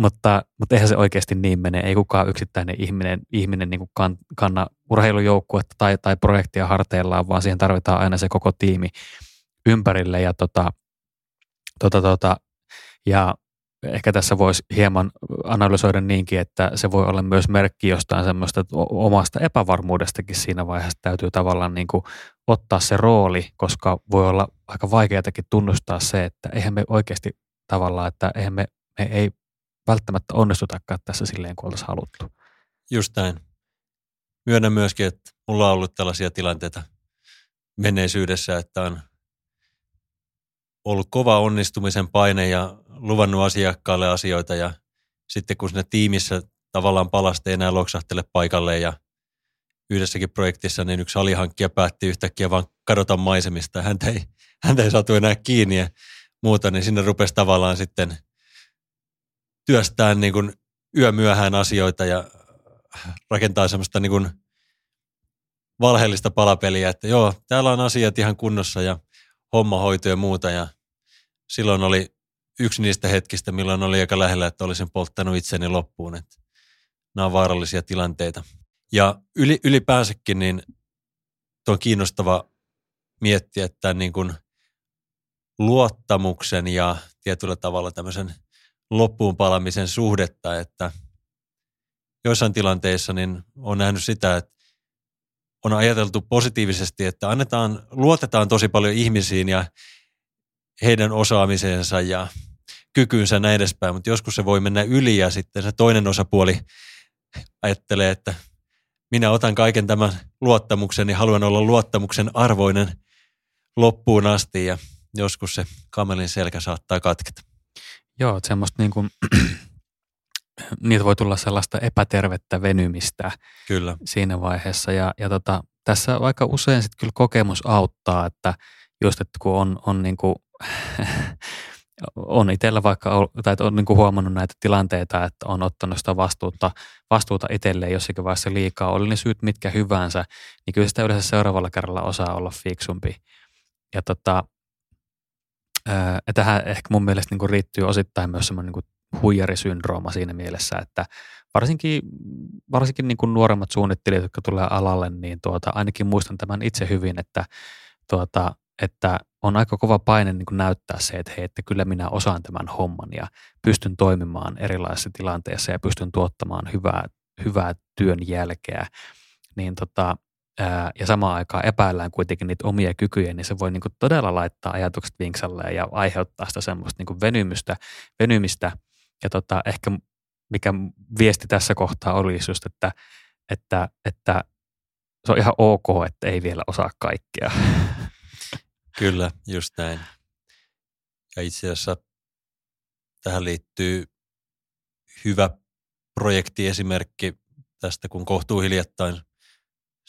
mutta, 0.00 0.42
mutta 0.58 0.74
eihän 0.74 0.88
se 0.88 0.96
oikeasti 0.96 1.34
niin 1.34 1.58
mene. 1.58 1.80
Ei 1.80 1.94
kukaan 1.94 2.28
yksittäinen 2.28 2.76
ihminen, 2.78 3.20
ihminen 3.32 3.70
niin 3.70 3.78
kuin 3.78 3.90
kan, 3.96 4.16
kanna 4.36 4.66
urheilujoukkuetta 4.90 5.74
tai, 5.78 5.98
tai 6.02 6.16
projektia 6.16 6.66
harteillaan, 6.66 7.28
vaan 7.28 7.42
siihen 7.42 7.58
tarvitaan 7.58 8.00
aina 8.00 8.16
se 8.16 8.28
koko 8.28 8.52
tiimi 8.52 8.88
ympärille. 9.66 10.20
Ja, 10.20 10.34
tota, 10.34 10.72
tota, 11.80 12.02
tota, 12.02 12.36
ja 13.06 13.34
ehkä 13.82 14.12
tässä 14.12 14.38
voisi 14.38 14.62
hieman 14.76 15.10
analysoida 15.44 16.00
niinkin, 16.00 16.40
että 16.40 16.70
se 16.74 16.90
voi 16.90 17.06
olla 17.06 17.22
myös 17.22 17.48
merkki 17.48 17.88
jostain 17.88 18.24
semmoista 18.24 18.64
omasta 18.72 19.40
epävarmuudestakin 19.40 20.36
siinä 20.36 20.66
vaiheessa. 20.66 20.98
Täytyy 21.02 21.30
tavallaan 21.30 21.74
niin 21.74 21.86
kuin 21.86 22.02
ottaa 22.46 22.80
se 22.80 22.96
rooli, 22.96 23.48
koska 23.56 23.98
voi 24.10 24.28
olla 24.28 24.48
aika 24.68 24.90
vaikeatakin 24.90 25.44
tunnustaa 25.50 26.00
se, 26.00 26.24
että 26.24 26.48
eihän 26.52 26.74
me 26.74 26.84
oikeasti 26.88 27.30
tavallaan, 27.66 28.08
että 28.08 28.30
eihän 28.34 28.52
me, 28.52 28.64
me 28.98 29.08
ei 29.10 29.30
välttämättä 29.90 30.34
onnistutakaan 30.34 31.00
tässä 31.04 31.26
silleen, 31.26 31.56
kuin 31.56 31.66
oltaisiin 31.66 31.88
haluttu. 31.88 32.26
Just 32.90 33.16
näin. 33.16 33.40
Myönnän 34.46 34.72
myöskin, 34.72 35.06
että 35.06 35.30
mulla 35.48 35.66
on 35.66 35.72
ollut 35.72 35.94
tällaisia 35.94 36.30
tilanteita 36.30 36.82
menneisyydessä, 37.76 38.58
että 38.58 38.82
on 38.82 39.00
ollut 40.84 41.08
kova 41.10 41.40
onnistumisen 41.40 42.08
paine 42.08 42.48
ja 42.48 42.78
luvannut 42.88 43.42
asiakkaalle 43.42 44.08
asioita 44.08 44.54
ja 44.54 44.74
sitten 45.28 45.56
kun 45.56 45.68
sinne 45.68 45.84
tiimissä 45.90 46.42
tavallaan 46.72 47.10
palasta 47.10 47.50
ei 47.50 47.54
enää 47.54 47.74
loksahtele 47.74 48.24
paikalle 48.32 48.78
ja 48.78 48.92
yhdessäkin 49.90 50.30
projektissa 50.30 50.84
niin 50.84 51.00
yksi 51.00 51.18
alihankkija 51.18 51.68
päätti 51.68 52.06
yhtäkkiä 52.06 52.50
vaan 52.50 52.64
kadota 52.84 53.16
maisemista. 53.16 53.82
Häntä 53.82 54.06
ei, 54.06 54.22
häntä 54.62 54.82
ei 54.82 54.90
saatu 54.90 55.14
enää 55.14 55.36
kiinni 55.36 55.78
ja 55.78 55.88
muuta, 56.42 56.70
niin 56.70 56.84
sinne 56.84 57.02
rupesi 57.02 57.34
tavallaan 57.34 57.76
sitten– 57.76 58.16
työstää 59.66 60.14
niin 60.14 60.32
kuin 60.32 60.52
yömyöhään 60.96 61.54
asioita 61.54 62.04
ja 62.04 62.24
rakentaa 63.30 63.68
semmoista 63.68 64.00
niin 64.00 64.10
kuin 64.10 64.30
valheellista 65.80 66.30
palapeliä, 66.30 66.88
että 66.88 67.08
joo, 67.08 67.34
täällä 67.48 67.72
on 67.72 67.80
asiat 67.80 68.18
ihan 68.18 68.36
kunnossa 68.36 68.82
ja 68.82 68.98
homma 69.52 69.80
ja 70.04 70.16
muuta 70.16 70.50
ja 70.50 70.68
silloin 71.48 71.82
oli 71.82 72.14
yksi 72.60 72.82
niistä 72.82 73.08
hetkistä, 73.08 73.52
milloin 73.52 73.82
oli 73.82 74.00
aika 74.00 74.18
lähellä, 74.18 74.46
että 74.46 74.64
olisin 74.64 74.90
polttanut 74.90 75.36
itseni 75.36 75.68
loppuun, 75.68 76.14
että 76.14 76.36
nämä 77.14 77.26
on 77.26 77.32
vaarallisia 77.32 77.82
tilanteita. 77.82 78.44
Ja 78.92 79.20
yli, 79.36 79.60
ylipäänsäkin 79.64 80.38
niin 80.38 80.62
tuo 81.64 81.72
on 81.72 81.78
kiinnostava 81.78 82.50
miettiä, 83.20 83.64
että 83.64 83.94
niin 83.94 84.12
kuin 84.12 84.32
luottamuksen 85.58 86.66
ja 86.66 86.96
tietyllä 87.20 87.56
tavalla 87.56 87.92
tämmöisen– 87.92 88.34
loppuun 88.90 89.36
palamisen 89.36 89.88
suhdetta, 89.88 90.60
että 90.60 90.92
joissain 92.24 92.52
tilanteissa 92.52 93.12
niin 93.12 93.42
on 93.56 93.78
nähnyt 93.78 94.04
sitä, 94.04 94.36
että 94.36 94.60
on 95.64 95.72
ajateltu 95.72 96.20
positiivisesti, 96.20 97.04
että 97.06 97.30
annetaan, 97.30 97.86
luotetaan 97.90 98.48
tosi 98.48 98.68
paljon 98.68 98.94
ihmisiin 98.94 99.48
ja 99.48 99.64
heidän 100.82 101.12
osaamiseensa 101.12 102.00
ja 102.00 102.26
kykyynsä 102.92 103.40
näin 103.40 103.54
edespäin, 103.54 103.94
mutta 103.94 104.10
joskus 104.10 104.34
se 104.34 104.44
voi 104.44 104.60
mennä 104.60 104.82
yli 104.82 105.16
ja 105.16 105.30
sitten 105.30 105.62
se 105.62 105.72
toinen 105.72 106.08
osapuoli 106.08 106.60
ajattelee, 107.62 108.10
että 108.10 108.34
minä 109.10 109.30
otan 109.30 109.54
kaiken 109.54 109.86
tämän 109.86 110.12
luottamuksen 110.40 111.08
ja 111.08 111.16
haluan 111.16 111.42
olla 111.42 111.62
luottamuksen 111.62 112.30
arvoinen 112.34 112.92
loppuun 113.76 114.26
asti 114.26 114.66
ja 114.66 114.78
joskus 115.14 115.54
se 115.54 115.66
kamelin 115.90 116.28
selkä 116.28 116.60
saattaa 116.60 117.00
katketa. 117.00 117.49
Joo, 118.20 118.36
että 118.36 118.48
semmoista 118.48 118.82
niin 118.82 118.90
kuin, 118.90 119.10
niitä 120.88 121.04
voi 121.04 121.16
tulla 121.16 121.36
sellaista 121.36 121.78
epätervettä 121.78 122.62
venymistä 122.62 123.30
kyllä. 123.68 123.96
siinä 124.04 124.40
vaiheessa. 124.40 124.92
Ja, 124.92 125.14
ja 125.18 125.28
tota, 125.28 125.62
tässä 125.84 126.16
aika 126.16 126.44
usein 126.44 126.82
sitten 126.82 126.98
kyllä 127.00 127.12
kokemus 127.14 127.66
auttaa, 127.66 128.26
että 128.26 128.54
just, 129.04 129.20
että 129.20 129.38
kun 129.40 129.56
on, 129.56 129.78
on 129.86 130.02
niin 130.02 130.16
kuin, 130.16 130.34
on 132.16 132.50
itsellä 132.50 132.82
vaikka, 132.82 133.28
tai 133.42 133.56
on 133.60 133.76
niin 133.76 133.86
kuin 133.86 133.96
huomannut 133.96 134.34
näitä 134.34 134.54
tilanteita, 134.60 135.24
että 135.24 135.46
on 135.46 135.62
ottanut 135.62 135.98
sitä 135.98 136.16
vastuuta, 136.16 136.70
vastuuta 137.10 137.46
itselleen 137.50 137.92
jossakin 137.92 138.24
vaiheessa 138.24 138.54
liikaa, 138.54 138.90
oli 138.90 139.08
ne 139.08 139.16
syyt 139.16 139.42
mitkä 139.42 139.70
hyvänsä, 139.70 140.24
niin 140.66 140.74
kyllä 140.74 140.88
sitä 140.88 141.02
yleensä 141.02 141.28
seuraavalla 141.28 141.70
kerralla 141.70 142.02
osaa 142.02 142.34
olla 142.34 142.50
fiksumpi. 142.50 143.16
Ja 143.94 144.02
tota, 144.02 144.44
ja 146.26 146.32
tähän 146.32 146.62
ehkä 146.66 146.88
mun 146.90 147.04
mielestä 147.04 147.34
niin 147.34 147.50
riittyy 147.50 147.84
osittain 147.84 148.30
myös 148.30 148.46
semmoinen 148.46 148.72
niin 148.72 149.20
huijarisyndrooma 149.22 150.10
siinä 150.10 150.32
mielessä, 150.32 150.78
että 150.78 151.04
varsinkin, 151.54 152.02
varsinkin 152.72 153.08
niin 153.08 153.16
kuin 153.16 153.34
nuoremmat 153.34 153.70
suunnittelijat, 153.70 154.22
jotka 154.22 154.40
tulee 154.42 154.66
alalle, 154.70 155.10
niin 155.10 155.38
tuota, 155.42 155.70
ainakin 155.74 156.06
muistan 156.06 156.38
tämän 156.38 156.62
itse 156.62 156.88
hyvin, 156.88 157.20
että, 157.20 157.44
tuota, 158.10 158.54
että 158.82 159.18
on 159.42 159.56
aika 159.56 159.76
kova 159.76 159.98
paine 159.98 160.32
niin 160.32 160.46
kuin 160.46 160.56
näyttää 160.56 160.98
se, 161.00 161.16
että 161.16 161.32
hei, 161.36 161.44
että 161.44 161.62
kyllä 161.62 161.84
minä 161.84 162.08
osaan 162.08 162.42
tämän 162.42 162.68
homman 162.68 163.08
ja 163.12 163.26
pystyn 163.62 163.96
toimimaan 163.96 164.58
erilaisissa 164.58 165.10
tilanteissa 165.12 165.72
ja 165.72 165.78
pystyn 165.78 166.12
tuottamaan 166.12 166.72
hyvää, 166.72 167.04
hyvää 167.44 167.74
työn 167.96 168.18
jälkeä. 168.26 168.86
Niin 169.56 169.74
tota, 169.74 170.16
ja 170.98 171.06
samaan 171.06 171.36
aikaan 171.36 171.66
epäillään 171.66 172.10
kuitenkin 172.10 172.46
niitä 172.46 172.68
omia 172.68 172.94
kykyjä, 172.94 173.34
niin 173.34 173.44
se 173.44 173.58
voi 173.58 173.70
niin 173.70 173.80
kuin 173.80 173.92
todella 173.98 174.34
laittaa 174.34 174.72
ajatukset 174.72 175.14
vinksalle 175.18 175.62
ja 175.62 175.88
aiheuttaa 175.92 176.46
sitä 176.46 176.60
semmoista 176.60 177.00
niin 177.00 177.06
kuin 177.06 177.20
venymystä, 177.20 177.76
venymistä. 178.18 178.72
Ja 179.22 179.30
tota, 179.30 179.60
ehkä 179.66 179.90
mikä 180.50 180.74
viesti 181.18 181.46
tässä 181.46 181.74
kohtaa 181.74 182.14
olisi 182.14 182.50
just, 182.50 182.66
että, 182.66 182.92
että, 183.50 183.88
että 184.04 184.44
se 185.26 185.32
on 185.32 185.38
ihan 185.38 185.54
ok, 185.58 185.86
että 186.06 186.26
ei 186.26 186.42
vielä 186.42 186.62
osaa 186.66 186.90
kaikkea. 186.98 187.50
Kyllä, 188.98 189.30
just 189.46 189.74
näin. 189.78 190.00
Ja 191.36 191.42
itse 191.42 191.66
asiassa 191.66 191.96
tähän 193.22 193.44
liittyy 193.44 194.04
hyvä 195.24 195.50
projektiesimerkki 196.14 197.34
tästä, 197.80 198.08
kun 198.08 198.24
kohtuu 198.24 198.60
hiljattain 198.60 199.20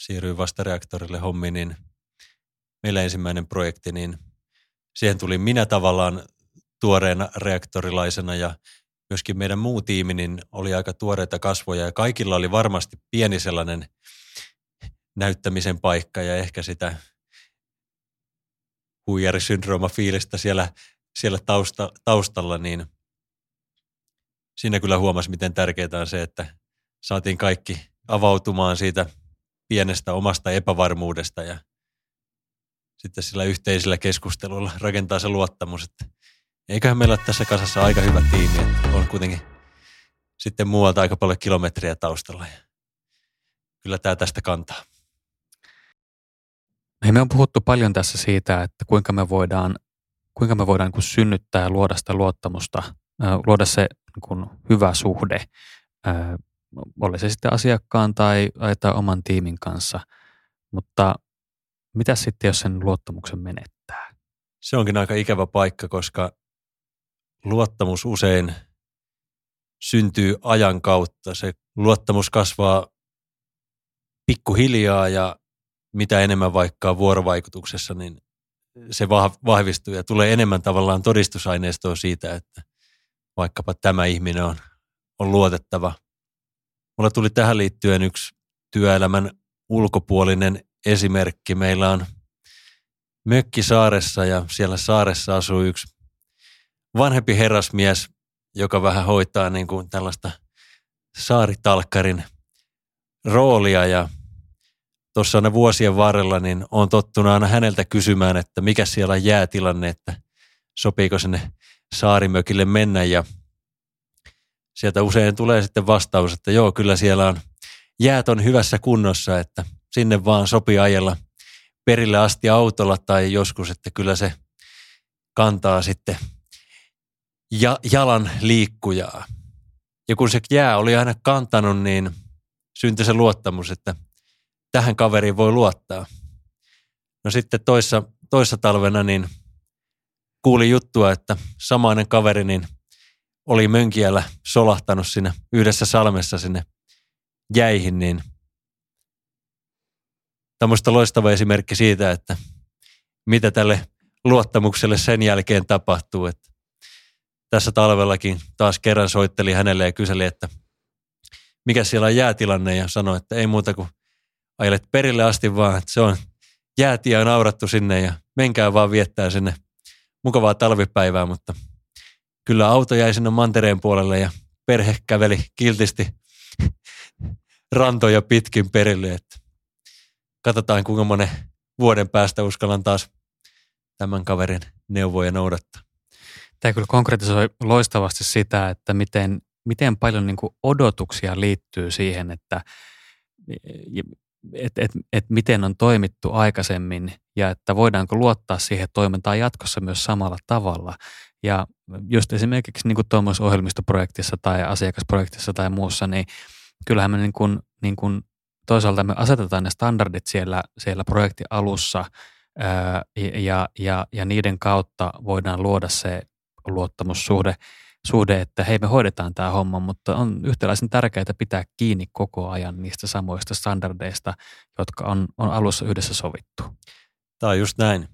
siirryin 0.06 0.38
vastareaktorille 0.38 1.20
hommiin, 1.20 1.54
niin 1.54 1.76
meillä 2.84 3.04
ensimmäinen 3.04 3.48
projekti, 3.48 3.92
niin 3.92 4.18
siihen 4.96 5.18
tuli 5.18 5.38
minä 5.38 5.66
tavallaan 5.66 6.24
tuoreena 6.82 7.30
reaktorilaisena 7.36 8.36
ja 8.36 8.56
myöskin 9.10 9.38
meidän 9.38 9.60
muu 9.60 9.82
tiimi 9.82 10.14
niin 10.14 10.42
oli 10.52 10.74
aika 10.74 10.94
tuoreita 10.94 11.40
kasvoja 11.40 11.86
ja 11.86 11.92
kaikilla 11.92 12.36
oli 12.36 12.52
varmasti 12.52 12.98
pieni 13.12 13.40
sellainen 13.40 13.86
näyttämisen 15.16 15.80
paikka 15.82 16.22
ja 16.22 16.36
ehkä 16.36 16.64
sitä 16.64 16.96
huijarisyndrooma 19.08 19.90
fiilistä 19.90 20.38
siellä, 20.38 20.74
siellä 21.20 21.40
tausta, 21.46 21.92
taustalla, 22.06 22.58
niin 22.58 22.86
siinä 24.58 24.80
kyllä 24.80 24.98
huomasi, 24.98 25.30
miten 25.30 25.54
tärkeää 25.54 25.90
on 26.00 26.08
se, 26.08 26.22
että 26.22 26.56
saatiin 27.04 27.38
kaikki 27.38 27.90
avautumaan 28.08 28.78
siitä 28.78 29.06
pienestä 29.72 30.14
omasta 30.14 30.52
epävarmuudesta 30.52 31.44
ja 31.44 31.58
sitten 32.98 33.24
sillä 33.24 33.44
yhteisellä 33.44 33.98
keskustelulla 33.98 34.72
rakentaa 34.82 35.20
se 35.20 35.30
luottamus, 35.30 35.84
että 35.84 36.06
eiköhän 36.70 36.98
meillä 36.98 37.14
ole 37.14 37.26
tässä 37.26 37.46
kasassa 37.46 37.84
aika 37.84 38.02
hyvä 38.02 38.22
tiimi, 38.32 38.60
että 38.60 38.88
on 38.88 39.08
kuitenkin 39.08 39.42
sitten 40.40 40.68
muualta 40.68 41.02
aika 41.02 41.18
paljon 41.18 41.38
kilometriä 41.40 41.96
taustalla. 41.96 42.48
Ja 42.48 42.58
kyllä 43.84 43.98
tämä 43.98 44.16
tästä 44.16 44.42
kantaa. 44.42 44.84
Me 47.12 47.22
on 47.22 47.30
puhuttu 47.30 47.62
paljon 47.62 47.94
tässä 47.94 48.18
siitä, 48.18 48.64
että 48.64 48.86
kuinka 48.88 49.14
me 49.14 49.30
voidaan, 49.30 49.76
kuinka 50.34 50.56
me 50.56 50.68
voidaan 50.68 50.92
synnyttää 51.00 51.62
ja 51.62 51.70
luoda 51.70 51.98
sitä 51.98 52.14
luottamusta, 52.14 52.84
luoda 53.48 53.66
se 53.66 53.88
niin 54.28 54.50
hyvä 54.70 54.94
suhde, 54.94 55.46
oli 57.02 57.20
se 57.20 57.30
sitten 57.30 57.54
asiakkaan 57.54 58.16
tai, 58.16 58.50
tai 58.80 58.94
oman 58.94 59.24
tiimin 59.24 59.60
kanssa. 59.60 60.00
Mutta 60.72 61.16
mitä 61.96 62.16
sitten, 62.16 62.48
jos 62.48 62.60
sen 62.60 62.80
luottamuksen 62.80 63.40
menettää? 63.40 64.12
Se 64.62 64.78
onkin 64.78 64.98
aika 64.98 65.14
ikävä 65.16 65.48
paikka, 65.48 65.88
koska 65.88 66.32
luottamus 67.46 68.06
usein 68.06 68.56
syntyy 69.82 70.36
ajan 70.42 70.82
kautta. 70.82 71.36
Se 71.36 71.52
luottamus 71.76 72.30
kasvaa 72.30 72.88
pikkuhiljaa 74.26 75.10
ja 75.10 75.36
mitä 75.94 76.20
enemmän 76.20 76.54
vaikka 76.54 76.98
vuorovaikutuksessa, 76.98 77.94
niin 77.94 78.18
se 78.92 79.10
vahvistuu 79.46 79.94
ja 79.94 80.04
tulee 80.04 80.34
enemmän 80.34 80.62
tavallaan 80.62 81.02
todistusaineistoa 81.02 81.96
siitä, 81.96 82.36
että 82.36 82.62
vaikkapa 83.38 83.74
tämä 83.74 84.06
ihminen 84.06 84.44
on, 84.44 84.56
on 85.20 85.32
luotettava. 85.32 85.94
Mulla 87.02 87.12
tuli 87.12 87.30
tähän 87.30 87.58
liittyen 87.58 88.02
yksi 88.02 88.36
työelämän 88.72 89.32
ulkopuolinen 89.70 90.64
esimerkki. 90.86 91.56
Meillä 91.56 91.90
on 91.90 92.06
mökki 93.26 93.64
saaressa 93.64 94.26
ja 94.26 94.46
siellä 94.52 94.78
saaressa 94.78 95.38
asuu 95.38 95.62
yksi 95.62 95.88
vanhempi 96.98 97.38
herrasmies, 97.38 98.10
joka 98.56 98.82
vähän 98.82 99.06
hoitaa 99.06 99.50
niin 99.50 99.68
kuin 99.68 99.90
tällaista 99.90 100.32
saaritalkkarin 101.18 102.24
roolia 103.26 103.86
ja 103.86 104.10
tuossa 105.14 105.38
aina 105.38 105.54
vuosien 105.54 105.96
varrella 105.96 106.40
niin 106.40 106.66
on 106.72 106.90
tottunut 106.90 107.34
aina 107.34 107.48
häneltä 107.48 107.86
kysymään, 107.86 108.38
että 108.38 108.62
mikä 108.62 108.86
siellä 108.86 109.14
on 109.14 109.24
jäätilanne, 109.24 109.90
että 109.90 110.16
sopiiko 110.80 111.20
sinne 111.20 111.52
saarimökille 111.96 112.66
mennä 112.66 113.04
ja 113.04 113.24
sieltä 114.76 115.04
usein 115.04 115.36
tulee 115.36 115.62
sitten 115.62 115.88
vastaus, 115.88 116.34
että 116.34 116.52
joo, 116.52 116.72
kyllä 116.72 116.96
siellä 116.96 117.28
on 117.28 117.40
jäät 118.02 118.30
on 118.30 118.44
hyvässä 118.44 118.80
kunnossa, 118.80 119.40
että 119.40 119.66
sinne 119.92 120.26
vaan 120.26 120.48
sopii 120.48 120.80
ajella 120.80 121.18
perille 121.86 122.18
asti 122.18 122.50
autolla 122.50 122.98
tai 122.98 123.34
joskus, 123.34 123.70
että 123.70 123.92
kyllä 123.92 124.16
se 124.16 124.34
kantaa 125.36 125.82
sitten 125.82 126.18
ja, 127.52 127.80
jalan 127.92 128.32
liikkujaa. 128.42 129.26
Ja 130.10 130.16
kun 130.16 130.30
se 130.30 130.40
jää 130.52 130.78
oli 130.78 130.96
aina 130.96 131.14
kantanut, 131.24 131.80
niin 131.80 132.12
syntyi 132.80 133.06
se 133.06 133.14
luottamus, 133.14 133.72
että 133.72 133.96
tähän 134.72 134.96
kaveriin 134.96 135.38
voi 135.38 135.52
luottaa. 135.52 136.06
No 137.24 137.32
sitten 137.32 137.60
toissa, 137.66 138.04
toissa 138.30 138.58
talvena 138.58 139.04
niin 139.04 139.30
kuuli 140.42 140.70
juttua, 140.70 141.12
että 141.12 141.38
samainen 141.62 142.08
kaveri 142.08 142.44
niin 142.44 142.68
oli 143.52 143.68
mönkiällä 143.68 144.24
solahtanut 144.48 145.08
sinne 145.08 145.34
yhdessä 145.54 145.86
salmessa 145.86 146.38
sinne 146.38 146.64
jäihin, 147.56 148.00
niin 148.00 148.24
tämmöistä 150.60 150.94
loistava 150.94 151.32
esimerkki 151.32 151.76
siitä, 151.76 152.12
että 152.12 152.38
mitä 153.26 153.52
tälle 153.52 153.88
luottamukselle 154.26 154.98
sen 154.98 155.22
jälkeen 155.22 155.66
tapahtuu. 155.66 156.26
Että 156.26 156.50
tässä 157.50 157.72
talvellakin 157.72 158.42
taas 158.58 158.80
kerran 158.80 159.10
soitteli 159.10 159.54
hänelle 159.54 159.86
ja 159.86 159.92
kyseli, 159.92 160.24
että 160.24 160.50
mikä 161.66 161.84
siellä 161.84 162.06
on 162.06 162.16
jäätilanne 162.16 162.76
ja 162.76 162.88
sanoi, 162.88 163.18
että 163.18 163.36
ei 163.36 163.48
muuta 163.48 163.74
kuin 163.74 163.88
ajelet 164.58 164.84
perille 164.92 165.24
asti 165.24 165.56
vaan, 165.56 165.78
että 165.78 165.94
se 165.94 166.02
on 166.02 166.18
jäätiä 166.80 167.22
on 167.22 167.28
aurattu 167.28 167.68
sinne 167.68 168.02
ja 168.02 168.14
menkää 168.38 168.74
vaan 168.74 168.92
viettää 168.92 169.30
sinne 169.30 169.56
mukavaa 170.24 170.56
talvipäivää, 170.56 171.26
mutta 171.26 171.54
kyllä 172.46 172.68
auto 172.68 172.96
jäi 172.96 173.14
sinne 173.14 173.30
mantereen 173.30 173.82
puolelle 173.82 174.20
ja 174.20 174.32
perhe 174.66 174.96
käveli 175.08 175.46
kiltisti 175.56 176.08
rantoja 177.72 178.22
pitkin 178.22 178.70
perille, 178.70 179.14
että 179.14 179.38
katsotaan 180.44 180.84
kuinka 180.84 181.04
monen 181.04 181.30
vuoden 181.80 182.10
päästä 182.10 182.44
uskallan 182.44 182.84
taas 182.84 183.10
tämän 183.98 184.26
kaverin 184.26 184.62
neuvoja 184.88 185.32
noudattaa. 185.32 185.82
Tämä 186.60 186.74
kyllä 186.74 186.88
konkretisoi 186.90 187.50
loistavasti 187.64 188.24
sitä, 188.24 188.70
että 188.70 188.94
miten, 188.94 189.42
miten 189.66 189.98
paljon 189.98 190.28
niin 190.28 190.38
odotuksia 190.64 191.40
liittyy 191.40 191.92
siihen, 191.92 192.32
että 192.32 192.62
et, 194.54 194.78
et, 194.78 194.92
et 195.14 195.26
miten 195.30 195.64
on 195.64 195.76
toimittu 195.76 196.34
aikaisemmin 196.34 197.14
ja 197.36 197.50
että 197.50 197.76
voidaanko 197.76 198.16
luottaa 198.16 198.60
siihen 198.60 198.88
toimintaan 198.94 199.40
jatkossa 199.40 199.82
myös 199.82 200.04
samalla 200.04 200.38
tavalla. 200.48 200.96
Ja 201.44 201.68
just 202.10 202.34
esimerkiksi 202.34 202.88
niin 202.88 202.98
tuommoisessa 203.10 203.44
ohjelmistoprojektissa 203.44 204.38
tai 204.42 204.64
asiakasprojektissa 204.64 205.54
tai 205.54 205.70
muussa, 205.70 206.08
niin 206.08 206.26
kyllähän 206.88 207.12
me 207.12 207.18
niin 207.18 207.34
kuin, 207.34 207.60
niin 207.82 207.96
kuin 207.96 208.22
toisaalta 208.68 209.04
me 209.04 209.14
asetetaan 209.18 209.64
ne 209.64 209.70
standardit 209.70 210.28
siellä, 210.28 210.64
siellä 210.78 211.04
projektin 211.04 211.48
alussa 211.50 212.06
ää, 212.60 213.02
ja, 213.34 213.70
ja, 213.80 214.08
ja 214.14 214.26
niiden 214.26 214.60
kautta 214.60 215.12
voidaan 215.24 215.64
luoda 215.64 215.90
se 215.90 216.22
luottamussuhde, 216.68 217.56
suhde, 218.08 218.42
että 218.42 218.64
hei 218.64 218.78
me 218.82 218.88
hoidetaan 218.88 219.34
tämä 219.34 219.50
homma, 219.50 219.80
mutta 219.80 220.16
on 220.16 220.42
yhtäläisen 220.46 220.90
tärkeää 220.90 221.26
pitää 221.38 221.64
kiinni 221.78 222.06
koko 222.12 222.50
ajan 222.50 222.82
niistä 222.82 223.08
samoista 223.08 223.54
standardeista, 223.54 224.34
jotka 224.80 225.06
on, 225.06 225.28
on 225.38 225.52
alussa 225.52 225.86
yhdessä 225.86 226.14
sovittu. 226.14 226.64
Tämä 227.40 227.50
on 227.50 227.60
just 227.60 227.78
näin. 227.78 228.08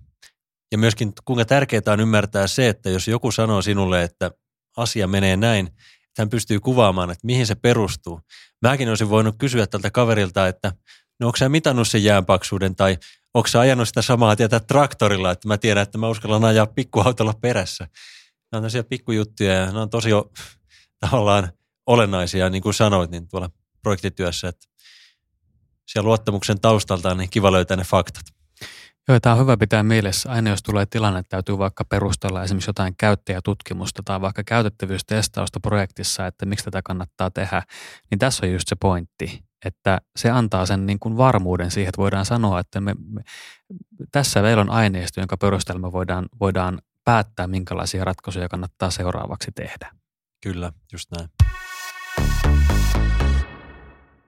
Ja 0.72 0.78
myöskin 0.78 1.14
kuinka 1.26 1.46
tärkeää 1.46 1.82
on 1.88 2.00
ymmärtää 2.00 2.48
se, 2.48 2.70
että 2.70 2.90
jos 2.90 3.08
joku 3.08 3.32
sanoo 3.32 3.62
sinulle, 3.62 4.04
että 4.04 4.32
asia 4.78 5.08
menee 5.08 5.38
näin, 5.38 5.68
että 5.68 6.22
hän 6.22 6.30
pystyy 6.30 6.60
kuvaamaan, 6.60 7.12
että 7.12 7.26
mihin 7.26 7.48
se 7.48 7.56
perustuu. 7.56 8.22
Mäkin 8.62 8.90
olisin 8.90 9.10
voinut 9.10 9.36
kysyä 9.38 9.68
tältä 9.68 9.92
kaverilta, 9.92 10.48
että 10.48 10.72
no 11.20 11.28
onko 11.28 11.38
sä 11.38 11.50
mitannut 11.50 11.88
sen 11.88 12.04
jäänpaksuuden 12.04 12.76
tai 12.76 12.98
onko 13.34 13.48
sä 13.48 13.60
ajanut 13.60 13.88
sitä 13.88 14.02
samaa 14.02 14.36
tietä 14.36 14.60
traktorilla, 14.60 15.32
että 15.32 15.48
mä 15.48 15.58
tiedän, 15.58 15.84
että 15.84 15.98
mä 15.98 16.10
uskallan 16.10 16.46
ajaa 16.46 16.66
pikkuautolla 16.66 17.34
perässä. 17.42 17.84
Nämä 17.84 17.94
on 18.44 18.50
tämmöisiä 18.52 18.84
pikkujuttuja 18.84 19.54
ja 19.54 19.72
ne 19.72 19.80
on 19.80 19.90
tosi 19.90 20.10
jo, 20.10 20.32
tavallaan 21.00 21.52
olennaisia, 21.86 22.50
niin 22.50 22.64
kuin 22.64 22.74
sanoit, 22.74 23.12
niin 23.12 23.28
tuolla 23.28 23.50
projektityössä, 23.84 24.48
että 24.48 24.68
siellä 25.86 26.08
luottamuksen 26.08 26.60
taustalta 26.60 27.12
on 27.12 27.18
niin 27.18 27.30
kiva 27.30 27.52
löytää 27.52 27.78
ne 27.78 27.84
faktat. 27.84 28.37
Joo, 29.10 29.20
tämä 29.20 29.34
on 29.34 29.42
hyvä 29.42 29.58
pitää 29.58 29.84
mielessä. 29.84 30.32
Aina 30.32 30.50
jos 30.50 30.64
tulee 30.64 30.86
tilanne, 30.86 31.20
että 31.20 31.30
täytyy 31.30 31.58
vaikka 31.58 31.86
perustella 31.86 32.44
esimerkiksi 32.44 32.70
jotain 32.70 32.94
käyttäjätutkimusta 32.98 34.04
tai 34.06 34.22
vaikka 34.22 34.44
käytettävyystestausta 34.44 35.60
projektissa, 35.60 36.28
että 36.28 36.46
miksi 36.46 36.66
tätä 36.66 36.82
kannattaa 36.82 37.32
tehdä, 37.32 37.64
niin 38.12 38.20
tässä 38.20 38.46
on 38.46 38.52
just 38.52 38.68
se 38.68 38.76
pointti, 38.76 39.44
että 39.66 40.02
se 40.16 40.30
antaa 40.30 40.66
sen 40.66 40.86
niin 40.86 41.00
kuin 41.00 41.18
varmuuden 41.18 41.72
siihen, 41.72 41.90
että 41.90 42.02
voidaan 42.02 42.26
sanoa, 42.26 42.60
että 42.60 42.82
me, 42.82 42.96
me, 43.10 43.22
tässä 44.12 44.42
meillä 44.42 44.62
on 44.62 44.70
aineisto, 44.70 45.22
jonka 45.22 45.38
perusteella 45.38 45.82
me 45.82 45.92
voidaan, 45.92 46.26
voidaan 46.40 46.82
päättää, 47.06 47.48
minkälaisia 47.48 48.06
ratkaisuja 48.06 48.50
kannattaa 48.50 48.90
seuraavaksi 48.90 49.52
tehdä. 49.56 49.92
Kyllä, 50.44 50.72
just 50.94 51.12
näin. 51.12 51.30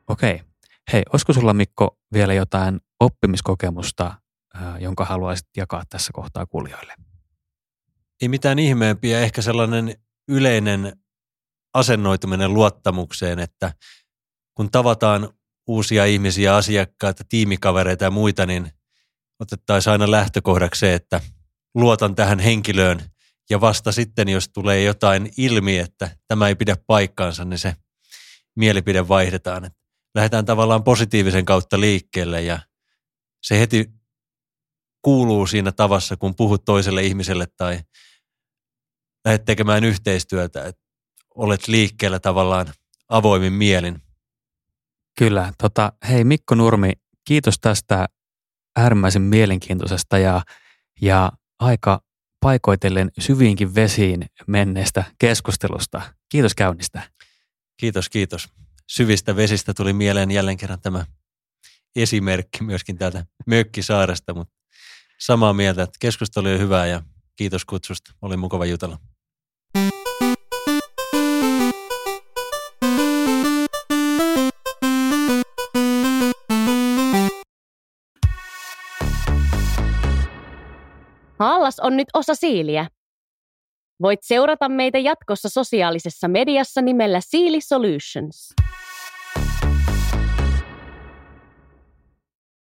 Okei. 0.08 0.42
Hei, 0.94 1.04
olisiko 1.14 1.34
sulla 1.34 1.54
Mikko 1.54 1.98
vielä 2.14 2.34
jotain 2.34 2.80
oppimiskokemusta, 3.00 4.16
jonka 4.80 5.06
haluaisit 5.06 5.48
jakaa 5.58 5.84
tässä 5.90 6.14
kohtaa 6.14 6.46
kuulijoille? 6.46 6.94
Ei 8.22 8.28
mitään 8.28 8.60
ihmeempiä, 8.60 9.20
ehkä 9.20 9.42
sellainen 9.42 9.96
yleinen 10.28 10.94
asennoituminen 11.74 12.54
luottamukseen, 12.54 13.40
että 13.40 13.74
kun 14.54 14.72
tavataan 14.72 15.30
uusia 15.68 16.06
ihmisiä, 16.06 16.56
asiakkaita, 16.56 17.24
tiimikavereita 17.30 18.04
ja 18.04 18.12
muita, 18.12 18.46
niin 18.46 18.72
otettaisiin 19.40 19.92
aina 19.92 20.12
lähtökohdaksi 20.12 20.80
se, 20.80 20.94
että– 20.94 21.22
luotan 21.76 22.16
tähän 22.16 22.40
henkilöön 22.40 23.00
ja 23.50 23.62
vasta 23.62 23.92
sitten, 23.92 24.30
jos 24.30 24.50
tulee 24.50 24.84
jotain 24.84 25.32
ilmi, 25.38 25.78
että 25.78 26.18
tämä 26.28 26.48
ei 26.48 26.56
pidä 26.56 26.78
paikkaansa, 26.88 27.46
niin 27.46 27.60
se 27.60 27.76
mielipide 28.56 29.08
vaihdetaan. 29.08 29.72
Lähdetään 30.16 30.46
tavallaan 30.46 30.84
positiivisen 30.84 31.46
kautta 31.46 31.80
liikkeelle 31.80 32.42
ja 32.42 32.60
se 33.44 33.60
heti 33.60 33.90
kuuluu 35.02 35.48
siinä 35.48 35.72
tavassa, 35.72 36.18
kun 36.18 36.36
puhut 36.36 36.66
toiselle 36.66 37.04
ihmiselle 37.04 37.48
tai 37.58 37.80
lähdet 39.26 39.46
tekemään 39.46 39.84
yhteistyötä. 39.84 40.66
Että 40.66 40.82
olet 41.36 41.68
liikkeellä 41.68 42.20
tavallaan 42.20 42.68
avoimin 43.10 43.54
mielin. 43.54 44.02
Kyllä. 45.18 45.54
Tota, 45.58 45.94
hei 46.10 46.24
Mikko 46.24 46.56
Nurmi, 46.56 46.92
kiitos 47.26 47.60
tästä 47.62 48.08
äärimmäisen 48.76 49.22
mielenkiintoisesta 49.22 50.18
ja, 50.18 50.42
ja 51.02 51.32
aika 51.60 52.02
paikoitellen 52.40 53.12
syviinkin 53.20 53.76
vesiin 53.76 54.26
menneestä 54.48 55.04
keskustelusta. 55.20 56.02
Kiitos 56.30 56.56
käynnistä. 56.56 57.12
Kiitos, 57.78 58.10
kiitos. 58.10 58.50
Syvistä 58.88 59.36
vesistä 59.36 59.74
tuli 59.74 59.94
mieleen 59.94 60.32
jälleen 60.32 60.58
kerran 60.58 60.82
tämä 60.82 61.06
esimerkki 61.96 62.64
myöskin 62.64 62.98
täältä 62.98 63.26
Mökkisaaresta, 63.46 64.34
mutta 64.34 64.59
samaa 65.20 65.54
mieltä, 65.54 65.84
että 65.84 65.98
keskustelu 66.00 66.48
oli 66.48 66.60
hyvää 66.60 66.88
ja 66.88 67.02
kiitos 67.36 67.66
kutsusta. 67.66 68.12
Oli 68.22 68.38
mukava 68.38 68.66
jutella. 68.66 68.98
Haallas 81.40 81.80
on 81.80 81.98
nyt 81.98 82.08
osa 82.14 82.36
Siiliä. 82.36 82.88
Voit 84.02 84.20
seurata 84.24 84.70
meitä 84.70 84.98
jatkossa 84.98 85.50
sosiaalisessa 85.50 86.28
mediassa 86.28 86.82
nimellä 86.82 87.22
Siili 87.22 87.62
Solutions. 87.62 88.54